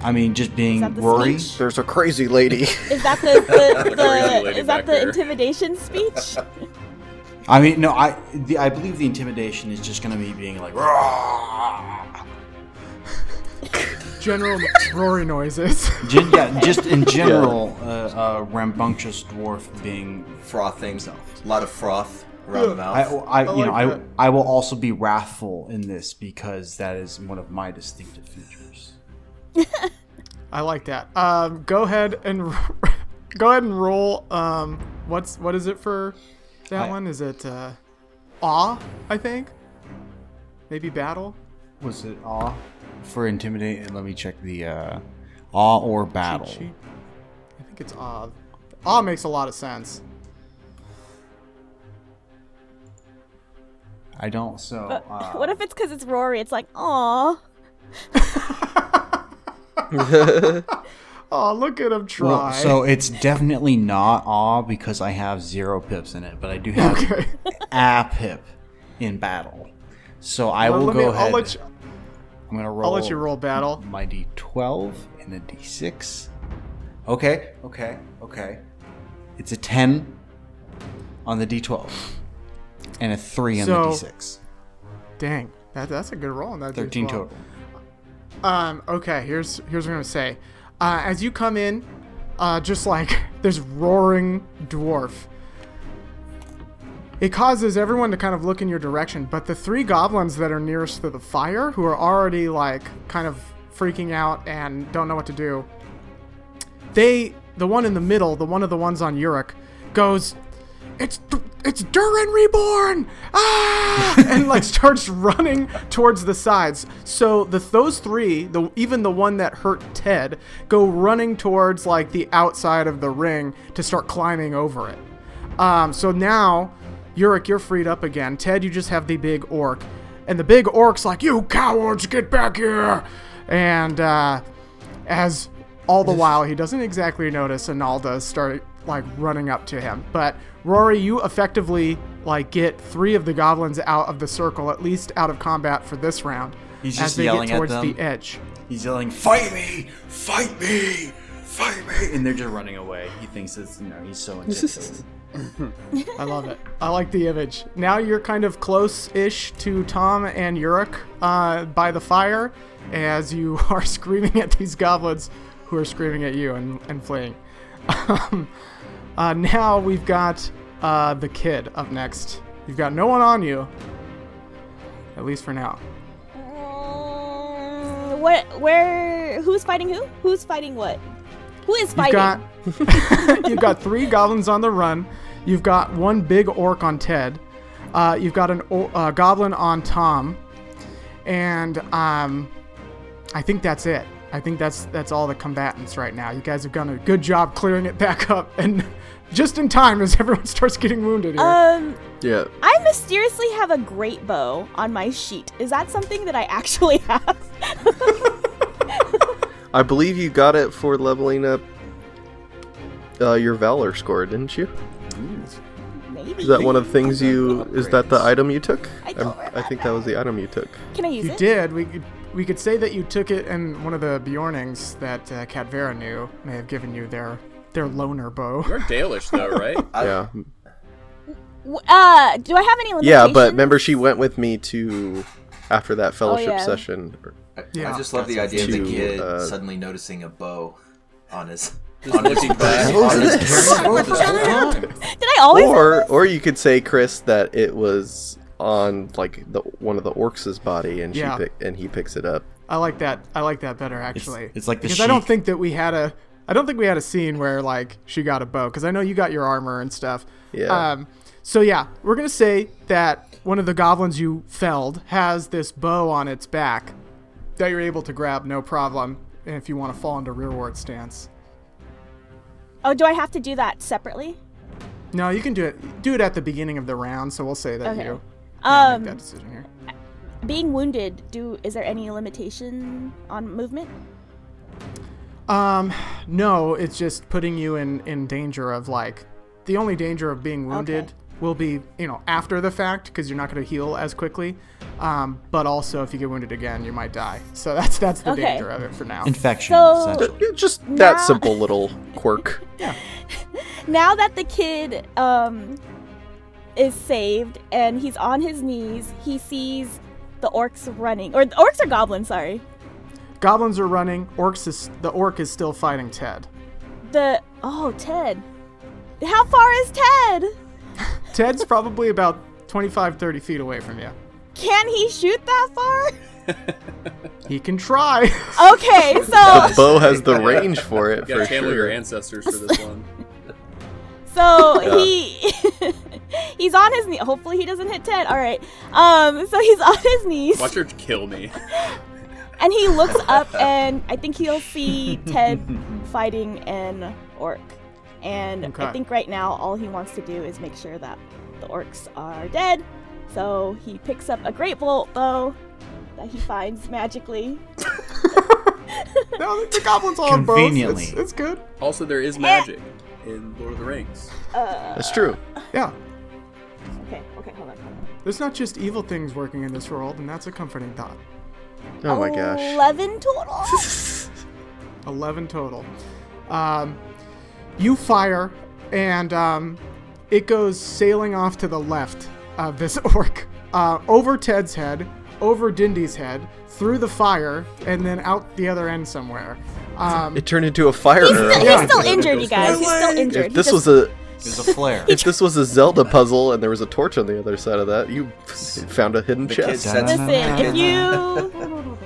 I 0.02 0.12
mean, 0.12 0.34
just 0.34 0.56
being 0.56 0.82
that 0.82 0.96
the 0.96 1.02
Rory. 1.02 1.40
speech? 1.40 1.58
There's 1.58 1.78
a 1.78 1.84
crazy 1.84 2.28
lady. 2.28 2.64
Is 2.64 3.02
that 3.04 3.20
the, 3.22 3.42
the, 3.42 3.96
Crazy 3.96 4.44
the 4.44 4.60
is 4.60 4.68
that 4.68 4.86
the 4.86 4.92
there. 4.92 5.08
intimidation 5.08 5.76
speech? 5.76 6.38
I 7.48 7.62
mean, 7.62 7.80
no, 7.80 7.92
I 7.92 8.18
the, 8.34 8.58
I 8.58 8.70
believe 8.70 8.98
the 8.98 9.06
intimidation 9.06 9.72
is 9.72 9.80
just 9.80 10.02
gonna 10.02 10.16
be 10.18 10.34
being 10.34 10.60
like, 10.60 10.74
"Rah!" 10.74 12.26
General 14.20 14.60
Rory 14.96 15.26
noises. 15.26 15.88
Gen- 16.08 16.32
yeah, 16.32 16.60
just 16.62 16.88
in 16.88 17.06
general, 17.06 17.78
uh, 17.82 17.86
uh, 18.40 18.46
rambunctious 18.50 19.24
dwarf 19.24 19.62
being. 19.84 20.26
Frothing. 20.42 21.00
A 21.08 21.48
lot 21.48 21.62
of 21.64 21.70
froth 21.70 22.26
around 22.48 22.70
the 22.70 22.76
mouth. 22.76 22.96
I, 23.28 23.42
I, 23.42 23.42
you 23.44 23.66
like 23.66 23.88
know, 23.88 24.04
I. 24.18 24.26
I 24.26 24.30
will 24.30 24.42
also 24.44 24.76
be 24.76 24.92
wrathful 24.92 25.68
in 25.70 25.82
this 25.82 26.14
because 26.16 26.78
that 26.78 26.96
is 26.96 27.20
one 27.20 27.38
of 27.38 27.52
my 27.52 27.70
distinctive 27.72 28.28
features. 28.28 28.94
I 30.52 30.62
like 30.62 30.86
that. 30.86 31.08
Um, 31.16 31.64
go 31.64 31.84
ahead 31.84 32.20
and 32.24 32.42
go 33.38 33.52
ahead 33.52 33.64
and 33.64 33.80
roll. 33.80 34.26
Um, 34.32 34.80
what's 35.08 35.38
what 35.40 35.56
is 35.56 35.68
it 35.68 35.80
for 35.80 36.16
that 36.70 36.84
I- 36.86 36.90
one? 36.90 37.08
Is 37.08 37.22
it 37.22 37.46
uh, 37.46 37.72
awe? 38.42 38.80
I 39.10 39.18
think. 39.18 39.50
Maybe 40.70 40.90
battle. 40.90 41.36
Was 41.82 42.06
it 42.06 42.18
awe 42.24 42.54
for 43.04 43.28
intimidate? 43.28 43.80
And 43.80 43.94
Let 43.94 44.04
me 44.04 44.14
check 44.14 44.42
the 44.42 44.66
uh, 44.66 45.00
awe 45.52 45.80
or 45.80 46.06
battle. 46.06 46.48
Cheat 46.48 46.58
sheet. 46.58 46.74
I 47.60 47.64
think 47.64 47.82
it's 47.82 47.94
awe. 47.94 48.30
Awe 48.86 49.02
makes 49.02 49.24
a 49.24 49.28
lot 49.30 49.48
of 49.48 49.54
sense. 49.54 50.02
I 54.20 54.30
don't. 54.30 54.60
So 54.60 54.78
uh, 54.88 55.34
what 55.38 55.50
if 55.50 55.60
it's 55.62 55.74
because 55.74 55.92
it's 55.92 56.06
Rory? 56.06 56.40
It's 56.40 56.52
like, 56.52 56.68
aw. 56.76 57.40
Oh, 61.32 61.54
look 61.54 61.82
at 61.82 61.92
him 61.92 62.06
try. 62.06 62.28
Well, 62.30 62.54
so 62.54 62.84
it's 62.84 63.10
definitely 63.10 63.76
not 63.76 64.24
awe 64.28 64.62
because 64.62 65.02
I 65.02 65.10
have 65.10 65.42
zero 65.42 65.82
pips 65.82 66.14
in 66.14 66.24
it, 66.24 66.40
but 66.40 66.52
I 66.52 66.58
do 66.58 66.72
have 66.72 66.98
okay. 66.98 67.26
a 67.72 68.08
pip 68.12 68.44
in 69.00 69.18
battle. 69.18 69.70
So 70.20 70.50
I 70.50 70.70
Well, 70.70 70.86
will 70.86 70.94
go 70.94 71.00
me, 71.00 71.04
ahead. 71.06 71.28
I'll 71.28 71.32
let 71.34 71.54
you. 71.56 71.62
I'm 72.50 72.56
gonna 72.56 72.72
roll. 72.72 72.86
I'll 72.94 73.02
let 73.02 73.10
you 73.10 73.16
roll 73.18 73.36
battle. 73.38 73.84
my 73.90 74.06
d12 74.06 74.94
and 75.20 75.34
a 75.34 75.40
d6. 75.42 76.30
Okay, 77.08 77.54
okay, 77.66 77.98
okay. 78.22 78.60
It's 79.38 79.52
a 79.52 79.58
10 79.58 80.18
on 81.26 81.40
the 81.40 81.48
d12 81.48 81.90
and 83.02 83.12
a 83.14 83.18
3 83.18 83.62
on 83.62 83.66
So- 83.66 83.84
the 83.86 83.90
d6. 83.90 84.40
Dang, 85.18 85.52
that, 85.74 85.90
that's 85.90 86.12
a 86.12 86.16
good 86.16 86.30
roll 86.30 86.54
on 86.54 86.60
that. 86.60 86.76
13 86.76 87.08
D12. 87.08 87.10
total. 87.10 87.38
Um, 88.44 88.84
okay, 88.88 89.26
here's 89.26 89.62
here's 89.70 89.86
what 89.86 89.92
I'm 89.92 89.98
gonna 89.98 90.04
say. 90.04 90.38
Uh, 90.80 91.02
as 91.04 91.24
you 91.24 91.32
come 91.32 91.58
in, 91.58 91.86
uh, 92.40 92.60
just 92.60 92.86
like 92.86 93.20
this 93.42 93.60
roaring 93.60 94.46
dwarf, 94.68 95.28
it 97.20 97.30
causes 97.30 97.78
everyone 97.78 98.12
to 98.12 98.18
kind 98.18 98.36
of 98.36 98.44
look 98.44 98.62
in 98.62 98.68
your 98.68 98.80
direction. 98.80 99.26
But 99.26 99.46
the 99.46 99.56
three 99.56 99.84
goblins 99.84 100.36
that 100.38 100.52
are 100.52 100.60
nearest 100.60 101.02
to 101.02 101.10
the 101.10 101.20
fire, 101.20 101.72
who 101.72 101.86
are 101.86 101.98
already 101.98 102.50
like 102.50 102.84
kind 103.08 103.28
of 103.28 103.42
freaking 103.76 104.12
out 104.12 104.48
and 104.48 104.92
don't 104.92 105.08
know 105.08 105.16
what 105.16 105.26
to 105.28 105.34
do, 105.34 105.66
they, 106.94 107.34
the 107.58 107.68
one 107.68 107.86
in 107.86 107.94
the 107.94 108.02
middle, 108.02 108.36
the 108.36 108.46
one 108.46 108.64
of 108.64 108.70
the 108.70 108.78
ones 108.78 109.02
on 109.02 109.16
Yurik, 109.16 109.52
goes, 109.94 110.36
"It's 111.00 111.20
it's 111.64 111.84
Durin 111.84 112.30
reborn!" 112.30 113.08
Ah! 113.34 114.16
and 114.28 114.48
like 114.48 114.64
starts 114.64 115.10
running 115.10 115.68
towards 115.90 116.26
the 116.26 116.34
sides. 116.34 116.86
So 117.04 117.44
the 117.46 117.60
those 117.60 118.00
three, 118.00 118.46
the 118.46 118.72
even 118.76 119.04
the 119.04 119.12
one 119.12 119.38
that 119.38 119.56
hurt 119.56 119.84
Ted, 119.94 120.40
go 120.70 120.86
running 120.86 121.38
towards 121.38 121.86
like 121.86 122.12
the 122.12 122.30
outside 122.32 122.88
of 122.88 123.02
the 123.02 123.10
ring 123.10 123.54
to 123.74 123.84
start 123.84 124.08
climbing 124.08 124.54
over 124.56 124.90
it. 124.90 125.00
Um, 125.60 125.94
so 125.94 126.12
now, 126.12 126.74
Yurik, 127.16 127.48
you're 127.48 127.60
freed 127.60 127.88
up 127.88 128.04
again. 128.04 128.38
Ted, 128.38 128.64
you 128.64 128.70
just 128.70 128.90
have 128.90 129.08
the 129.08 129.18
big 129.18 129.46
orc, 129.50 129.84
and 130.28 130.40
the 130.40 130.44
big 130.44 130.68
orc's 130.68 131.06
like, 131.06 131.24
"You 131.24 131.44
cowards, 131.44 132.06
get 132.08 132.30
back 132.30 132.58
here!" 132.58 133.04
And 133.48 134.00
uh, 134.00 134.42
as 135.08 135.50
all 135.88 136.04
the 136.04 136.14
while, 136.14 136.44
he 136.44 136.56
doesn't 136.56 136.82
exactly 136.82 137.30
notice 137.30 137.68
Analda 137.68 138.22
start 138.22 138.64
like 138.88 139.04
running 139.18 139.50
up 139.50 139.66
to 139.68 139.82
him. 139.82 140.04
But 140.12 140.36
Rory, 140.64 141.00
you 141.00 141.22
effectively 141.24 141.98
like 142.24 142.52
get 142.52 142.80
three 142.80 143.16
of 143.16 143.26
the 143.26 143.34
goblins 143.34 143.80
out 143.80 144.08
of 144.08 144.20
the 144.20 144.28
circle, 144.28 144.72
at 144.72 144.82
least 144.82 145.12
out 145.16 145.30
of 145.30 145.40
combat 145.40 145.84
for 145.86 145.96
this 145.96 146.26
round. 146.26 146.56
He's 146.82 146.96
just 146.96 147.04
as 147.04 147.10
just 147.12 147.18
they 147.18 147.24
yelling 147.26 147.48
get 147.48 147.54
at 147.54 147.58
towards 147.58 147.72
them. 147.72 147.94
the 147.94 148.00
edge. 148.02 148.40
He's 148.70 148.86
yelling, 148.86 149.12
"Fight 149.12 149.52
me! 149.54 149.90
Fight 150.08 150.60
me! 150.60 151.12
Fight 151.44 151.86
me!" 151.88 152.16
And 152.16 152.26
they're 152.26 152.34
just 152.34 152.52
running 152.52 152.78
away. 152.78 153.10
He 153.22 153.28
thinks 153.28 153.58
it's 153.58 153.80
you 153.82 153.88
know 153.88 154.02
he's 154.04 154.18
so 154.20 154.42
intense. 154.42 155.04
I 156.18 156.24
love 156.24 156.48
it. 156.48 156.58
I 156.82 156.90
like 156.90 157.12
the 157.12 157.28
image. 157.28 157.66
Now 157.76 157.98
you're 157.98 158.20
kind 158.22 158.46
of 158.46 158.60
close-ish 158.62 159.52
to 159.54 159.84
Tom 159.84 160.26
and 160.26 160.58
Yurik 160.58 160.96
uh, 161.22 161.66
by 161.66 161.92
the 161.92 162.00
fire, 162.00 162.54
as 162.94 163.34
you 163.34 163.60
are 163.70 163.84
screaming 163.84 164.42
at 164.42 164.52
these 164.52 164.76
goblins 164.76 165.30
who 165.66 165.78
are 165.78 165.86
screaming 165.86 166.24
at 166.24 166.36
you 166.36 166.56
and, 166.56 166.80
and 166.88 167.04
fleeing. 167.04 167.36
Uh, 169.18 169.34
now 169.34 169.80
we've 169.80 170.06
got 170.06 170.50
uh, 170.82 171.14
the 171.14 171.30
kid 171.30 171.70
up 171.76 171.92
next. 171.92 172.42
You've 172.68 172.78
got 172.78 172.94
no 172.94 173.08
one 173.08 173.22
on 173.22 173.42
you, 173.44 173.68
at 175.18 175.26
least 175.26 175.44
for 175.44 175.54
now. 175.54 175.80
Mm, 176.36 178.20
What? 178.20 178.60
Where? 178.60 179.42
Who's 179.42 179.64
fighting 179.64 179.90
who? 179.94 180.06
Who's 180.24 180.44
fighting 180.44 180.76
what? 180.76 181.00
Who 181.66 181.74
is 181.76 181.94
fighting? 181.94 182.42
You've 182.66 182.78
got 182.88 183.50
you've 183.50 183.60
got 183.60 183.82
three 183.82 184.06
goblins 184.06 184.48
on 184.48 184.62
the 184.62 184.72
run. 184.72 185.06
You've 185.46 185.64
got 185.64 185.94
one 185.94 186.22
big 186.22 186.50
orc 186.50 186.84
on 186.84 186.98
Ted. 187.00 187.40
Uh, 187.94 188.18
you've 188.20 188.34
got 188.34 188.52
an 188.52 188.62
uh, 188.72 189.12
goblin 189.12 189.54
on 189.54 189.82
Tom, 189.82 190.36
and 191.26 191.78
um, 191.94 192.52
I 193.34 193.42
think 193.42 193.62
that's 193.62 193.86
it. 193.86 194.06
I 194.36 194.42
think 194.42 194.60
that's 194.60 194.84
that's 194.92 195.14
all 195.14 195.28
the 195.28 195.36
combatants 195.36 195.96
right 195.96 196.14
now. 196.14 196.30
You 196.32 196.42
guys 196.42 196.64
have 196.64 196.74
done 196.74 196.90
a 196.90 196.98
good 196.98 197.22
job 197.22 197.56
clearing 197.56 197.86
it 197.86 197.98
back 197.98 198.30
up, 198.30 198.52
and 198.60 198.86
just 199.32 199.58
in 199.58 199.70
time 199.70 200.02
as 200.02 200.16
everyone 200.20 200.46
starts 200.46 200.76
getting 200.76 201.06
wounded 201.06 201.36
here. 201.36 201.44
um, 201.44 201.96
Yeah. 202.22 202.44
I 202.62 202.78
mysteriously 202.84 203.50
have 203.52 203.72
a 203.72 203.78
great 203.78 204.28
bow 204.28 204.68
on 204.76 204.92
my 204.92 205.10
sheet. 205.10 205.54
Is 205.58 205.70
that 205.70 205.90
something 205.90 206.26
that 206.26 206.36
I 206.36 206.44
actually 206.44 206.98
have? 207.08 207.38
I 209.74 209.84
believe 209.84 210.18
you 210.18 210.30
got 210.30 210.56
it 210.58 210.74
for 210.74 210.98
leveling 210.98 211.46
up 211.46 211.62
uh, 213.22 213.36
your 213.36 213.54
Valor 213.56 213.94
score, 213.96 214.26
didn't 214.26 214.58
you? 214.58 214.68
Maybe. 216.12 216.42
Is 216.44 216.48
that 216.50 216.62
one 216.62 216.76
of 216.76 216.86
the 216.88 216.92
things 216.92 217.22
you? 217.22 217.64
Is 217.74 217.88
that 217.90 218.10
the 218.10 218.22
item 218.22 218.52
you 218.52 218.60
took? 218.60 218.90
I 219.06 219.08
I'm- 219.08 219.16
don't 219.18 219.38
I 219.56 219.62
think 219.62 219.82
that 219.84 219.92
was 219.92 220.04
the 220.04 220.20
item 220.20 220.38
you 220.40 220.48
took. 220.48 220.68
Can 220.94 221.06
I 221.06 221.08
use 221.08 221.24
you 221.26 221.32
it? 221.32 221.40
You 221.42 221.48
did. 221.48 221.72
We 221.74 221.86
could 221.86 222.04
we 222.36 222.46
could 222.46 222.60
say 222.60 222.78
that 222.78 222.94
you 222.94 223.04
took 223.04 223.32
it, 223.32 223.48
and 223.48 223.82
one 223.84 223.94
of 223.94 224.02
the 224.02 224.22
Beornings 224.24 224.96
that 224.96 225.32
uh, 225.32 225.46
Cat 225.46 225.72
Vera 225.72 225.94
knew 225.96 226.30
may 226.44 226.56
have 226.56 226.68
given 226.68 226.94
you 226.94 227.08
their 227.08 227.40
their 227.74 227.88
loner 227.88 228.30
bow. 228.30 228.64
You're 228.68 228.82
Dalish 228.82 229.30
though, 229.32 229.50
right? 229.58 229.78
I- 229.94 230.04
yeah. 230.06 230.28
Uh, 231.88 232.38
do 232.38 232.56
I 232.56 232.62
have 232.62 232.80
any 232.80 232.94
limitations? 232.94 233.06
Yeah, 233.06 233.28
but 233.28 233.52
remember 233.52 233.80
she 233.80 233.96
went 233.96 234.20
with 234.20 234.38
me 234.38 234.58
to 234.60 235.26
after 235.72 235.96
that 235.96 236.14
fellowship 236.14 236.50
yeah. 236.50 236.64
session. 236.66 237.16
I, 237.58 237.64
Yeah. 237.74 237.94
I 237.94 237.98
just 237.98 238.14
love 238.14 238.28
the 238.28 238.40
idea 238.40 238.66
of 238.66 238.72
the 238.72 238.84
kid 238.84 239.20
uh, 239.20 239.44
suddenly 239.48 239.78
noticing 239.78 240.24
a 240.24 240.30
bow 240.30 240.78
on 241.32 241.48
his 241.48 241.74
on 242.14 242.26
his 242.26 242.40
back. 242.50 242.60
back. 242.60 242.94
on 242.94 243.22
his 243.22 243.80
What 243.82 244.06
the 244.06 244.16
hell? 244.16 244.72
Did 244.74 244.92
I 245.24 245.38
always? 245.42 245.66
Or 245.66 246.06
or 246.08 246.26
you 246.26 246.40
could 246.40 246.58
say 246.58 246.82
Chris 246.82 247.22
that 247.22 247.56
it 247.56 247.76
was 247.76 248.38
on 248.60 249.10
like 249.18 249.44
the 249.52 249.60
one 249.80 249.98
of 249.98 250.04
the 250.04 250.12
orcs' 250.14 250.62
body 250.64 251.02
and 251.02 251.14
she 251.14 251.22
Yeah. 251.22 251.38
pick, 251.38 251.52
and 251.62 251.76
he 251.76 251.88
picks 251.88 252.16
it 252.16 252.26
up. 252.26 252.44
I 252.70 252.78
like 252.78 252.98
that. 253.00 253.26
I 253.36 253.42
like 253.42 253.60
that 253.62 253.78
better 253.78 254.02
actually. 254.02 254.50
it's 254.56 254.68
like 254.68 254.82
the 254.82 254.88
because 254.88 255.02
I 255.02 255.08
don't 255.08 255.26
think 255.26 255.46
that 255.46 255.58
we 255.58 255.72
had 255.72 255.94
a. 255.94 256.14
I 256.48 256.54
don't 256.54 256.66
think 256.68 256.78
we 256.78 256.86
had 256.86 256.98
a 256.98 257.02
scene 257.02 257.38
where 257.40 257.62
like 257.62 257.98
she 258.06 258.22
got 258.24 258.42
a 258.42 258.46
bow 258.46 258.70
because 258.70 258.84
I 258.84 258.92
know 258.92 259.02
you 259.02 259.14
got 259.16 259.32
your 259.32 259.44
armor 259.46 259.82
and 259.82 259.92
stuff. 259.92 260.26
Yeah. 260.52 260.68
Um. 260.92 261.08
So 261.44 261.62
yeah, 261.62 261.88
we're 262.04 262.16
gonna 262.16 262.30
say 262.30 262.70
that 262.88 263.38
one 263.44 263.60
of 263.60 263.66
the 263.66 263.74
goblins 263.74 264.20
you 264.20 264.44
felled 264.48 265.02
has 265.08 265.48
this 265.50 265.72
bow 265.72 266.10
on 266.10 266.28
its 266.28 266.48
back 266.48 266.94
that 267.58 267.68
you're 267.68 267.82
able 267.82 268.02
to 268.04 268.14
grab 268.14 268.46
no 268.46 268.62
problem 268.62 269.18
if 269.46 269.70
you 269.70 269.78
want 269.78 269.94
to 269.94 270.00
fall 270.00 270.18
into 270.18 270.32
rearward 270.32 270.76
stance. 270.76 271.30
Oh, 272.84 272.94
do 272.94 273.06
I 273.06 273.14
have 273.14 273.32
to 273.32 273.40
do 273.40 273.56
that 273.56 273.82
separately? 273.82 274.38
No, 275.14 275.30
you 275.30 275.42
can 275.42 275.54
do 275.54 275.66
it. 275.66 276.02
Do 276.02 276.14
it 276.14 276.22
at 276.22 276.34
the 276.34 276.42
beginning 276.42 276.78
of 276.78 276.86
the 276.88 276.96
round. 276.96 277.32
So 277.34 277.44
we'll 277.46 277.56
say 277.56 277.78
that 277.78 277.88
Okay. 277.90 278.06
you 278.06 278.12
yeah, 278.14 278.20
Um, 278.66 279.04
make 279.04 279.12
that 279.12 279.18
decision 279.20 279.50
here. 279.50 279.66
being 280.46 280.74
wounded, 280.74 281.22
do 281.32 281.58
is 281.64 281.74
there 281.74 281.84
any 281.84 282.10
limitation 282.12 283.14
on 283.30 283.48
movement? 283.50 283.90
Um, 285.48 285.94
no, 286.28 286.74
it's 286.74 286.98
just 286.98 287.28
putting 287.30 287.58
you 287.58 287.76
in 287.76 288.00
in 288.08 288.26
danger 288.28 288.72
of 288.72 288.88
like 288.90 289.26
the 289.66 289.78
only 289.78 289.96
danger 289.96 290.32
of 290.32 290.42
being 290.42 290.66
wounded 290.68 291.06
Okay. 291.06 291.14
will 291.40 291.54
be 291.56 291.82
you 292.00 292.08
know 292.08 292.22
after 292.28 292.62
the 292.62 292.72
fact 292.72 293.08
because 293.08 293.30
you're 293.30 293.38
not 293.38 293.52
going 293.52 293.64
to 293.64 293.70
heal 293.70 293.96
as 293.96 294.14
quickly. 294.14 294.56
Um, 295.00 295.40
but 295.52 295.68
also 295.68 296.02
if 296.04 296.14
you 296.14 296.20
get 296.20 296.30
wounded 296.30 296.52
again, 296.52 296.84
you 296.84 296.92
might 296.94 297.14
die. 297.14 297.42
So 297.54 297.76
that's 297.76 298.00
that's 298.00 298.22
the 298.22 298.32
Okay. 298.32 298.42
danger 298.42 298.70
of 298.70 298.82
it 298.82 298.96
for 298.96 299.04
now. 299.06 299.24
Infection. 299.26 299.76
So- 299.76 300.12
essentially. 300.12 300.38
Yeah, 300.42 300.56
Just 300.56 300.82
that 300.96 301.20
simple 301.20 301.56
little 301.56 301.92
quirk. 302.16 302.64
Yeah 302.80 302.96
now 303.88 304.16
that 304.16 304.36
the 304.36 304.44
kid 304.46 305.08
um 305.18 305.76
is 306.76 306.94
saved 306.94 307.60
and 307.72 308.00
he's 308.00 308.18
on 308.18 308.42
his 308.42 308.62
knees, 308.62 309.14
he 309.24 309.38
sees 309.38 310.00
the 310.42 310.50
orcs 310.50 310.94
running, 310.98 311.34
or 311.36 311.46
the 311.46 311.56
orcs 311.56 311.82
are 311.82 311.88
goblins. 311.88 312.28
Sorry, 312.28 312.62
Goblins 313.40 313.80
are 313.80 313.88
running. 313.88 314.26
Orcs 314.38 314.68
is 314.68 314.90
the 315.02 315.10
orc 315.10 315.40
is 315.40 315.52
still 315.52 315.74
fighting 315.74 316.10
Ted. 316.10 316.48
the 317.12 317.42
oh 317.64 317.92
Ted. 317.98 318.42
How 319.26 319.46
far 319.46 319.72
is 319.82 319.92
Ted? 319.92 320.46
Ted's 321.34 321.64
probably 321.66 322.10
about 322.10 322.40
25, 322.68 323.18
30 323.18 323.40
feet 323.40 323.60
away 323.62 323.80
from 323.80 324.00
you. 324.00 324.10
Can 324.54 324.88
he 324.88 325.10
shoot 325.10 325.44
that 325.46 325.70
far? 325.74 326.12
He 327.48 327.60
can 327.60 327.78
try. 327.78 328.24
Okay, 328.74 329.14
so 329.24 329.32
The 329.32 329.74
bow 329.76 330.00
has 330.00 330.24
the 330.24 330.40
range 330.40 330.80
for 330.80 331.12
it 331.12 331.20
You 331.20 331.36
for 331.36 331.40
gotta 331.42 331.46
channel 331.48 331.74
your 331.74 331.90
ancestors 331.92 332.44
for 332.46 332.66
this 332.66 332.80
one. 332.80 333.04
So 334.36 334.80
he 334.98 335.30
he's 336.58 336.74
on 336.74 336.94
his 336.94 337.08
knee. 337.08 337.18
Hopefully 337.18 337.58
he 337.58 337.66
doesn't 337.66 337.88
hit 337.92 338.04
Ted. 338.04 338.28
All 338.28 338.38
right. 338.38 338.62
Um, 338.92 339.48
so 339.48 339.60
he's 339.60 339.80
on 339.92 339.98
his 339.98 340.26
knees 340.26 340.60
Watch 340.60 340.74
her 340.76 340.84
kill 340.84 341.28
me. 341.28 341.52
and 342.60 342.72
he 342.74 342.88
looks 342.90 343.20
up 343.28 343.54
and 343.56 344.04
I 344.10 344.16
think 344.16 344.36
he'll 344.36 344.60
see 344.60 345.18
Ted 345.26 345.62
fighting 346.12 346.60
an 346.68 347.16
orc. 347.40 347.60
And 348.22 348.66
Okay. 348.66 348.84
I 348.86 348.92
think 348.92 349.10
right 349.10 349.30
now 349.30 349.54
all 349.54 349.76
he 349.76 349.88
wants 349.88 350.14
to 350.16 350.22
do 350.22 350.44
is 350.44 350.60
make 350.60 350.76
sure 350.76 350.98
that 350.98 351.18
the 351.62 351.68
orcs 351.68 352.08
are 352.16 352.48
dead. 352.50 352.84
So 353.34 353.78
he 353.86 353.98
picks 354.00 354.30
up 354.30 354.40
a 354.46 354.52
great 354.52 354.80
bolt 354.80 355.14
bow 355.14 355.54
that 356.18 356.28
he 356.30 356.38
finds 356.40 356.90
magically. 356.90 357.60
no, 359.40 359.66
the 359.66 359.82
goblins 359.84 360.20
all 360.20 360.32
have 360.32 360.46
bows. 360.46 360.58
Conveniently. 360.58 361.04
It's, 361.04 361.14
it's 361.14 361.34
good. 361.34 361.60
Also, 361.82 362.06
there 362.06 362.22
is 362.22 362.40
magic 362.40 362.80
in 363.26 363.56
Lord 363.60 363.74
of 363.74 363.80
the 363.80 363.86
Rings. 363.86 364.30
That's 364.54 365.12
true. 365.12 365.38
Yeah. 365.74 365.92
Okay, 367.08 367.22
okay, 367.38 367.52
hold 367.52 367.70
on, 367.70 367.78
hold 367.78 367.94
on. 367.94 368.08
There's 368.24 368.40
not 368.40 368.54
just 368.54 368.78
evil 368.78 369.02
things 369.02 369.34
working 369.36 369.64
in 369.64 369.74
this 369.74 369.90
world, 369.90 370.18
and 370.18 370.28
that's 370.28 370.48
a 370.48 370.52
comforting 370.52 370.94
thought. 370.94 371.18
Oh 372.04 372.20
my 372.20 372.30
gosh. 372.30 372.60
Eleven 372.60 373.20
total. 373.20 373.64
11 375.08 375.48
total. 375.48 375.86
Um, 376.50 376.98
you 377.78 377.96
fire, 377.96 378.52
and 378.92 379.34
um, 379.34 379.78
it 380.32 380.48
goes 380.48 380.80
sailing 380.80 381.36
off 381.36 381.58
to 381.58 381.68
the 381.68 381.80
left 381.80 382.30
of 382.58 382.80
this 382.80 382.98
orc, 383.16 383.48
uh, 383.74 384.00
over 384.08 384.38
Ted's 384.38 384.74
head, 384.74 385.08
over 385.42 385.72
Dindy's 385.72 386.16
head, 386.16 386.48
through 386.78 386.98
the 387.00 387.08
fire, 387.08 387.66
and 387.88 388.06
then 388.06 388.20
out 388.22 388.56
the 388.58 388.68
other 388.68 388.90
end 388.90 389.08
somewhere. 389.08 389.58
Um, 389.98 390.36
It 390.36 390.46
turned 390.46 390.66
into 390.66 390.88
a 390.90 390.94
fire 390.94 391.22
He's 391.26 391.36
still, 391.38 391.50
he's 391.80 391.90
still 391.90 392.02
injured, 392.02 392.42
you 392.42 392.48
guys. 392.48 392.78
He's 392.80 392.88
still 392.88 393.18
injured. 393.18 393.46
If 393.48 393.54
this 393.54 393.68
just- 393.68 393.74
was 393.74 393.88
a 393.88 394.10
There's 394.44 394.60
a 394.60 394.74
flare. 394.74 395.06
if 395.08 395.24
this 395.24 395.40
was 395.40 395.56
a 395.58 395.64
Zelda 395.66 396.04
puzzle 396.04 396.52
and 396.52 396.62
there 396.62 396.70
was 396.70 396.82
a 396.82 396.86
torch 396.86 397.18
on 397.18 397.26
the 397.28 397.40
other 397.40 397.56
side 397.58 397.80
of 397.80 397.88
that, 397.88 398.10
you 398.10 398.28
found 398.46 399.16
a 399.16 399.22
hidden 399.22 399.48
The 399.48 399.56
chest. 399.56 399.86
Listen, 399.86 400.30
if 400.60 400.76
you 400.76 401.98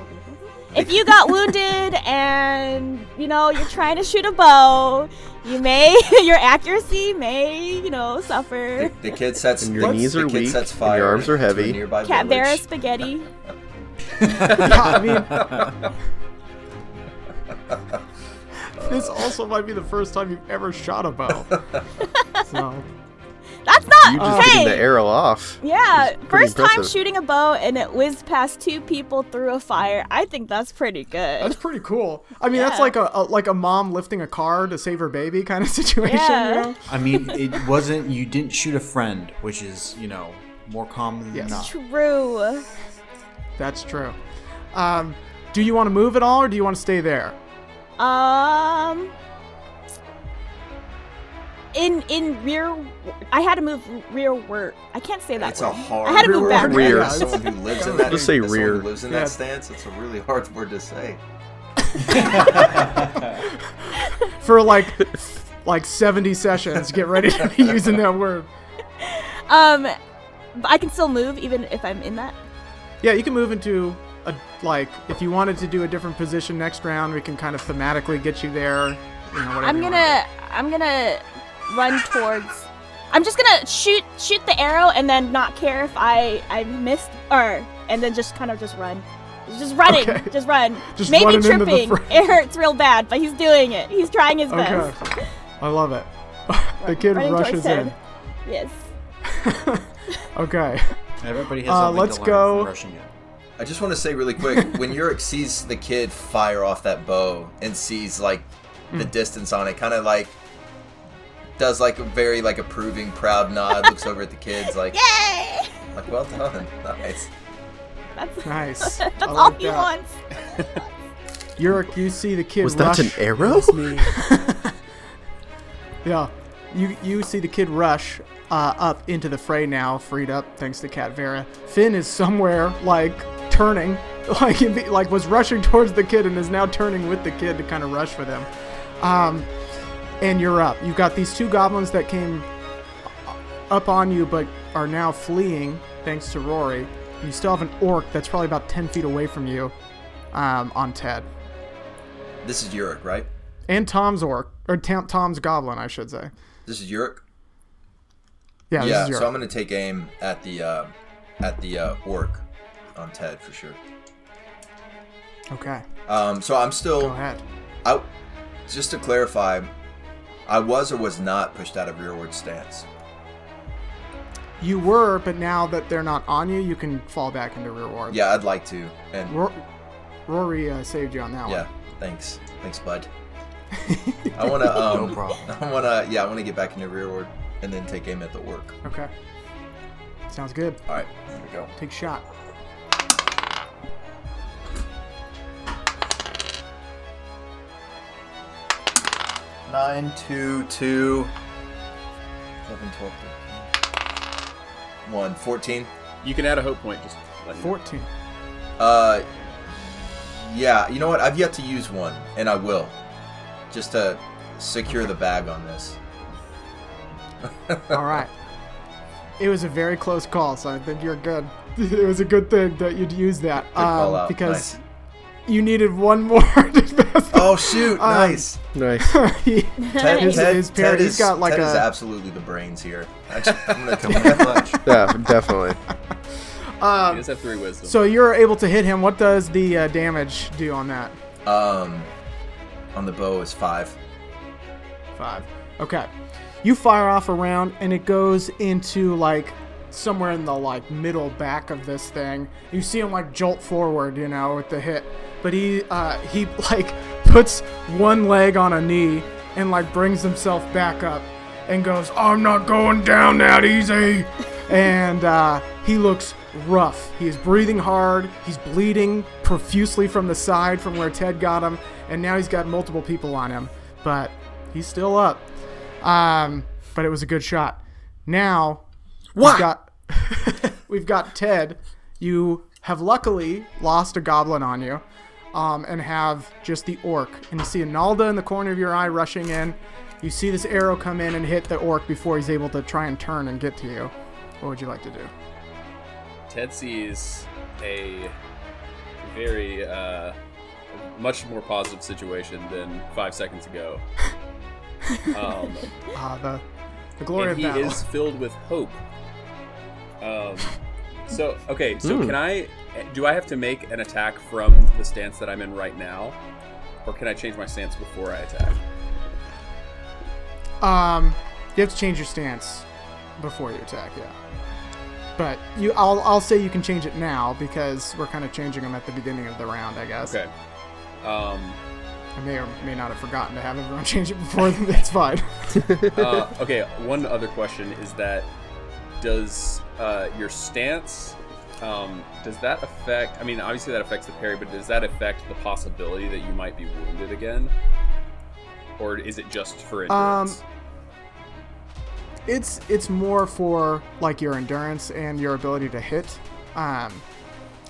if 0.76 0.92
you 0.94 1.04
got 1.04 1.30
wounded 1.30 1.96
and 2.06 3.04
you 3.18 3.28
know 3.28 3.50
you're 3.50 3.66
trying 3.68 3.96
to 3.98 4.04
shoot 4.04 4.24
a 4.26 4.32
bow, 4.32 5.10
you 5.44 5.60
may 5.60 6.00
your 6.22 6.38
accuracy 6.38 7.14
may 7.14 7.80
you 7.82 7.90
know 7.90 8.22
suffer. 8.22 8.92
The, 9.02 9.10
the 9.10 9.16
kid 9.18 9.36
sets 9.36 9.64
And 9.66 9.74
your 9.76 9.88
the- 9.88 9.94
knees 9.94 10.14
the 10.14 10.22
are 10.22 10.26
kid 10.28 10.34
weak, 10.42 10.50
sets 10.50 10.72
and 10.72 10.80
your 10.80 10.88
fire 10.90 11.06
arms 11.08 11.28
are 11.28 11.38
heavy. 11.38 11.72
nearby 11.72 12.06
Cat 12.06 12.28
village. 12.28 12.62
Spaghetti. 12.62 13.22
Yeah, 14.22 14.82
I 14.84 15.00
mean, 15.02 15.24
this 18.90 19.08
also 19.10 19.46
might 19.46 19.66
be 19.66 19.74
the 19.74 19.84
first 19.84 20.14
time 20.14 20.32
you've 20.32 20.50
ever 20.50 20.72
shot 20.72 21.06
a 21.06 21.12
bow. 21.12 21.46
So, 22.46 22.74
That's 23.66 23.86
not 23.86 24.14
You 24.14 24.18
just 24.20 24.42
hey. 24.48 24.64
getting 24.64 24.70
the 24.70 24.76
arrow 24.84 25.06
off. 25.06 25.60
Yeah, 25.62 26.10
is 26.12 26.16
pretty 26.28 26.48
first 26.52 26.58
time 26.58 26.84
shooting 26.84 27.16
a 27.18 27.22
bow 27.22 27.54
and 27.54 27.78
it 27.78 27.94
whizzed 27.94 28.26
past 28.26 28.60
two 28.60 28.82
people 28.82 29.22
through 29.22 29.54
a 29.54 29.60
fire. 29.60 30.04
I 30.10 30.26
think 30.26 30.50
that's 30.50 30.72
pretty 30.72 31.04
good. 31.04 31.44
that's 31.44 31.56
pretty 31.58 31.82
cool. 31.82 32.26
I 32.42 32.50
mean, 32.50 32.62
that's 32.62 32.80
like 32.80 32.96
a, 32.96 33.12
a 33.14 33.24
like 33.24 33.46
a 33.46 33.54
mom 33.54 33.92
lifting 33.92 34.22
a 34.22 34.28
car 34.28 34.66
to 34.66 34.78
save 34.80 34.98
her 35.00 35.10
baby 35.10 35.44
kind 35.44 35.64
of 35.64 35.70
situation. 35.82 36.18
Yeah. 36.18 36.48
You 36.50 36.62
know? 36.72 36.76
I 36.90 36.98
mean, 36.98 37.30
it 37.30 37.68
wasn't. 37.68 38.10
You 38.10 38.26
didn't 38.26 38.52
shoot 38.52 38.74
a 38.74 38.80
friend, 38.80 39.32
which 39.42 39.62
is 39.62 39.96
you 40.00 40.08
know 40.08 40.34
more 40.70 40.88
common 40.88 41.36
Yes. 41.36 41.50
than 41.50 41.82
not. 41.84 41.90
True. 41.92 42.64
That's 43.60 43.84
true. 43.84 44.12
Um, 44.74 45.14
do 45.54 45.62
you 45.62 45.76
want 45.76 45.86
to 45.88 45.92
move 45.92 46.16
at 46.16 46.24
all, 46.24 46.42
or 46.42 46.48
do 46.48 46.56
you 46.56 46.64
want 46.64 46.76
to 46.76 46.82
stay 46.82 47.02
there? 47.02 47.34
Um. 48.00 49.12
In 51.76 52.02
in 52.10 52.44
rear, 52.44 52.76
I 53.32 53.42
had 53.42 53.56
to 53.56 53.62
move 53.62 53.88
rear 54.12 54.34
word. 54.34 54.74
I 54.96 55.00
can't 55.00 55.22
say 55.22 55.38
that. 55.38 55.52
It's 55.52 55.62
word. 55.62 55.68
a 55.70 55.74
hard 55.74 56.10
I 56.10 56.14
had 56.14 56.26
to 56.26 56.32
move 56.32 56.42
word. 56.44 56.50
back. 56.50 56.72
Rear. 56.72 57.02
As 57.02 57.18
someone 57.20 57.42
who 57.44 57.52
lives 57.62 57.86
in 57.86 57.96
that, 57.98 58.12
Just 58.12 58.26
say 58.26 58.40
as 58.40 58.46
someone 58.46 58.60
who 58.60 58.66
rear. 58.74 58.84
lives 58.84 59.04
in 59.04 59.12
Yeah. 59.12 59.20
that 59.20 59.30
stance. 59.30 59.70
It's 59.70 59.86
a 59.86 59.92
really 59.92 60.20
hard 60.22 60.54
word 60.56 60.72
to 60.72 60.80
say. 60.80 61.16
For 64.42 64.62
like 64.62 64.88
like 65.66 65.86
70 65.86 66.34
sessions, 66.34 66.92
get 66.92 67.08
ready 67.08 67.30
to 67.30 67.50
be 67.56 67.64
using 67.64 67.98
that 67.98 68.14
word. 68.16 68.46
Um, 69.50 69.88
I 70.64 70.78
can 70.78 70.92
still 70.92 71.08
move 71.08 71.40
even 71.40 71.64
if 71.72 71.84
I'm 71.84 72.04
in 72.04 72.16
that. 72.18 72.36
Yeah, 73.02 73.14
you 73.14 73.24
can 73.24 73.34
move 73.34 73.52
into 73.52 73.96
a 74.26 74.36
like 74.64 74.90
if 75.08 75.22
you 75.22 75.32
wanted 75.32 75.58
to 75.60 75.68
do 75.68 75.84
a 75.84 75.88
different 75.88 76.18
position 76.18 76.58
next 76.58 76.84
round, 76.84 77.14
we 77.14 77.22
can 77.22 77.38
kind 77.38 77.56
of 77.56 77.62
thematically 77.62 78.22
get 78.22 78.44
you 78.44 78.52
there. 78.52 78.90
You 78.90 78.96
know, 79.40 79.56
whatever 79.56 79.66
I'm 79.66 79.82
gonna 79.82 80.26
I'm 80.52 80.70
gonna 80.70 81.20
run 81.76 82.02
towards. 82.12 82.66
I'm 83.12 83.24
just 83.24 83.38
gonna 83.38 83.66
shoot 83.66 84.04
shoot 84.18 84.46
the 84.46 84.60
arrow 84.60 84.90
and 84.90 85.10
then 85.10 85.32
not 85.32 85.56
care 85.56 85.84
if 85.84 85.92
I 85.96 86.44
I 86.50 86.64
missed 86.66 87.10
or 87.32 87.66
and 87.88 88.04
then 88.04 88.14
just 88.14 88.36
kind 88.36 88.52
of 88.52 88.60
just 88.60 88.78
run. 88.78 89.02
Just 89.58 89.76
running, 89.76 90.08
Okay. 90.08 90.30
just 90.30 90.48
run. 90.48 90.78
Just 90.96 91.10
Maybe 91.10 91.26
running 91.26 91.44
into 91.44 91.66
the 91.66 91.88
tripping. 91.88 92.06
It 92.12 92.28
hurts 92.28 92.56
real 92.56 92.74
bad, 92.76 93.10
but 93.10 93.18
he's 93.18 93.34
doing 93.34 93.72
it. 93.72 93.90
He's 93.90 94.08
trying 94.08 94.38
his 94.38 94.52
do. 94.52 94.58
best. 94.58 95.02
I 95.60 95.70
love 95.70 95.92
it. 95.92 96.06
the 96.86 96.96
kid 96.96 97.16
Running 97.16 97.34
rushes 97.34 97.66
in. 97.66 97.92
Yes. 98.48 98.70
Okay. 100.38 100.80
Everybody 101.26 101.62
has 101.62 101.70
Uh, 101.72 101.92
let's 101.92 102.16
to 102.16 102.22
learn 102.22 102.28
go- 102.30 102.58
from 102.60 102.68
rushing 102.68 102.92
it. 102.92 103.02
I 103.60 103.66
just 103.66 103.82
want 103.82 103.92
to 103.92 104.00
say 104.00 104.14
really 104.16 104.34
quick 104.34 104.66
when 104.78 104.94
Yurik 104.94 105.20
sees 105.20 105.66
the 105.66 105.76
kid 105.76 106.12
fire 106.12 106.64
off 106.64 106.82
that 106.84 107.06
bow 107.06 107.50
and 107.62 107.76
sees 107.76 108.20
like 108.20 108.42
the 108.94 109.04
Hmm. 109.04 109.10
distance 109.12 109.52
on 109.54 109.68
it, 109.68 109.78
kind 109.78 109.94
of 109.94 110.06
like 110.06 110.28
does 111.58 111.82
like 111.82 112.00
a 112.00 112.04
very 112.06 112.42
like 112.42 112.58
approving, 112.58 113.12
proud 113.12 113.52
nod, 113.52 113.84
looks 113.86 114.06
over 114.06 114.22
at 114.22 114.30
the 114.30 114.36
kids 114.38 114.76
like 114.78 114.94
Yay! 115.20 115.68
like 115.96 116.10
well 116.10 116.24
done, 116.26 116.66
nice. 116.84 117.28
That's 118.16 118.46
Nice. 118.46 118.98
that's 118.98 119.24
I 119.24 119.26
all 119.28 119.36
like 119.52 119.60
he 119.60 119.68
that. 119.68 119.76
wants. 119.78 120.14
Yurik, 121.58 121.98
you 121.98 122.10
see 122.10 122.36
the 122.36 122.44
kid 122.46 122.64
Was 122.64 122.76
that 122.78 122.98
an 123.00 123.12
arrow? 123.18 123.62
Yeah, 126.06 126.30
you 126.76 126.96
you 127.04 127.24
see 127.24 127.40
the 127.40 127.48
kid 127.48 127.70
rush 127.70 128.22
uh, 128.52 128.74
up 128.78 129.08
into 129.10 129.30
the 129.30 129.38
fray 129.38 129.66
now, 129.66 129.98
freed 129.98 130.30
up 130.30 130.46
thanks 130.58 130.80
to 130.82 130.90
Cat 130.90 131.16
Vera. 131.16 131.46
Finn 131.68 131.96
is 131.96 132.08
somewhere 132.08 132.70
like 132.84 133.16
turning, 133.52 133.98
like 134.42 134.60
like 134.88 135.12
was 135.12 135.26
rushing 135.28 135.62
towards 135.62 135.94
the 135.94 136.04
kid 136.04 136.26
and 136.26 136.38
is 136.38 136.50
now 136.50 136.66
turning 136.66 137.08
with 137.10 137.24
the 137.24 137.32
kid 137.32 137.58
to 137.58 137.64
kind 137.64 137.84
of 137.84 137.92
rush 137.92 138.10
for 138.14 138.26
them. 138.26 138.46
Um, 139.02 139.44
and 140.22 140.42
you're 140.42 140.62
up. 140.62 140.78
You've 140.84 140.98
got 140.98 141.16
these 141.16 141.34
two 141.36 141.50
goblins 141.50 141.92
that 141.92 142.10
came 142.10 142.44
up 143.72 143.88
on 143.88 144.12
you, 144.12 144.26
but 144.26 144.48
are 144.76 144.88
now 144.88 145.12
fleeing 145.12 145.80
thanks 146.04 146.32
to 146.34 146.40
Rory. 146.40 146.86
You 147.26 147.32
still 147.32 147.56
have 147.56 147.68
an 147.68 147.74
orc 147.82 148.06
that's 148.12 148.28
probably 148.28 148.48
about 148.48 148.68
ten 148.70 148.88
feet 148.88 149.04
away 149.06 149.28
from 149.28 149.46
you, 149.48 149.72
um, 150.34 150.72
on 150.76 150.94
Ted, 150.94 151.24
This 152.46 152.64
is 152.64 152.70
Yurik, 152.74 153.04
right? 153.04 153.26
and 153.68 153.88
Tom's 153.88 154.24
orc 154.24 154.52
or 154.68 154.78
Tom's 154.78 155.40
goblin, 155.40 155.78
I 155.78 155.88
should 155.88 156.10
say. 156.10 156.32
This 156.70 156.82
is 156.82 156.92
Yurik. 156.92 157.18
Yeah, 158.70 158.86
this 158.86 159.10
yeah, 159.10 159.18
so 159.18 159.26
I'm 159.26 159.34
gonna 159.34 159.48
take 159.48 159.72
aim 159.72 160.08
at 160.22 160.44
the 160.44 160.62
uh, 160.62 160.86
at 161.40 161.60
the 161.62 161.80
uh, 161.80 161.96
orc 162.06 162.40
on 162.96 163.10
Ted 163.10 163.42
for 163.42 163.52
sure. 163.52 163.74
okay. 165.52 165.82
Um, 166.08 166.44
so 166.44 166.56
I'm 166.56 166.72
still 166.72 167.02
Go 167.02 167.08
ahead. 167.08 167.42
I, 167.88 168.00
just 168.68 168.92
to 168.92 169.00
clarify, 169.00 169.62
I 170.48 170.60
was 170.60 170.92
or 170.92 170.98
was 170.98 171.20
not 171.20 171.56
pushed 171.56 171.76
out 171.76 171.90
of 171.90 172.00
rearward 172.00 172.36
stance. 172.36 172.86
You 174.62 174.78
were, 174.78 175.18
but 175.18 175.38
now 175.38 175.66
that 175.66 175.90
they're 175.90 176.04
not 176.04 176.24
on 176.28 176.50
you, 176.50 176.60
you 176.60 176.76
can 176.76 177.00
fall 177.08 177.32
back 177.32 177.58
into 177.58 177.72
rearward. 177.72 178.14
Yeah, 178.14 178.32
I'd 178.32 178.44
like 178.44 178.64
to. 178.66 178.88
And 179.12 179.28
Ro- 179.32 179.54
Rory 180.28 180.70
uh, 180.70 180.84
saved 180.84 181.16
you 181.16 181.22
on 181.22 181.32
that 181.32 181.48
one. 181.48 181.52
yeah, 181.52 181.68
thanks, 182.00 182.40
thanks, 182.62 182.78
bud. 182.78 183.08
I 184.38 184.46
wanna 184.46 184.66
um, 184.72 185.08
No 185.10 185.14
problem. 185.14 185.38
I 185.62 185.72
wanna 185.72 186.08
yeah, 186.10 186.24
I 186.24 186.28
wanna 186.28 186.44
get 186.44 186.56
back 186.56 186.74
into 186.76 186.88
rearward 186.88 187.28
and 187.62 187.72
then 187.72 187.86
take 187.86 188.08
aim 188.08 188.24
at 188.24 188.32
the 188.34 188.40
orc. 188.40 188.72
one. 188.84 188.92
Okay. 188.94 189.08
Sounds 190.30 190.54
good. 190.54 190.76
All 190.88 190.96
right, 190.96 191.08
here 191.28 191.42
we 191.46 191.52
go. 191.52 191.68
Take 191.78 191.92
shot. 191.92 192.24
Nine, 199.72 200.12
two, 200.16 200.64
two. 200.64 201.28
11, 202.70 202.90
12, 202.98 203.14
13. 205.06 205.14
1, 205.14 205.36
14. 205.36 205.86
You 206.26 206.34
can 206.34 206.46
add 206.46 206.58
a 206.58 206.62
hope 206.62 206.78
point. 206.80 207.02
Just 207.04 207.18
let 207.46 207.56
me 207.56 207.62
know. 207.62 207.78
14. 207.78 208.02
Uh, 208.80 209.22
yeah, 210.56 210.90
you 210.90 211.00
know 211.00 211.08
what? 211.08 211.20
I've 211.20 211.38
yet 211.38 211.54
to 211.54 211.62
use 211.62 211.92
one, 211.92 212.16
and 212.38 212.50
I 212.50 212.56
will. 212.56 212.90
Just 213.72 213.92
to 213.94 214.18
secure 214.58 215.06
the 215.06 215.14
bag 215.16 215.48
on 215.48 215.64
this. 215.66 215.98
All 217.90 218.06
right. 218.06 218.28
It 219.42 219.48
was 219.48 219.64
a 219.64 219.70
very 219.70 219.96
close 219.96 220.26
call, 220.26 220.58
so 220.58 220.70
I 220.70 220.80
think 220.80 221.02
you're 221.02 221.16
good. 221.16 221.48
It 221.78 222.06
was 222.06 222.20
a 222.20 222.26
good 222.26 222.50
thing 222.50 222.76
that 222.76 222.98
you'd 222.98 223.14
use 223.14 223.40
that 223.40 223.64
Good 223.68 223.74
call 223.76 224.14
um, 224.16 224.22
out. 224.24 224.28
because 224.28 224.74
Nice. 224.74 224.82
you 225.48 225.62
needed 225.62 225.94
one 225.94 226.22
more 226.24 226.42
to 226.56 227.06
pass. 227.06 227.32
Oh 227.34 227.56
shoot! 227.56 227.94
Um, 228.02 228.30
nice. 228.32 228.60
Nice. 228.76 229.10
He- 229.46 229.62
Ted, 229.94 230.20
his- 230.20 230.36
Ted, 230.36 230.56
his 230.58 230.72
parrot- 230.72 230.92
Ted 230.98 231.00
he's 231.00 231.12
is, 231.14 231.18
got 231.20 231.40
like 231.40 231.54
Ted 231.56 231.62
is 231.62 231.74
absolutely 231.74 232.32
the 232.32 232.42
brains 232.42 232.82
here. 232.82 233.08
I 233.30 233.40
just, 233.40 233.70
I'm 233.70 233.86
gonna 233.86 233.96
come 233.96 234.12
in 234.12 234.22
clutch. 234.24 234.74
Yeah, 234.86 235.14
definitely. 235.26 235.74
He 236.76 236.82
um, 236.82 237.16
does 237.16 237.28
have 237.28 237.40
three 237.40 237.56
wisdom. 237.56 237.88
so 237.88 238.04
you're 238.04 238.34
able 238.34 238.58
to 238.58 238.68
hit 238.68 238.84
him. 238.84 239.02
What 239.02 239.18
does 239.18 239.48
the 239.50 239.78
uh, 239.78 239.88
damage 239.88 240.50
do 240.58 240.74
on 240.74 240.90
that? 240.90 241.12
Um, 241.48 242.04
on 242.96 243.06
the 243.06 243.12
bow 243.12 243.42
is 243.42 243.54
five. 243.54 243.96
Five. 245.18 245.44
Okay. 245.80 246.08
You 246.64 246.76
fire 246.76 247.08
off 247.08 247.30
a 247.30 247.34
round 247.34 247.74
and 247.80 247.94
it 247.94 248.06
goes 248.06 248.50
into 248.60 249.16
like 249.16 249.54
somewhere 249.92 250.32
in 250.32 250.46
the 250.46 250.54
like 250.54 250.90
middle 250.92 251.30
back 251.32 251.70
of 251.70 251.86
this 251.86 252.10
thing. 252.10 252.48
You 252.72 252.82
see 252.82 253.00
him 253.00 253.12
like 253.12 253.34
jolt 253.34 253.62
forward, 253.62 254.18
you 254.18 254.28
know, 254.28 254.56
with 254.56 254.70
the 254.70 254.80
hit. 254.80 255.04
But 255.42 255.54
he 255.54 255.84
uh 255.90 256.20
he 256.20 256.46
like 256.72 256.94
puts 257.26 257.62
one 257.98 258.28
leg 258.28 258.58
on 258.58 258.74
a 258.74 258.82
knee 258.82 259.24
and 259.56 259.72
like 259.72 259.92
brings 259.94 260.22
himself 260.22 260.62
back 260.74 261.04
up 261.04 261.22
and 261.68 261.84
goes, 261.84 262.12
I'm 262.16 262.42
not 262.42 262.66
going 262.66 263.04
down 263.04 263.38
that 263.38 263.64
easy. 263.64 264.26
and 264.70 265.24
uh, 265.24 265.62
he 265.86 265.98
looks 265.98 266.34
rough. 266.68 267.12
He 267.20 267.28
is 267.28 267.38
breathing 267.38 267.78
hard. 267.80 268.30
He's 268.46 268.58
bleeding 268.58 269.24
profusely 269.44 270.08
from 270.08 270.28
the 270.28 270.36
side 270.36 270.80
from 270.82 270.98
where 270.98 271.10
Ted 271.10 271.40
got 271.40 271.64
him, 271.64 271.78
and 272.10 272.22
now 272.22 272.38
he's 272.38 272.48
got 272.48 272.68
multiple 272.68 273.02
people 273.02 273.36
on 273.36 273.52
him. 273.52 273.70
but 274.04 274.32
he's 274.74 274.88
still 274.88 275.18
up. 275.18 275.40
Um, 276.04 276.66
but 276.96 277.06
it 277.06 277.10
was 277.10 277.22
a 277.22 277.26
good 277.26 277.44
shot. 277.44 277.84
Now 278.26 278.82
What? 279.34 279.54
we've 279.54 279.60
got 279.60 279.92
we've 280.88 281.06
got 281.06 281.36
Ted. 281.36 281.78
You 282.20 282.64
have 282.82 283.02
luckily 283.02 283.66
lost 283.82 284.16
a 284.18 284.22
goblin 284.22 284.64
on 284.64 284.82
you, 284.82 285.02
um, 285.54 285.86
and 285.88 286.02
have 286.02 286.52
just 286.64 286.86
the 286.86 286.98
orc. 287.04 287.30
And 287.52 287.60
you 287.60 287.66
see 287.66 287.80
Analda 287.82 288.30
in 288.30 288.36
the 288.36 288.42
corner 288.42 288.72
of 288.72 288.78
your 288.80 288.94
eye 288.96 289.08
rushing 289.10 289.50
in. 289.50 289.74
You 290.22 290.30
see 290.30 290.50
this 290.50 290.66
arrow 290.66 290.96
come 290.96 291.22
in 291.22 291.36
and 291.36 291.46
hit 291.46 291.64
the 291.66 291.76
orc 291.78 292.08
before 292.08 292.38
he's 292.38 292.50
able 292.50 292.70
to 292.70 292.82
try 292.82 293.08
and 293.08 293.20
turn 293.20 293.48
and 293.50 293.60
get 293.60 293.76
to 293.78 293.88
you. 293.88 294.10
What 294.60 294.70
would 294.70 294.82
you 294.82 294.88
like 294.88 295.02
to 295.04 295.10
do? 295.12 295.28
Ted 296.50 296.74
sees 296.74 297.46
a 297.82 298.30
very 299.36 299.86
uh, 299.88 300.34
much 301.20 301.46
more 301.48 301.62
positive 301.62 302.02
situation 302.02 302.62
than 302.72 303.02
five 303.16 303.34
seconds 303.34 303.66
ago. 303.68 304.00
Um, 305.28 305.72
Ah, 306.16 306.38
the 306.42 306.60
the 307.20 307.24
glory 307.26 307.44
and 307.44 307.52
of 307.52 307.58
he 307.58 307.64
battle. 307.64 307.86
is 307.86 308.04
filled 308.04 308.38
with 308.38 308.52
hope. 308.52 308.92
Um, 310.22 310.58
so 311.28 311.58
okay, 311.70 311.98
so 312.00 312.18
Hmm. 312.18 312.26
can 312.26 312.36
I? 312.36 312.68
Do 313.14 313.26
I 313.26 313.34
have 313.34 313.46
to 313.48 313.56
make 313.56 313.90
an 313.92 314.02
attack 314.02 314.38
from 314.52 314.86
the 314.98 315.06
stance 315.06 315.40
that 315.40 315.50
I'm 315.50 315.62
in 315.62 315.74
right 315.74 315.98
now, 315.98 316.34
or 317.08 317.14
can 317.14 317.28
I 317.30 317.34
change 317.34 317.56
my 317.56 317.66
stance 317.66 317.96
before 317.96 318.34
I 318.34 318.40
attack? 318.40 318.74
Um, 320.82 321.34
you 321.78 321.82
have 321.82 321.90
to 321.92 321.98
change 321.98 322.18
your 322.18 322.28
stance 322.28 322.84
before 323.42 323.72
you 323.72 323.78
attack. 323.78 324.12
Yeah. 324.18 324.30
But 325.40 325.58
you, 325.78 325.94
I'll, 325.94 326.20
I'll 326.20 326.42
say 326.42 326.62
you 326.62 326.70
can 326.70 326.82
change 326.84 327.06
it 327.06 327.16
now 327.16 327.56
because 327.58 328.14
we're 328.18 328.28
kind 328.28 328.44
of 328.44 328.52
changing 328.52 328.84
them 328.84 328.94
at 328.94 329.06
the 329.06 329.14
beginning 329.14 329.48
of 329.48 329.58
the 329.58 329.66
round, 329.66 329.98
I 329.98 330.06
guess. 330.06 330.36
Okay. 330.36 330.52
Um, 331.26 331.74
I 332.36 332.42
may 332.42 332.58
or 332.58 332.68
may 332.84 332.94
not 332.94 333.10
have 333.10 333.20
forgotten 333.20 333.56
to 333.56 333.62
have 333.62 333.78
everyone 333.78 334.04
change 334.14 334.32
it 334.32 334.34
before. 334.34 334.70
That's 334.72 335.10
fine. 335.10 335.40
uh, 336.18 336.54
okay. 336.60 336.82
One 337.06 337.26
other 337.26 337.48
question 337.48 337.94
is 337.94 338.12
that 338.14 338.44
does 339.22 339.80
uh, 339.98 340.28
your 340.38 340.50
stance 340.50 341.38
um, 341.82 342.22
does 342.44 342.58
that 342.58 342.84
affect? 342.84 343.40
I 343.40 343.46
mean, 343.46 343.62
obviously 343.62 343.94
that 343.94 344.02
affects 344.02 344.26
the 344.26 344.34
parry, 344.34 344.58
but 344.58 344.70
does 344.74 344.88
that 344.88 345.06
affect 345.06 345.48
the 345.48 345.56
possibility 345.56 346.28
that 346.28 346.40
you 346.40 346.52
might 346.52 346.78
be 346.78 346.86
wounded 346.86 347.32
again, 347.32 347.70
or 349.00 349.18
is 349.18 349.38
it 349.38 349.50
just 349.50 349.78
for 349.78 350.04
Um, 350.12 350.50
endurance? 350.50 350.64
It's 352.50 352.80
it's 352.90 353.10
more 353.10 353.46
for 353.46 354.02
like 354.22 354.42
your 354.42 354.56
endurance 354.56 355.12
and 355.12 355.40
your 355.40 355.54
ability 355.54 355.88
to 355.90 356.02
hit. 356.02 356.40
Um, 356.76 357.14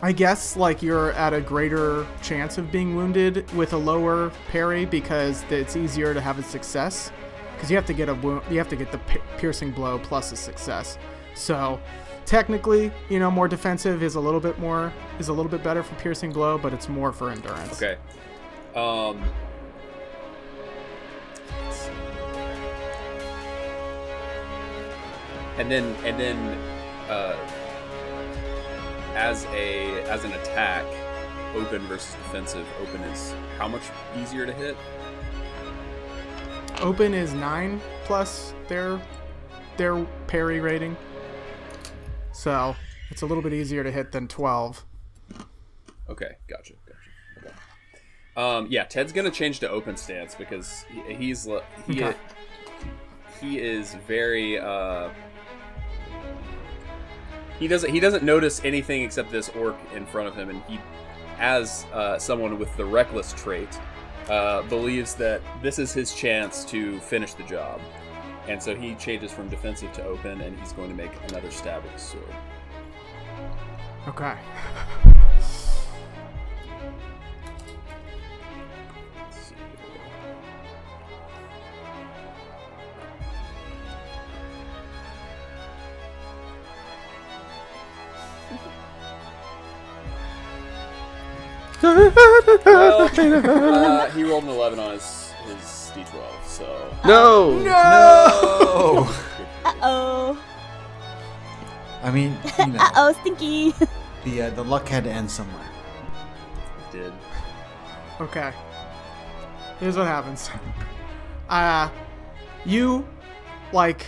I 0.01 0.11
guess 0.11 0.57
like 0.57 0.81
you're 0.81 1.13
at 1.13 1.33
a 1.33 1.39
greater 1.39 2.05
chance 2.21 2.57
of 2.57 2.71
being 2.71 2.95
wounded 2.95 3.49
with 3.53 3.71
a 3.73 3.77
lower 3.77 4.31
parry 4.49 4.85
because 4.85 5.43
it's 5.49 5.75
easier 5.75 6.13
to 6.13 6.19
have 6.19 6.39
a 6.39 6.43
success 6.43 7.11
because 7.53 7.69
you 7.69 7.77
have 7.77 7.85
to 7.85 7.93
get 7.93 8.09
a 8.09 8.13
wound, 8.15 8.43
you 8.49 8.57
have 8.57 8.69
to 8.69 8.75
get 8.75 8.91
the 8.91 8.97
pi- 8.99 9.21
piercing 9.37 9.71
blow 9.71 9.97
plus 9.99 10.31
a 10.31 10.35
success. 10.35 10.97
So 11.35 11.79
technically, 12.25 12.91
you 13.09 13.19
know, 13.19 13.31
more 13.31 13.47
defensive 13.47 14.03
is 14.03 14.15
a 14.15 14.19
little 14.19 14.39
bit 14.39 14.59
more 14.59 14.93
is 15.19 15.29
a 15.29 15.33
little 15.33 15.51
bit 15.51 15.63
better 15.63 15.83
for 15.83 15.95
piercing 15.95 16.31
blow, 16.31 16.57
but 16.57 16.73
it's 16.73 16.89
more 16.89 17.13
for 17.13 17.29
endurance. 17.29 17.81
Okay. 17.81 17.97
Um. 18.75 19.23
And 25.59 25.69
then, 25.69 25.95
and 26.05 26.19
then, 26.19 26.37
uh, 27.09 27.35
as 29.15 29.45
a 29.47 30.01
as 30.03 30.23
an 30.23 30.31
attack, 30.31 30.85
open 31.53 31.81
versus 31.87 32.13
defensive. 32.15 32.65
Open 32.81 33.01
is 33.01 33.33
how 33.57 33.67
much 33.67 33.81
easier 34.17 34.45
to 34.45 34.53
hit? 34.53 34.77
Open 36.79 37.13
is 37.13 37.33
nine 37.33 37.81
plus 38.05 38.53
their 38.69 39.01
their 39.75 40.01
parry 40.27 40.61
rating. 40.61 40.95
So 42.31 42.73
it's 43.09 43.21
a 43.23 43.25
little 43.25 43.43
bit 43.43 43.51
easier 43.51 43.83
to 43.83 43.91
hit 43.91 44.13
than 44.13 44.29
twelve. 44.29 44.85
Okay, 46.09 46.37
gotcha, 46.47 46.73
gotcha. 46.87 47.49
Okay. 47.49 47.53
Um, 48.37 48.67
yeah, 48.69 48.85
Ted's 48.85 49.11
gonna 49.11 49.29
change 49.29 49.59
to 49.59 49.69
open 49.69 49.97
stance 49.97 50.35
because 50.35 50.85
he, 50.89 51.15
he's 51.15 51.43
he 51.85 52.01
Okay. 52.01 52.17
he 53.41 53.59
is 53.59 53.95
very 54.07 54.57
uh. 54.57 55.09
He 57.59 57.67
doesn't. 57.67 57.91
He 57.91 57.99
doesn't 57.99 58.23
notice 58.23 58.61
anything 58.63 59.03
except 59.03 59.31
this 59.31 59.49
orc 59.49 59.75
in 59.93 60.05
front 60.05 60.29
of 60.29 60.35
him, 60.35 60.49
and 60.49 60.63
he, 60.63 60.79
as 61.39 61.85
uh, 61.93 62.17
someone 62.17 62.57
with 62.57 62.75
the 62.77 62.85
reckless 62.85 63.33
trait, 63.33 63.67
uh, 64.29 64.61
believes 64.63 65.15
that 65.15 65.41
this 65.61 65.77
is 65.77 65.91
his 65.91 66.13
chance 66.13 66.63
to 66.65 66.99
finish 67.01 67.33
the 67.33 67.43
job, 67.43 67.81
and 68.47 68.61
so 68.61 68.75
he 68.75 68.95
changes 68.95 69.31
from 69.31 69.49
defensive 69.49 69.91
to 69.93 70.03
open, 70.05 70.39
and 70.39 70.57
he's 70.59 70.71
going 70.71 70.89
to 70.89 70.95
make 70.95 71.11
another 71.29 71.51
stab 71.51 71.83
with 71.83 71.91
his 71.91 72.01
sword. 72.01 72.35
Okay. 74.07 74.35
Well, 92.65 93.01
uh, 94.01 94.09
he 94.11 94.23
rolled 94.23 94.43
an 94.43 94.49
11 94.49 94.79
on 94.79 94.91
his, 94.93 95.31
his 95.45 95.91
d12, 95.95 96.45
so. 96.45 96.93
no. 97.05 97.59
No. 97.59 99.09
Uh 99.65 99.73
oh. 99.81 100.43
I 102.03 102.11
mean, 102.11 102.37
you 102.59 102.67
know, 102.67 102.79
Uh 102.79 102.89
oh, 102.95 103.13
stinky. 103.21 103.73
the 104.23 104.43
uh, 104.43 104.49
the 104.51 104.63
luck 104.63 104.87
had 104.87 105.03
to 105.03 105.11
end 105.11 105.29
somewhere. 105.29 105.65
It 106.89 106.91
did. 106.97 107.13
Okay. 108.21 108.51
Here's 109.79 109.97
what 109.97 110.07
happens. 110.07 110.49
Uh 111.49 111.89
you 112.65 113.07
like 113.73 114.05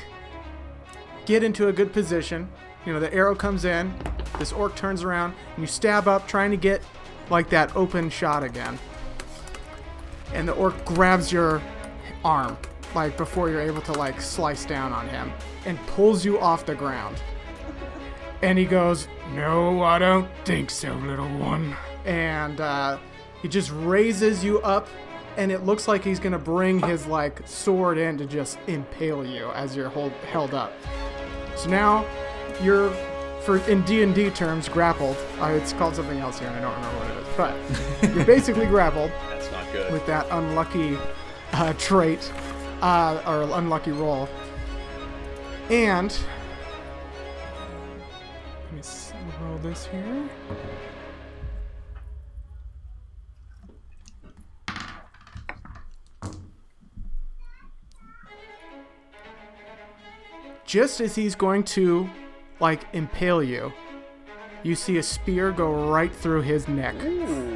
get 1.25 1.43
into 1.43 1.67
a 1.67 1.73
good 1.73 1.91
position. 1.93 2.47
You 2.85 2.93
know, 2.93 2.99
the 2.99 3.13
arrow 3.13 3.35
comes 3.35 3.63
in, 3.65 3.93
this 4.39 4.51
orc 4.51 4.75
turns 4.75 5.03
around, 5.03 5.33
and 5.55 5.59
you 5.63 5.67
stab 5.67 6.07
up 6.07 6.27
trying 6.27 6.51
to 6.51 6.57
get 6.57 6.81
like 7.29 7.49
that 7.49 7.75
open 7.75 8.09
shot 8.09 8.43
again. 8.43 8.77
And 10.33 10.47
the 10.47 10.53
orc 10.53 10.83
grabs 10.85 11.31
your 11.31 11.61
arm 12.23 12.57
like 12.95 13.17
before 13.17 13.49
you're 13.49 13.61
able 13.61 13.81
to 13.81 13.93
like 13.93 14.19
slice 14.21 14.65
down 14.65 14.91
on 14.91 15.07
him 15.07 15.31
and 15.65 15.77
pulls 15.87 16.25
you 16.25 16.39
off 16.39 16.65
the 16.65 16.75
ground. 16.75 17.21
And 18.41 18.57
he 18.57 18.65
goes, 18.65 19.07
No, 19.33 19.83
I 19.83 19.99
don't 19.99 20.27
think 20.45 20.69
so, 20.69 20.93
little 20.95 21.29
one. 21.37 21.75
And 22.05 22.59
uh, 22.59 22.97
he 23.41 23.47
just 23.47 23.71
raises 23.73 24.43
you 24.43 24.59
up, 24.61 24.87
and 25.37 25.51
it 25.51 25.63
looks 25.63 25.87
like 25.87 26.03
he's 26.03 26.19
gonna 26.19 26.39
bring 26.39 26.79
his 26.81 27.05
like 27.05 27.47
sword 27.47 27.97
in 27.97 28.17
to 28.17 28.25
just 28.25 28.57
impale 28.67 29.25
you 29.25 29.51
as 29.51 29.75
you're 29.75 29.89
hold, 29.89 30.11
held 30.31 30.53
up. 30.53 30.73
So 31.55 31.69
now 31.69 32.05
you're, 32.63 32.91
for 33.43 33.57
in 33.69 33.81
D 33.83 34.03
and 34.03 34.13
D 34.13 34.29
terms, 34.29 34.69
grappled. 34.69 35.17
Uh, 35.39 35.47
it's 35.47 35.73
called 35.73 35.95
something 35.95 36.19
else 36.19 36.39
here, 36.39 36.47
and 36.49 36.57
I 36.57 36.61
don't 36.61 36.75
remember 36.75 36.99
what 36.99 37.09
it 37.11 37.17
is. 37.17 38.01
But 38.01 38.15
you're 38.15 38.25
basically 38.25 38.65
grappled 38.67 39.11
That's 39.29 39.51
not 39.51 39.71
good. 39.71 39.91
with 39.91 40.05
that 40.05 40.27
unlucky 40.31 40.97
uh, 41.53 41.73
trait 41.73 42.31
uh, 42.81 43.21
or 43.25 43.43
unlucky 43.57 43.91
roll. 43.91 44.27
And 45.69 46.11
let 48.63 48.73
me 48.73 48.79
s- 48.79 49.13
roll 49.41 49.57
this 49.59 49.85
here. 49.87 50.29
Just 60.65 61.01
as 61.01 61.15
he's 61.15 61.35
going 61.35 61.63
to 61.63 62.09
like 62.61 62.81
impale 62.93 63.43
you, 63.43 63.73
you 64.63 64.75
see 64.75 64.97
a 64.97 65.03
spear 65.03 65.51
go 65.51 65.89
right 65.89 66.13
through 66.13 66.41
his 66.43 66.67
neck 66.67 66.95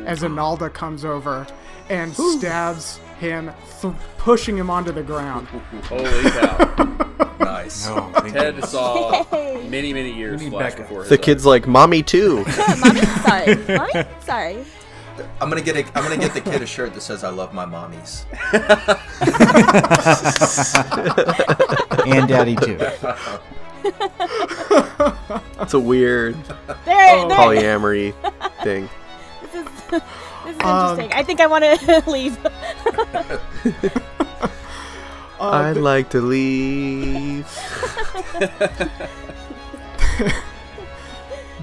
as 0.07 0.21
Analda 0.23 0.73
comes 0.73 1.05
over 1.05 1.45
and 1.89 2.13
stabs 2.15 2.99
him, 3.19 3.51
th- 3.81 3.93
pushing 4.17 4.57
him 4.57 4.69
onto 4.71 4.91
the 4.91 5.03
ground. 5.03 5.47
Holy 5.83 6.29
cow. 6.31 6.91
Nice. 7.39 7.87
No, 7.87 8.11
Ted 8.15 8.33
goodness. 8.55 8.71
saw 8.71 9.23
many, 9.69 9.93
many 9.93 10.11
years 10.11 10.39
We 10.39 10.45
need 10.45 10.51
flash 10.51 10.71
backup. 10.73 10.87
before 10.87 11.01
his 11.01 11.09
The 11.09 11.15
eyes. 11.19 11.23
kid's 11.25 11.45
like, 11.45 11.67
"Mommy 11.67 12.01
too." 12.01 12.37
Mommy, 12.79 13.01
sorry. 13.01 13.55
Mommy, 13.67 14.05
sorry. 14.21 14.65
I'm 15.41 15.49
gonna 15.49 15.61
get 15.61 15.75
a, 15.75 15.85
I'm 15.97 16.03
gonna 16.03 16.17
get 16.17 16.33
the 16.33 16.41
kid 16.41 16.61
a 16.61 16.65
shirt 16.65 16.93
that 16.93 17.01
says 17.01 17.23
"I 17.23 17.29
love 17.29 17.53
my 17.53 17.65
mommies." 17.65 18.23
and 22.07 22.27
daddy 22.27 22.55
too. 22.55 22.77
It's 25.61 25.73
a 25.73 25.79
weird 25.79 26.35
There, 26.85 27.27
there. 27.27 27.37
polyamory 27.37 28.13
thing. 28.63 28.89
This 29.41 29.55
is, 29.55 29.65
this 29.89 30.01
is 30.55 30.61
Um, 30.61 30.99
interesting. 30.99 31.13
I 31.13 31.23
think 31.23 31.39
I 31.39 31.47
want 31.47 31.63
to 31.63 32.03
leave. 32.09 32.37
I'd 35.39 35.77
like 35.77 36.09
to 36.11 36.21
leave. 36.21 37.47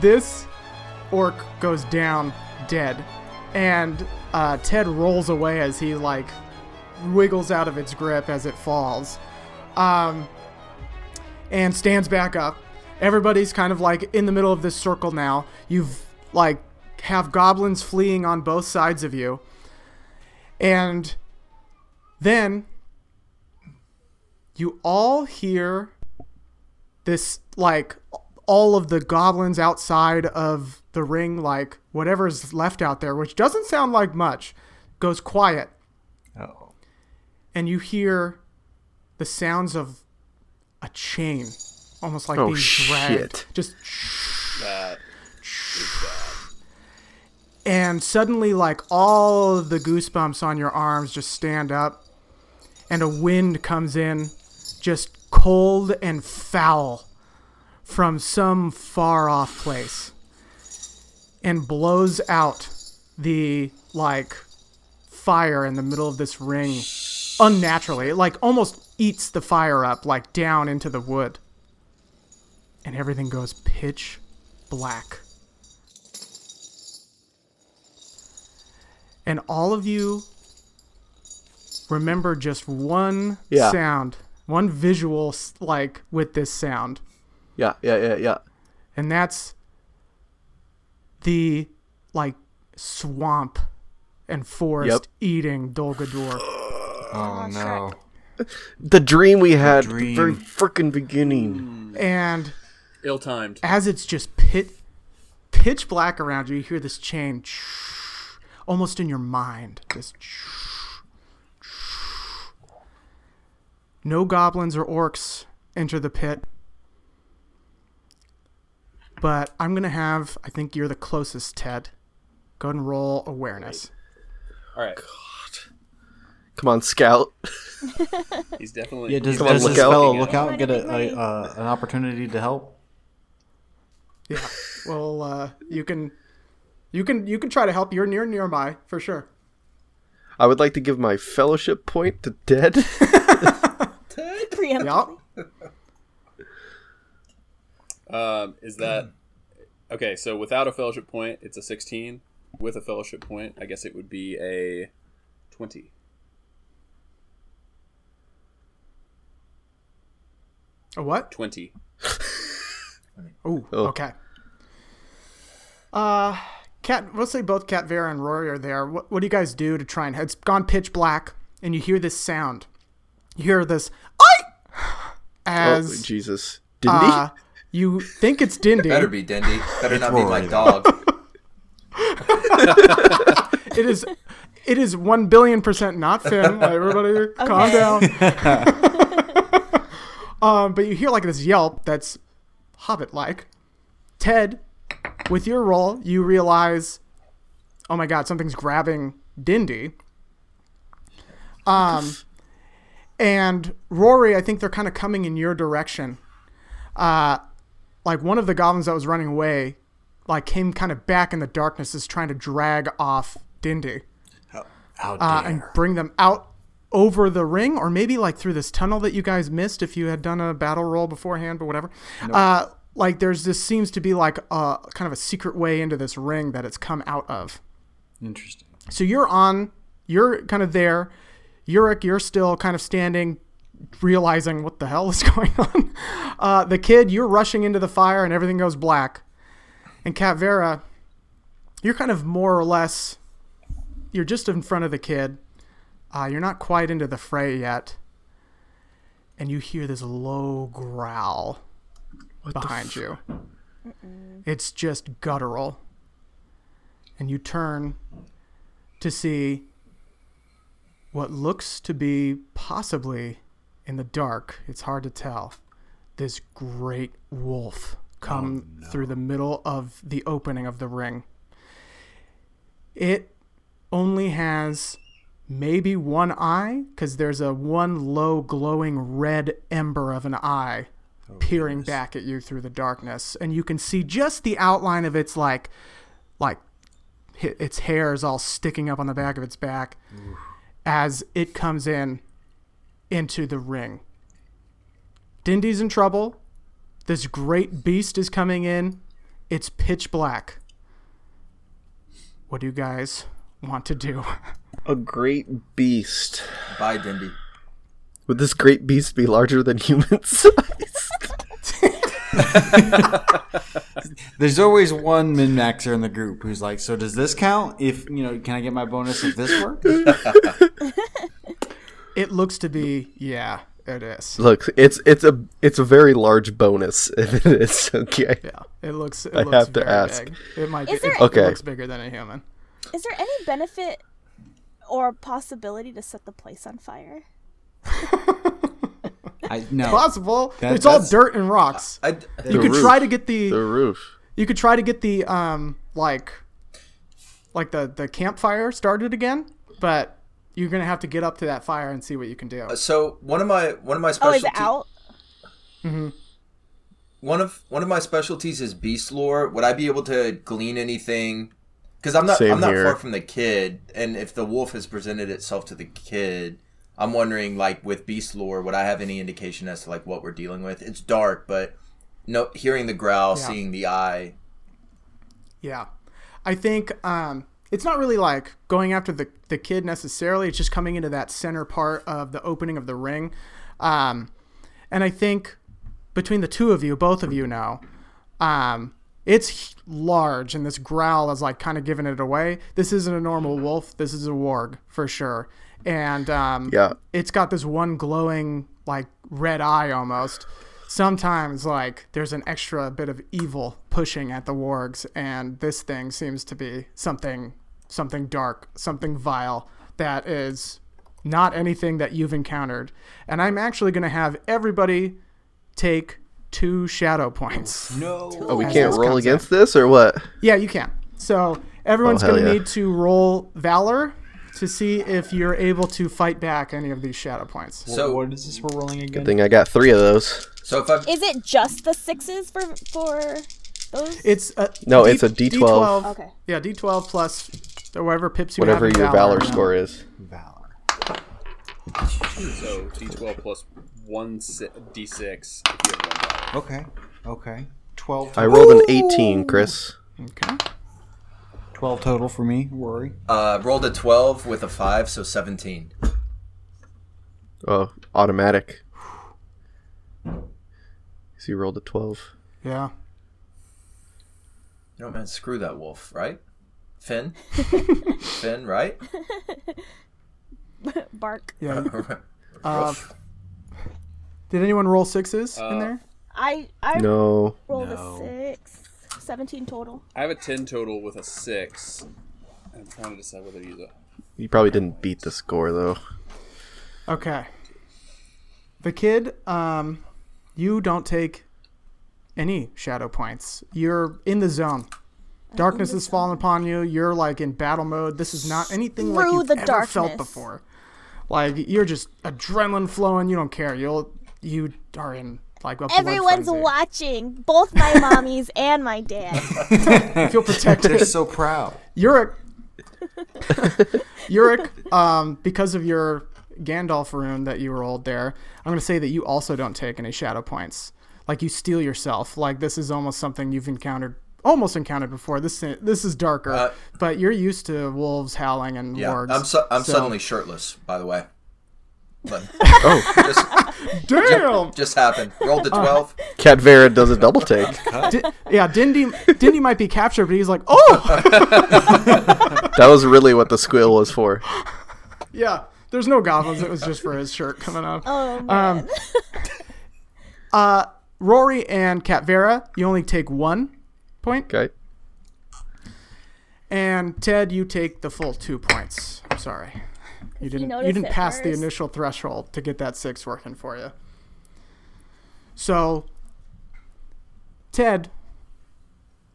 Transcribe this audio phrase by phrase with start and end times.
[0.01, 0.47] this
[1.11, 2.33] orc goes down
[2.69, 3.03] dead,
[3.55, 6.27] and uh, Ted rolls away as he like
[7.07, 9.19] wiggles out of its grip as it falls,
[9.77, 10.29] um,
[11.53, 12.57] and stands back up.
[13.01, 15.45] Everybody's kind of like in the middle of this circle now.
[15.69, 16.61] You've like
[17.03, 19.39] have goblins fleeing on both sides of you,
[20.61, 21.15] and
[22.21, 22.65] then
[24.57, 25.91] you all hear
[27.05, 27.97] this like
[28.47, 33.67] all of the goblins outside of the ring like whatever's left out there which doesn't
[33.67, 34.55] sound like much
[35.01, 35.69] goes quiet
[36.39, 36.73] Oh.
[37.55, 38.39] and you hear
[39.19, 40.02] the sounds of
[40.83, 41.47] a chain
[42.03, 43.47] almost like Oh, being dragged shit.
[43.55, 43.75] just
[44.61, 44.99] That
[45.43, 46.19] is bad.
[47.65, 52.05] and suddenly like all of the goosebumps on your arms just stand up
[52.91, 54.31] and a wind comes in
[54.81, 57.05] just cold and foul
[57.85, 60.11] from some far off place
[61.45, 62.69] and blows out
[63.17, 64.35] the like
[65.09, 66.81] fire in the middle of this ring
[67.39, 71.39] unnaturally it like almost eats the fire up like down into the wood
[72.85, 74.19] and everything goes pitch
[74.71, 75.19] black
[79.27, 80.23] and all of you
[81.91, 83.71] remember just one Yeah.
[83.71, 87.01] sound, one visual like with this sound,
[87.57, 88.39] Yeah, yeah, yeah, yeah.
[88.97, 89.55] and that's
[91.23, 91.69] the
[92.13, 92.35] like
[92.77, 93.59] swamp
[94.29, 95.31] and forest Yep.
[95.31, 96.39] eating Dolgador.
[96.41, 97.93] Oh, oh no.
[98.81, 100.17] The dream we had the dream.
[100.17, 101.59] very freaking beginning.
[101.59, 101.97] Hmm.
[101.99, 102.53] and
[103.05, 103.61] Ill timed.
[103.63, 104.71] as it's just pit
[105.51, 107.43] pitch black around you, you hear this chain
[108.67, 109.81] almost in your mind.
[109.95, 110.13] This
[114.05, 115.45] no goblins or orcs
[115.77, 116.45] enter the pit.
[119.21, 121.91] But I'm gonna have I think you're the closest, Ted.
[122.59, 123.91] Go ahead and roll awareness.
[124.77, 124.97] All right.
[126.57, 127.33] Come on, Scout.
[128.59, 129.13] He's definitely.
[129.13, 129.91] Yeah, does, Come on, does look this out.
[129.91, 132.79] fellow looking look out get a, a uh, an opportunity to help?
[134.29, 134.47] Yeah.
[134.87, 136.13] Well, uh, you can,
[136.91, 137.93] you can, you can try to help.
[137.93, 139.29] You're near nearby for sure.
[140.39, 142.75] I would like to give my fellowship point to Ted.
[144.13, 145.19] Preemptively.
[145.37, 145.47] Yep.
[148.11, 149.11] Um, is that
[149.91, 150.17] okay?
[150.17, 152.21] So without a fellowship point, it's a sixteen.
[152.61, 154.91] With a fellowship point, I guess it would be a
[155.51, 155.93] twenty.
[160.97, 161.31] A what?
[161.31, 161.73] Twenty.
[163.47, 163.87] Ooh, Oh.
[163.89, 164.13] okay.
[165.93, 166.39] Uh,
[166.83, 167.15] Cat.
[167.15, 168.87] Let's say both Cat Vera and Rory are there.
[168.87, 170.17] What, what do you guys do to try and?
[170.17, 172.67] It's gone pitch black, and you hear this sound.
[173.37, 173.91] You hear this.
[174.21, 174.43] I.
[174.77, 175.15] oh,
[175.47, 176.61] As Jesus.
[176.81, 177.29] Didn't uh,
[177.71, 178.89] you think it's Dindy.
[178.89, 179.59] Better be Dindy.
[179.81, 180.87] Better not be my dog.
[183.75, 184.05] It is.
[184.67, 186.59] It is one billion percent not Finn.
[186.61, 188.03] Like, Everybody, calm down.
[190.43, 192.19] Um, but you hear like this yelp that's
[192.77, 193.47] hobbit-like.
[194.19, 194.61] Ted,
[195.31, 197.01] with your roll, you realize,
[197.89, 199.93] oh my god, something's grabbing Dindy.
[201.67, 202.17] Um,
[203.19, 206.19] and Rory, I think they're kind of coming in your direction.
[206.97, 207.39] Uh,
[208.05, 209.77] like one of the goblins that was running away,
[210.27, 214.03] like came kind of back in the darkness, is trying to drag off Dindy
[214.49, 215.51] How uh, dare!
[215.51, 216.52] and bring them out
[216.93, 220.07] over the ring, or maybe like through this tunnel that you guys missed if you
[220.07, 221.91] had done a battle roll beforehand, but whatever.
[222.31, 225.97] Uh, like there's this seems to be like a kind of a secret way into
[225.97, 227.61] this ring that it's come out of.
[228.23, 228.69] Interesting.
[228.91, 229.73] So you're on,
[230.07, 231.11] you're kind of there.
[231.67, 233.39] Yurik, you're still kind of standing,
[234.01, 235.95] realizing what the hell is going on.
[236.39, 239.23] Uh, the kid, you're rushing into the fire and everything goes black.
[240.05, 240.83] And Cat Vera,
[241.83, 243.19] you're kind of more or less,
[244.11, 245.39] you're just in front of the kid.
[246.13, 247.97] Uh, you're not quite into the fray yet.
[249.39, 251.61] And you hear this low growl
[252.53, 253.19] behind you.
[254.45, 255.81] It's just guttural.
[257.19, 257.97] And you turn
[259.01, 259.65] to see
[261.13, 263.39] what looks to be possibly
[263.87, 265.55] in the dark, it's hard to tell,
[266.17, 271.25] this great wolf come through the middle of the opening of the ring.
[272.95, 273.35] It
[273.91, 274.97] only has
[275.59, 280.87] maybe one eye because there's a one low glowing red ember of an eye
[281.31, 285.05] oh, peering back at you through the darkness and you can see just the outline
[285.05, 285.71] of its like
[286.39, 286.59] like
[287.41, 289.97] its hair is all sticking up on the back of its back
[290.85, 292.21] as it comes in
[293.11, 294.01] into the ring.
[295.45, 296.41] Dindy's in trouble.
[297.07, 299.01] This great beast is coming in.
[299.51, 300.59] It's pitch black.
[302.49, 303.25] What do you guys
[303.63, 304.25] want to do?
[304.87, 306.43] A great beast.
[306.79, 307.31] Bye, Dindy.
[308.27, 311.09] Would this great beast be larger than human size?
[314.39, 317.81] There's always one min maxer in the group who's like, "So does this count?
[317.81, 319.85] If you know, can I get my bonus if this works?"
[322.15, 324.39] It looks to be, yeah, it is.
[324.39, 327.91] Look, it's it's a it's a very large bonus if it is.
[327.95, 328.37] Okay.
[328.45, 328.51] Yeah,
[328.83, 329.25] it looks.
[329.25, 330.25] It I looks have to ask.
[330.27, 330.35] Big.
[330.59, 330.99] It might be.
[330.99, 331.41] There- it, Okay.
[331.41, 332.43] it looks bigger than a human.
[332.93, 334.03] Is there any benefit
[334.93, 337.23] or possibility to set the place on fire?
[339.51, 339.89] I no.
[339.89, 340.55] Possible.
[340.61, 341.99] That- it's all dirt and rocks.
[342.03, 342.11] I,
[342.49, 342.81] you could roof.
[342.83, 343.51] try to get the.
[343.51, 343.99] The roof.
[344.37, 346.33] You could try to get the um like,
[347.55, 349.47] like the the campfire started again,
[349.81, 350.19] but
[350.55, 352.69] you're gonna have to get up to that fire and see what you can do.
[352.77, 354.45] so one of my one of my Oh, specialties.
[354.45, 354.87] is it out?
[357.21, 359.49] one of one of my specialties is beast lore.
[359.49, 361.53] Would I be able to glean anything?
[362.03, 362.85] Because I'm not Same I'm not here.
[362.85, 366.59] far from the kid, and if the wolf has presented itself to the kid,
[366.99, 370.21] I'm wondering like with beast lore, would I have any indication as to like what
[370.21, 370.83] we're dealing with?
[370.83, 371.77] It's dark, but
[372.27, 373.47] no, hearing the growl, Yeah.
[373.47, 374.35] seeing the eye.
[375.61, 375.87] Yeah.
[376.45, 380.49] I think um, it's not really like going after the, the kid necessarily.
[380.49, 383.33] It's just coming into that center part of the opening of the ring.
[383.79, 384.33] Um,
[384.91, 385.57] and I think
[386.15, 387.81] between the two of you, both of you now,
[388.41, 388.95] um,
[389.25, 392.59] it's large and this growl is like kind of giving it away.
[392.75, 393.97] This isn't a normal wolf.
[393.97, 395.49] This is a warg for sure.
[395.85, 396.95] And um, Yeah.
[397.13, 400.47] it's got this one glowing like red eye almost
[400.89, 406.11] sometimes like there's an extra bit of evil pushing at the wargs and this thing
[406.11, 407.55] seems to be something
[407.89, 409.67] something dark something vile
[409.97, 410.81] that is
[411.25, 412.93] not anything that you've encountered
[413.27, 415.15] and i'm actually going to have everybody
[415.77, 416.19] take
[416.53, 418.31] two shadow points No.
[418.43, 420.17] Oh, we can't roll comes against this or what?
[420.41, 422.53] yeah you can so everyone's Oh, going to yeah.
[422.59, 424.15] need to roll valor
[424.57, 428.33] to see if you're able to fight back any of these shadow points So what
[428.33, 429.25] is this we're rolling I again?
[429.25, 430.47] think I got three of those.
[430.63, 432.61] so if I've Is it just the sixes for
[432.93, 433.37] for
[433.93, 434.21] those?
[434.25, 436.05] it's a No, it's a D12.
[436.13, 436.29] Okay.
[436.47, 437.51] Yeah, D12 plus
[437.95, 439.39] whatever pips you Whatever have in your Valor.
[439.39, 440.05] valor score is.
[440.19, 440.71] Valor.
[441.97, 443.65] So D12 plus
[444.07, 446.32] one si- D6 if you have one die.
[446.55, 446.85] Okay.
[447.27, 447.67] Okay.
[447.97, 448.37] Twelve.
[448.37, 449.95] I rolled an 18, Chris.
[450.21, 450.57] Okay.
[451.73, 452.69] Twelve total for me.
[452.71, 453.13] Rory.
[453.29, 455.93] uh, rolled a twelve with a five, so seventeen.
[457.67, 458.83] Oh, automatic.
[460.25, 460.43] So
[461.49, 462.21] you rolled a 12.
[462.65, 462.91] Yeah.
[464.97, 466.41] You know, man, screw that wolf, right?
[467.01, 467.33] Finn,
[468.21, 468.97] Finn, right?
[471.13, 471.55] Bark.
[471.61, 471.85] Yeah.
[472.65, 472.95] Uh,
[474.51, 476.01] did anyone roll sixes in Uh, there?
[476.43, 477.55] I I No.
[477.69, 477.95] rolled No.
[477.95, 478.83] a six.
[479.21, 480.03] Seventeen total.
[480.17, 482.05] I have a 10 total with a 6.
[482.75, 483.87] I'm trying to decide whether to use a.
[484.37, 485.97] You probably didn't beat the score, though.
[487.09, 487.47] Okay.
[488.81, 490.05] The kid, um,
[490.57, 491.45] you don't take
[492.37, 493.63] any shadow points.
[493.73, 494.87] You're in the zone.
[495.55, 496.81] Darkness has fallen upon you.
[496.81, 498.19] You're like in battle mode.
[498.19, 500.63] This is not anything like Through you've the ever felt before.
[501.29, 503.29] Like you're just adrenaline flowing.
[503.29, 503.75] You don't care.
[503.75, 504.11] You'll
[504.41, 507.33] you are in like a Everyone's watching.
[507.33, 509.35] Both my mommies and my dad.
[510.17, 510.91] You feel protected.
[510.93, 511.75] They're so proud.
[511.97, 512.35] Yurik,
[514.29, 516.27] Yurik, um, because of your
[516.63, 518.35] Gandalf rune that you rolled there,
[518.65, 520.93] I'm going to say that you also don't take any shadow points.
[521.29, 522.37] Like you steel yourself.
[522.37, 525.39] Like this is almost something you've encountered, almost encountered before.
[525.41, 529.31] This this is darker, Uh, but you're used to wolves howling and Yeah, wargs.
[529.31, 531.25] I'm su- I'm so- suddenly shirtless, by the way.
[532.25, 534.73] But Oh, just, damn.
[534.75, 535.33] just happened.
[535.41, 536.15] Rolled a twelve.
[536.39, 537.67] Cat Vera does a double take.
[538.11, 539.07] Di- yeah, Dindy
[539.39, 541.03] Dindy might be captured, but he's like, oh,
[542.79, 544.41] That was really what the squill was for.
[545.33, 545.65] yeah.
[545.91, 546.63] There's no goblins.
[546.63, 548.05] It was just for his shirt coming up.
[548.07, 548.79] Oh man.
[548.79, 548.89] Um,
[550.53, 550.85] uh,
[551.21, 553.77] Rory and Cat Vera, you only take one
[554.23, 554.73] point, Okay.
[556.71, 559.23] and Ted, you take the full two points.
[559.31, 559.83] I'm sorry,
[560.43, 560.71] you didn't.
[560.71, 563.93] You, didn't pass the initial threshold to get that six working for you.
[565.55, 566.07] So,
[567.71, 568.11] Ted,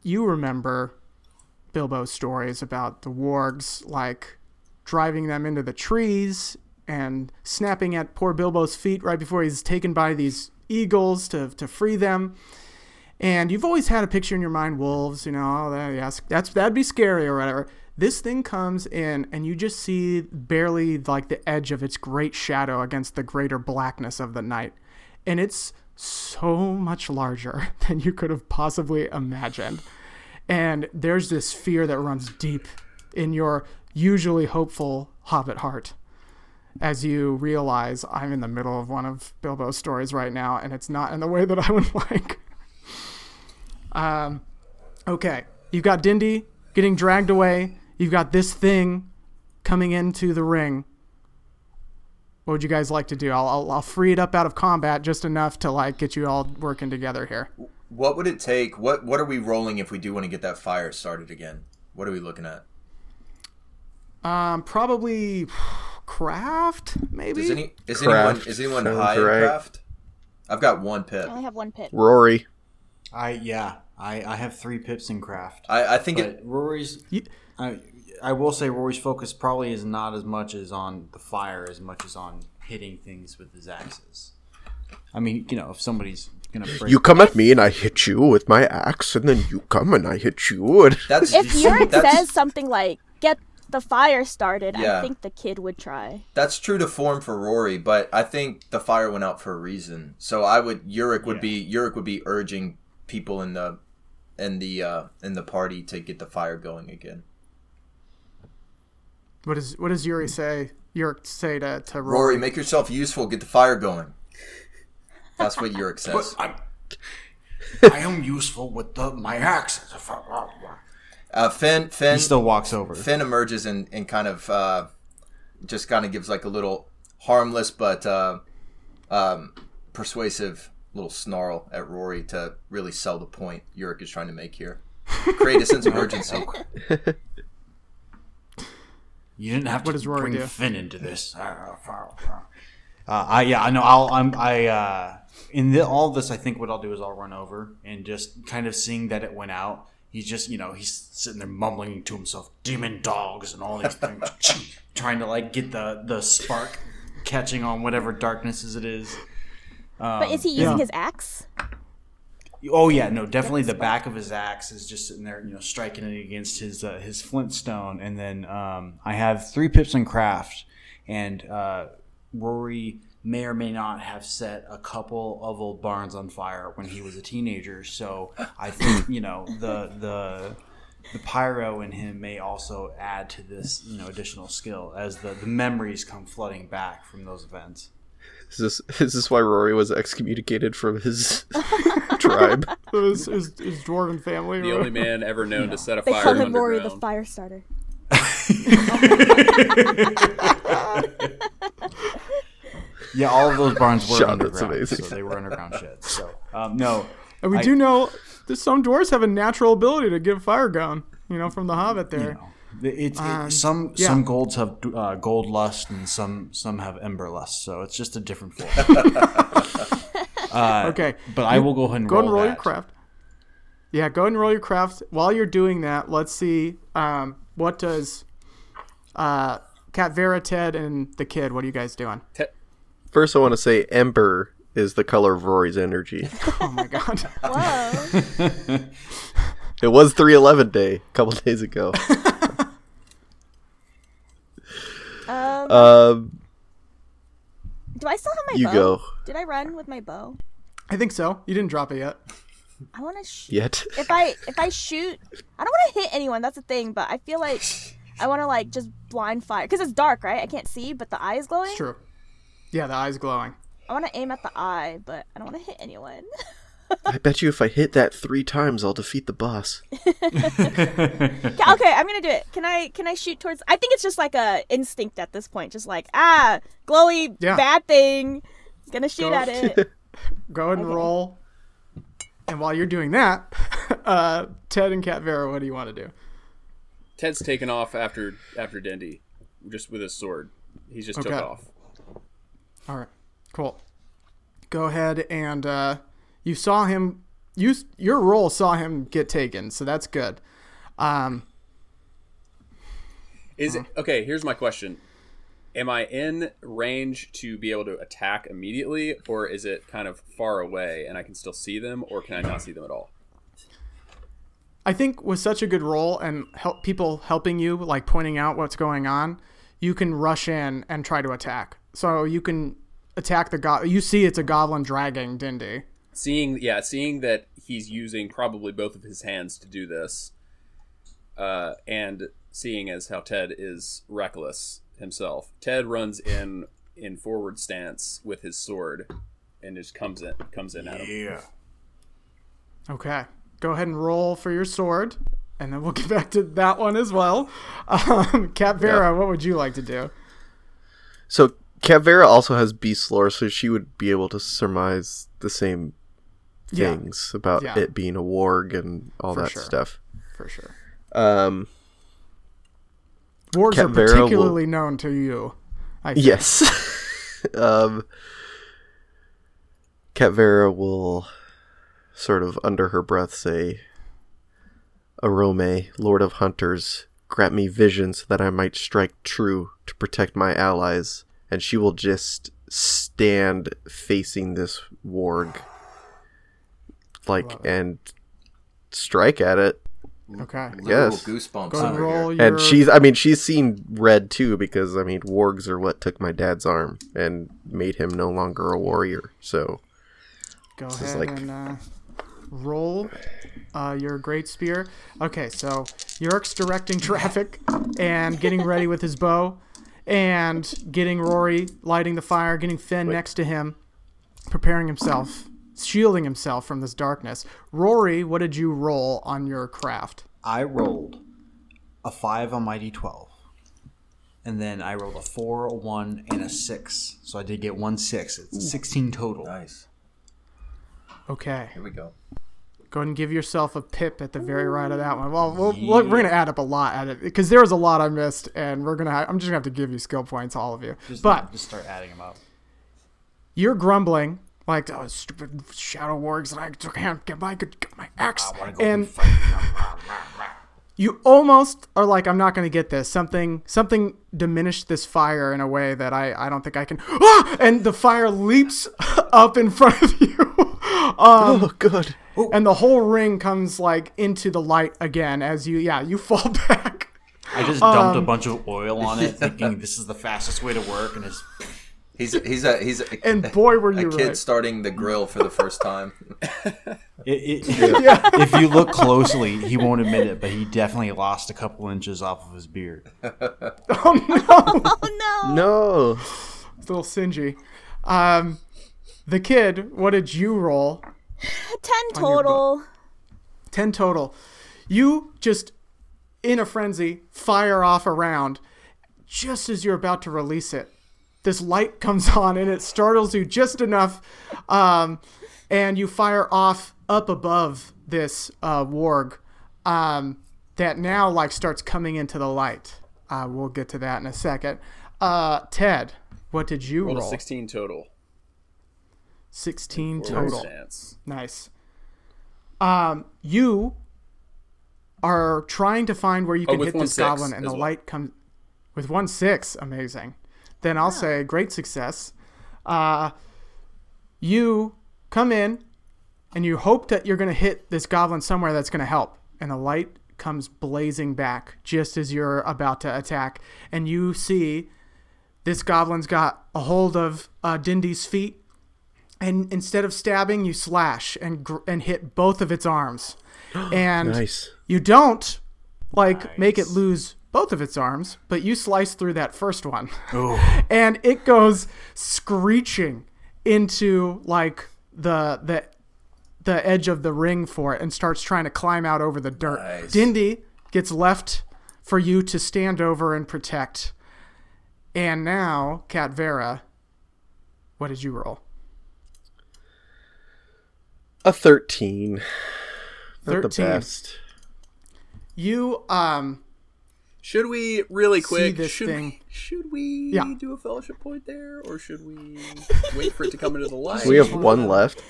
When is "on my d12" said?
422.54-423.28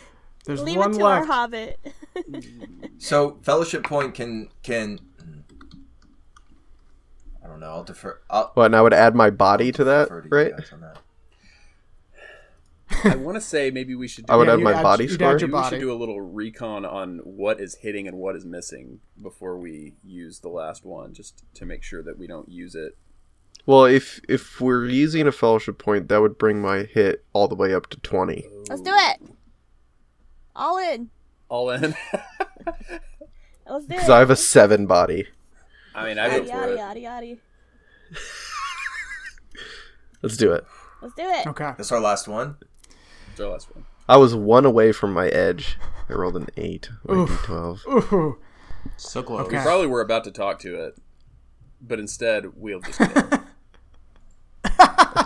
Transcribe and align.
there's 0.44 0.64
Leave 0.64 0.78
one 0.78 0.90
it 0.96 0.98
to 0.98 1.04
left. 1.06 1.20
our 1.22 1.26
hobbit. 1.36 1.80
So 2.98 3.38
fellowship 3.44 3.84
point 3.84 4.16
can 4.16 4.50
can. 4.64 5.00
I 7.44 7.48
don't 7.48 7.60
know. 7.60 7.68
I'll 7.68 7.84
defer. 7.84 8.20
I'll 8.32 8.50
What, 8.56 8.66
and 8.66 8.76
I 8.76 8.82
would 8.82 8.96
add 8.96 9.14
my 9.14 9.30
body 9.30 9.72
to 9.74 9.84
that, 9.84 10.06
defer 10.06 10.22
to 10.22 10.30
right? 10.30 10.58
that. 10.58 10.98
I 13.04 13.16
want 13.16 13.36
to 13.36 13.42
say 13.42 13.70
maybe 13.70 13.96
we 13.96 14.08
should. 14.08 14.26
Do, 14.26 14.34
I 14.34 14.38
would 14.38 14.46
Yeah, 14.48 14.52
have 14.54 14.62
my 14.62 14.74
add- 14.74 14.84
body 14.84 15.04
you'd 15.06 15.14
score. 15.14 15.34
add 15.34 15.42
your 15.42 15.50
we 15.50 15.64
should 15.70 15.80
do 15.80 15.92
a 15.92 15.96
little 15.96 16.22
recon 16.22 16.86
on 16.86 17.18
what 17.24 17.60
is 17.60 17.76
hitting 17.76 18.08
and 18.08 18.18
what 18.18 18.36
is 18.36 18.46
missing 18.46 19.02
before 19.22 19.58
we 19.58 19.96
use 20.04 20.40
the 20.40 20.50
last 20.50 20.86
one, 20.86 21.14
just 21.14 21.44
to 21.56 21.66
make 21.66 21.84
sure 21.84 22.02
that 22.04 22.18
we 22.18 22.28
don't 22.28 22.48
use 22.50 22.76
it. 22.76 22.98
Well, 23.66 23.84
if 23.86 24.22
if 24.30 24.62
we're 24.62 24.86
using 24.86 25.28
a 25.28 25.32
fellowship 25.34 25.78
point, 25.78 26.08
that 26.08 26.22
would 26.22 26.38
bring 26.38 26.62
my 26.62 26.84
hit 26.84 27.26
all 27.34 27.48
the 27.50 27.56
way 27.56 27.74
up 27.74 27.88
to 27.90 28.00
twenty. 28.00 28.46
Let's 28.70 28.82
do 28.82 28.94
it. 28.94 29.22
All 30.56 30.78
in. 30.78 31.10
All 31.50 31.70
in. 31.70 31.82
Let's 31.86 31.96
do 32.88 32.96
it. 32.96 33.88
Because. 33.90 34.10
I 34.10 34.20
have 34.20 34.30
a 34.30 34.36
seven 34.38 34.88
body. 34.88 35.28
I 35.94 36.06
mean, 36.08 36.18
I 36.20 36.30
go 36.30 36.44
Yaddy 36.44 36.48
for 36.48 36.52
yaddy 36.52 36.72
it. 36.74 36.80
yaddy 36.80 37.04
yaddy. 37.04 37.38
Let's 40.22 40.38
do 40.38 40.54
it. 40.54 40.66
Let's 41.02 41.14
do 41.16 41.24
it. 41.24 41.48
Okay. 41.48 41.74
That's 41.78 41.92
our 41.92 42.00
last 42.00 42.28
one. 42.28 42.56
It's 43.38 43.44
our 43.44 43.52
last 43.52 43.76
one. 43.76 43.86
I 44.10 44.18
was 44.18 44.34
one 44.34 44.66
away 44.66 44.92
from 44.92 45.14
my 45.14 45.28
edge. 45.28 45.78
I 46.10 46.14
rolled 46.14 46.38
an 46.38 46.48
eight. 46.58 46.90
My 47.06 47.18
Oof. 47.18 47.30
D12. 47.30 47.88
Ooh. 48.12 48.40
So 48.96 49.22
close. 49.22 49.46
Okay. 49.46 49.58
We 49.58 49.62
probably 49.62 49.86
were 49.86 50.02
about 50.02 50.24
to 50.24 50.32
talk 50.32 50.58
to 50.62 50.74
it, 50.74 50.98
but 51.80 52.00
instead 52.00 52.56
we'll 52.56 52.80
just. 52.80 53.00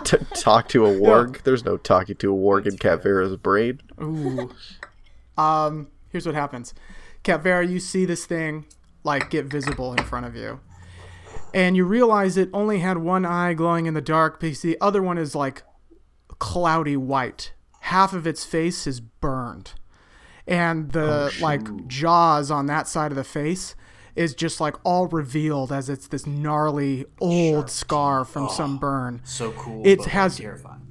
T- 0.04 0.18
talk 0.42 0.68
to 0.68 0.86
a 0.86 0.90
warg? 0.90 1.44
There's 1.44 1.64
no 1.64 1.78
talking 1.78 2.18
to 2.18 2.34
a 2.34 2.38
warg 2.38 2.66
in 2.66 2.78
Cat 2.78 3.02
Vera's 3.02 3.38
brain. 3.38 3.80
Ooh. 4.02 4.52
Um, 5.38 5.88
here's 6.10 6.26
what 6.26 6.36
happens. 6.36 6.74
Cat 7.24 7.42
Vera, 7.44 7.66
you 7.66 7.80
see 7.80 8.04
this 8.04 8.26
thing 8.26 8.66
like 9.06 9.30
get 9.30 9.46
visible 9.46 9.94
in 9.94 10.04
front 10.04 10.26
of 10.26 10.36
you. 10.36 10.60
And 11.54 11.78
you 11.78 11.86
realize 11.86 12.36
it 12.36 12.50
only 12.52 12.80
had 12.80 12.98
one 12.98 13.26
eye 13.26 13.54
glowing 13.54 13.86
in 13.86 13.94
the 13.94 14.02
dark 14.02 14.42
because 14.42 14.62
the 14.62 14.78
other 14.82 15.02
one 15.02 15.18
is 15.18 15.34
like 15.34 15.64
cloudy 16.40 16.98
white. 16.98 17.54
Half 17.82 18.14
of 18.14 18.26
its 18.26 18.44
face 18.44 18.88
is 18.88 19.00
burned. 19.00 19.74
And 20.48 20.92
the 20.92 21.32
oh, 21.34 21.42
like 21.42 21.88
jaws 21.88 22.50
on 22.50 22.66
that 22.66 22.88
side 22.88 23.12
of 23.12 23.16
the 23.16 23.24
face 23.24 23.76
is 24.16 24.36
just 24.36 24.60
like 24.60 24.76
all 24.84 25.08
revealed 25.08 25.72
as 25.72 25.90
it's 25.90 26.08
this 26.08 26.26
gnarly 26.26 27.06
old 27.20 27.70
scar 27.70 28.26
from 28.26 28.46
oh, 28.46 28.50
some 28.50 28.78
burn. 28.78 29.22
So 29.24 29.52
cool. 29.52 29.82
It 29.86 30.00
but, 30.00 30.08
has- 30.08 30.38
terrifying. 30.38 30.88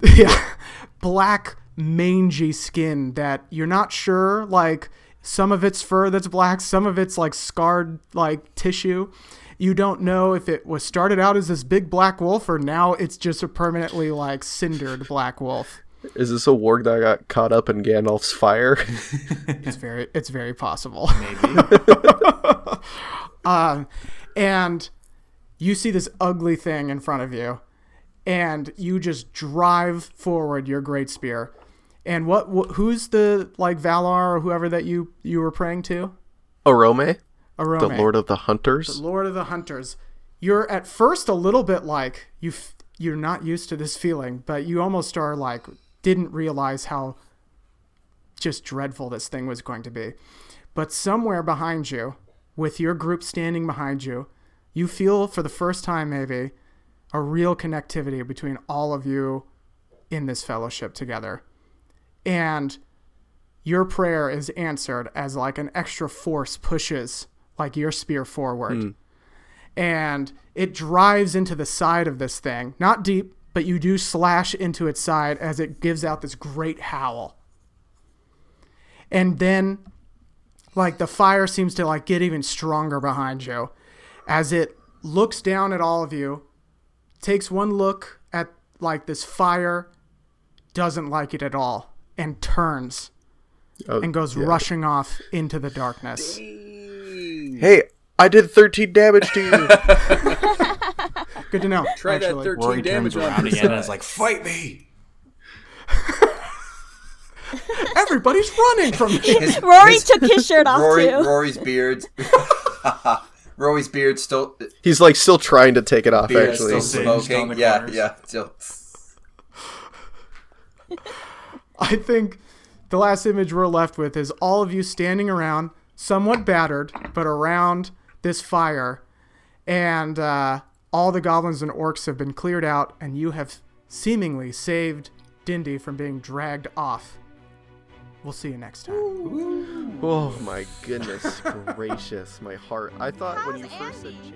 yeah, 0.14 0.54
black 1.00 1.56
mangy 1.76 2.52
skin 2.52 3.14
that 3.14 3.44
you're 3.50 3.66
not 3.66 3.90
sure 3.90 4.44
like 4.46 4.90
some 5.22 5.50
of 5.50 5.64
it's 5.64 5.82
fur 5.82 6.08
that's 6.10 6.28
black, 6.28 6.60
some 6.60 6.86
of 6.86 6.98
it's 6.98 7.18
like 7.18 7.34
scarred 7.34 7.98
like 8.14 8.54
tissue. 8.54 9.10
You 9.58 9.74
don't 9.74 10.00
know 10.00 10.34
if 10.34 10.48
it 10.48 10.66
was 10.66 10.84
started 10.84 11.18
out 11.18 11.36
as 11.36 11.48
this 11.48 11.64
big 11.64 11.90
black 11.90 12.20
wolf 12.20 12.48
or 12.48 12.58
now 12.58 12.94
it's 12.94 13.16
just 13.16 13.42
a 13.42 13.48
permanently 13.48 14.10
like 14.12 14.44
cindered 14.44 15.08
black 15.08 15.40
wolf. 15.40 15.80
Is 16.14 16.30
this 16.30 16.46
a 16.46 16.50
warg 16.50 16.84
that 16.84 17.00
got 17.00 17.28
caught 17.28 17.52
up 17.52 17.68
in 17.68 17.82
Gandalf's 17.82 18.32
fire? 18.32 18.76
It's 19.48 19.76
very 19.76 20.06
it's 20.14 20.28
very 20.28 20.54
possible. 20.54 21.10
Maybe. 21.20 21.58
Um, 23.44 23.86
and 24.36 24.90
you 25.58 25.74
see 25.74 25.90
this 25.90 26.08
ugly 26.20 26.54
thing 26.56 26.90
in 26.90 27.00
front 27.00 27.22
of 27.22 27.32
you, 27.32 27.60
and 28.26 28.72
you 28.76 29.00
just 29.00 29.32
drive 29.32 30.04
forward 30.14 30.68
your 30.68 30.80
great 30.82 31.08
spear. 31.08 31.54
And 32.04 32.26
what, 32.26 32.46
wh- 32.48 32.74
who's 32.74 33.08
the 33.08 33.50
like 33.56 33.78
Valar 33.78 34.36
or 34.36 34.40
whoever 34.40 34.68
that 34.68 34.84
you 34.84 35.14
you 35.22 35.40
were 35.40 35.50
praying 35.50 35.82
to? 35.84 36.14
Orome, 36.66 37.18
Arome, 37.58 37.80
the 37.80 37.88
Lord 37.88 38.16
of 38.16 38.26
the 38.26 38.36
Hunters. 38.36 38.98
The 38.98 39.02
Lord 39.02 39.24
of 39.26 39.34
the 39.34 39.44
Hunters. 39.44 39.96
You're 40.40 40.70
at 40.70 40.86
first 40.86 41.28
a 41.28 41.34
little 41.34 41.62
bit 41.64 41.84
like 41.84 42.28
you 42.40 42.50
f- 42.50 42.74
you're 42.98 43.16
not 43.16 43.44
used 43.44 43.68
to 43.70 43.76
this 43.76 43.96
feeling, 43.96 44.42
but 44.44 44.66
you 44.66 44.82
almost 44.82 45.16
are 45.16 45.34
like 45.36 45.66
didn't 46.02 46.32
realize 46.32 46.86
how 46.86 47.16
just 48.38 48.64
dreadful 48.64 49.10
this 49.10 49.28
thing 49.28 49.46
was 49.46 49.62
going 49.62 49.82
to 49.82 49.90
be. 49.90 50.12
But 50.74 50.92
somewhere 50.92 51.42
behind 51.42 51.90
you, 51.90 52.16
with 52.56 52.80
your 52.80 52.94
group 52.94 53.22
standing 53.22 53.66
behind 53.66 54.04
you, 54.04 54.28
you 54.72 54.86
feel 54.86 55.26
for 55.26 55.42
the 55.42 55.48
first 55.48 55.84
time 55.84 56.10
maybe 56.10 56.52
a 57.12 57.20
real 57.20 57.56
connectivity 57.56 58.26
between 58.26 58.58
all 58.68 58.92
of 58.92 59.06
you 59.06 59.44
in 60.10 60.26
this 60.26 60.44
fellowship 60.44 60.94
together. 60.94 61.42
And 62.24 62.78
your 63.64 63.84
prayer 63.84 64.30
is 64.30 64.50
answered 64.50 65.08
as 65.14 65.36
like 65.36 65.58
an 65.58 65.70
extra 65.74 66.08
force 66.08 66.56
pushes 66.56 67.26
like 67.58 67.76
your 67.76 67.92
spear 67.92 68.24
forward. 68.24 68.82
Hmm. 68.82 68.90
And 69.76 70.32
it 70.54 70.74
drives 70.74 71.34
into 71.34 71.54
the 71.54 71.66
side 71.66 72.08
of 72.08 72.18
this 72.18 72.40
thing. 72.40 72.74
Not 72.78 73.04
deep, 73.04 73.34
but 73.54 73.64
you 73.64 73.78
do 73.78 73.98
slash 73.98 74.54
into 74.54 74.86
its 74.86 75.00
side 75.00 75.38
as 75.38 75.58
it 75.60 75.80
gives 75.80 76.04
out 76.04 76.20
this 76.22 76.34
great 76.34 76.80
howl. 76.80 77.38
And 79.10 79.38
then 79.38 79.78
like 80.74 80.98
the 80.98 81.06
fire 81.06 81.46
seems 81.46 81.74
to 81.74 81.86
like 81.86 82.06
get 82.06 82.22
even 82.22 82.42
stronger 82.42 83.00
behind 83.00 83.46
you 83.46 83.70
as 84.28 84.52
it 84.52 84.76
looks 85.02 85.40
down 85.40 85.72
at 85.72 85.80
all 85.80 86.02
of 86.02 86.12
you, 86.12 86.42
takes 87.22 87.50
one 87.50 87.72
look 87.72 88.20
at 88.32 88.48
like 88.80 89.06
this 89.06 89.24
fire, 89.24 89.90
doesn't 90.74 91.08
like 91.08 91.32
it 91.34 91.42
at 91.42 91.54
all, 91.54 91.94
and 92.16 92.40
turns 92.42 93.10
Oh, 93.88 94.00
and 94.00 94.12
goes 94.12 94.36
yeah. 94.36 94.42
rushing 94.44 94.84
off 94.84 95.20
into 95.32 95.60
the 95.60 95.70
darkness. 95.70 96.36
Hey, 96.36 97.84
I 98.18 98.26
did 98.28 98.50
13 98.50 98.92
damage 98.92 99.30
to 99.34 99.40
you. 99.40 99.68
Good 101.50 101.62
to 101.62 101.68
know. 101.68 101.86
Try 101.96 102.18
that 102.18 102.34
13 102.34 102.54
Rory 102.64 102.82
damage 102.82 103.14
turns 103.14 103.24
on 103.24 103.30
around 103.30 103.46
again 103.46 103.60
and 103.66 103.70
side. 103.72 103.78
is 103.78 103.88
like, 103.88 104.02
"Fight 104.02 104.44
me!" 104.44 104.88
Everybody's 107.96 108.50
running 108.58 108.92
from 108.92 109.12
me. 109.12 109.18
His- 109.22 109.60
Rory 109.62 109.94
his- 109.94 110.04
took 110.04 110.20
his 110.22 110.46
shirt 110.46 110.66
off 110.66 110.80
Rory, 110.80 111.06
too. 111.08 111.22
Rory's 111.24 111.58
beard. 111.58 112.04
Rory's 113.56 113.88
beard 113.88 114.18
still 114.20 114.56
He's 114.82 115.00
like 115.00 115.16
still 115.16 115.38
trying 115.38 115.74
to 115.74 115.82
take 115.82 116.06
it 116.06 116.14
off, 116.14 116.28
beard 116.28 116.50
actually. 116.50 116.80
still 116.80 117.20
smoking. 117.20 117.58
Yeah, 117.58 117.78
corners. 117.78 117.96
yeah. 117.96 118.14
Still. 118.24 118.52
I 121.78 121.96
think 121.96 122.38
the 122.90 122.98
last 122.98 123.26
image 123.26 123.52
we're 123.52 123.66
left 123.66 123.98
with 123.98 124.16
is 124.16 124.30
all 124.40 124.62
of 124.62 124.72
you 124.72 124.82
standing 124.82 125.28
around, 125.30 125.70
somewhat 125.96 126.44
battered, 126.44 126.92
but 127.14 127.26
around 127.26 127.90
this 128.22 128.40
fire, 128.40 129.02
and 129.66 130.18
uh, 130.18 130.60
all 130.92 131.12
the 131.12 131.20
goblins 131.20 131.62
and 131.62 131.70
orcs 131.70 132.06
have 132.06 132.16
been 132.16 132.32
cleared 132.32 132.64
out, 132.64 132.94
and 133.00 133.16
you 133.16 133.32
have 133.32 133.60
seemingly 133.88 134.52
saved 134.52 135.10
Dindy 135.44 135.78
from 135.78 135.96
being 135.96 136.20
dragged 136.20 136.68
off. 136.76 137.18
We'll 138.24 138.32
see 138.32 138.48
you 138.50 138.58
next 138.58 138.84
time. 138.84 139.98
Oh 140.02 140.36
my 140.42 140.66
goodness 140.82 141.40
gracious, 141.74 142.40
my 142.42 142.54
heart. 142.56 142.92
I 142.98 143.10
thought 143.10 143.46
when 143.46 143.58
you 143.58 143.68
How's 143.68 143.88
first 143.88 144.02
said 144.02 144.14
change. 144.22 144.34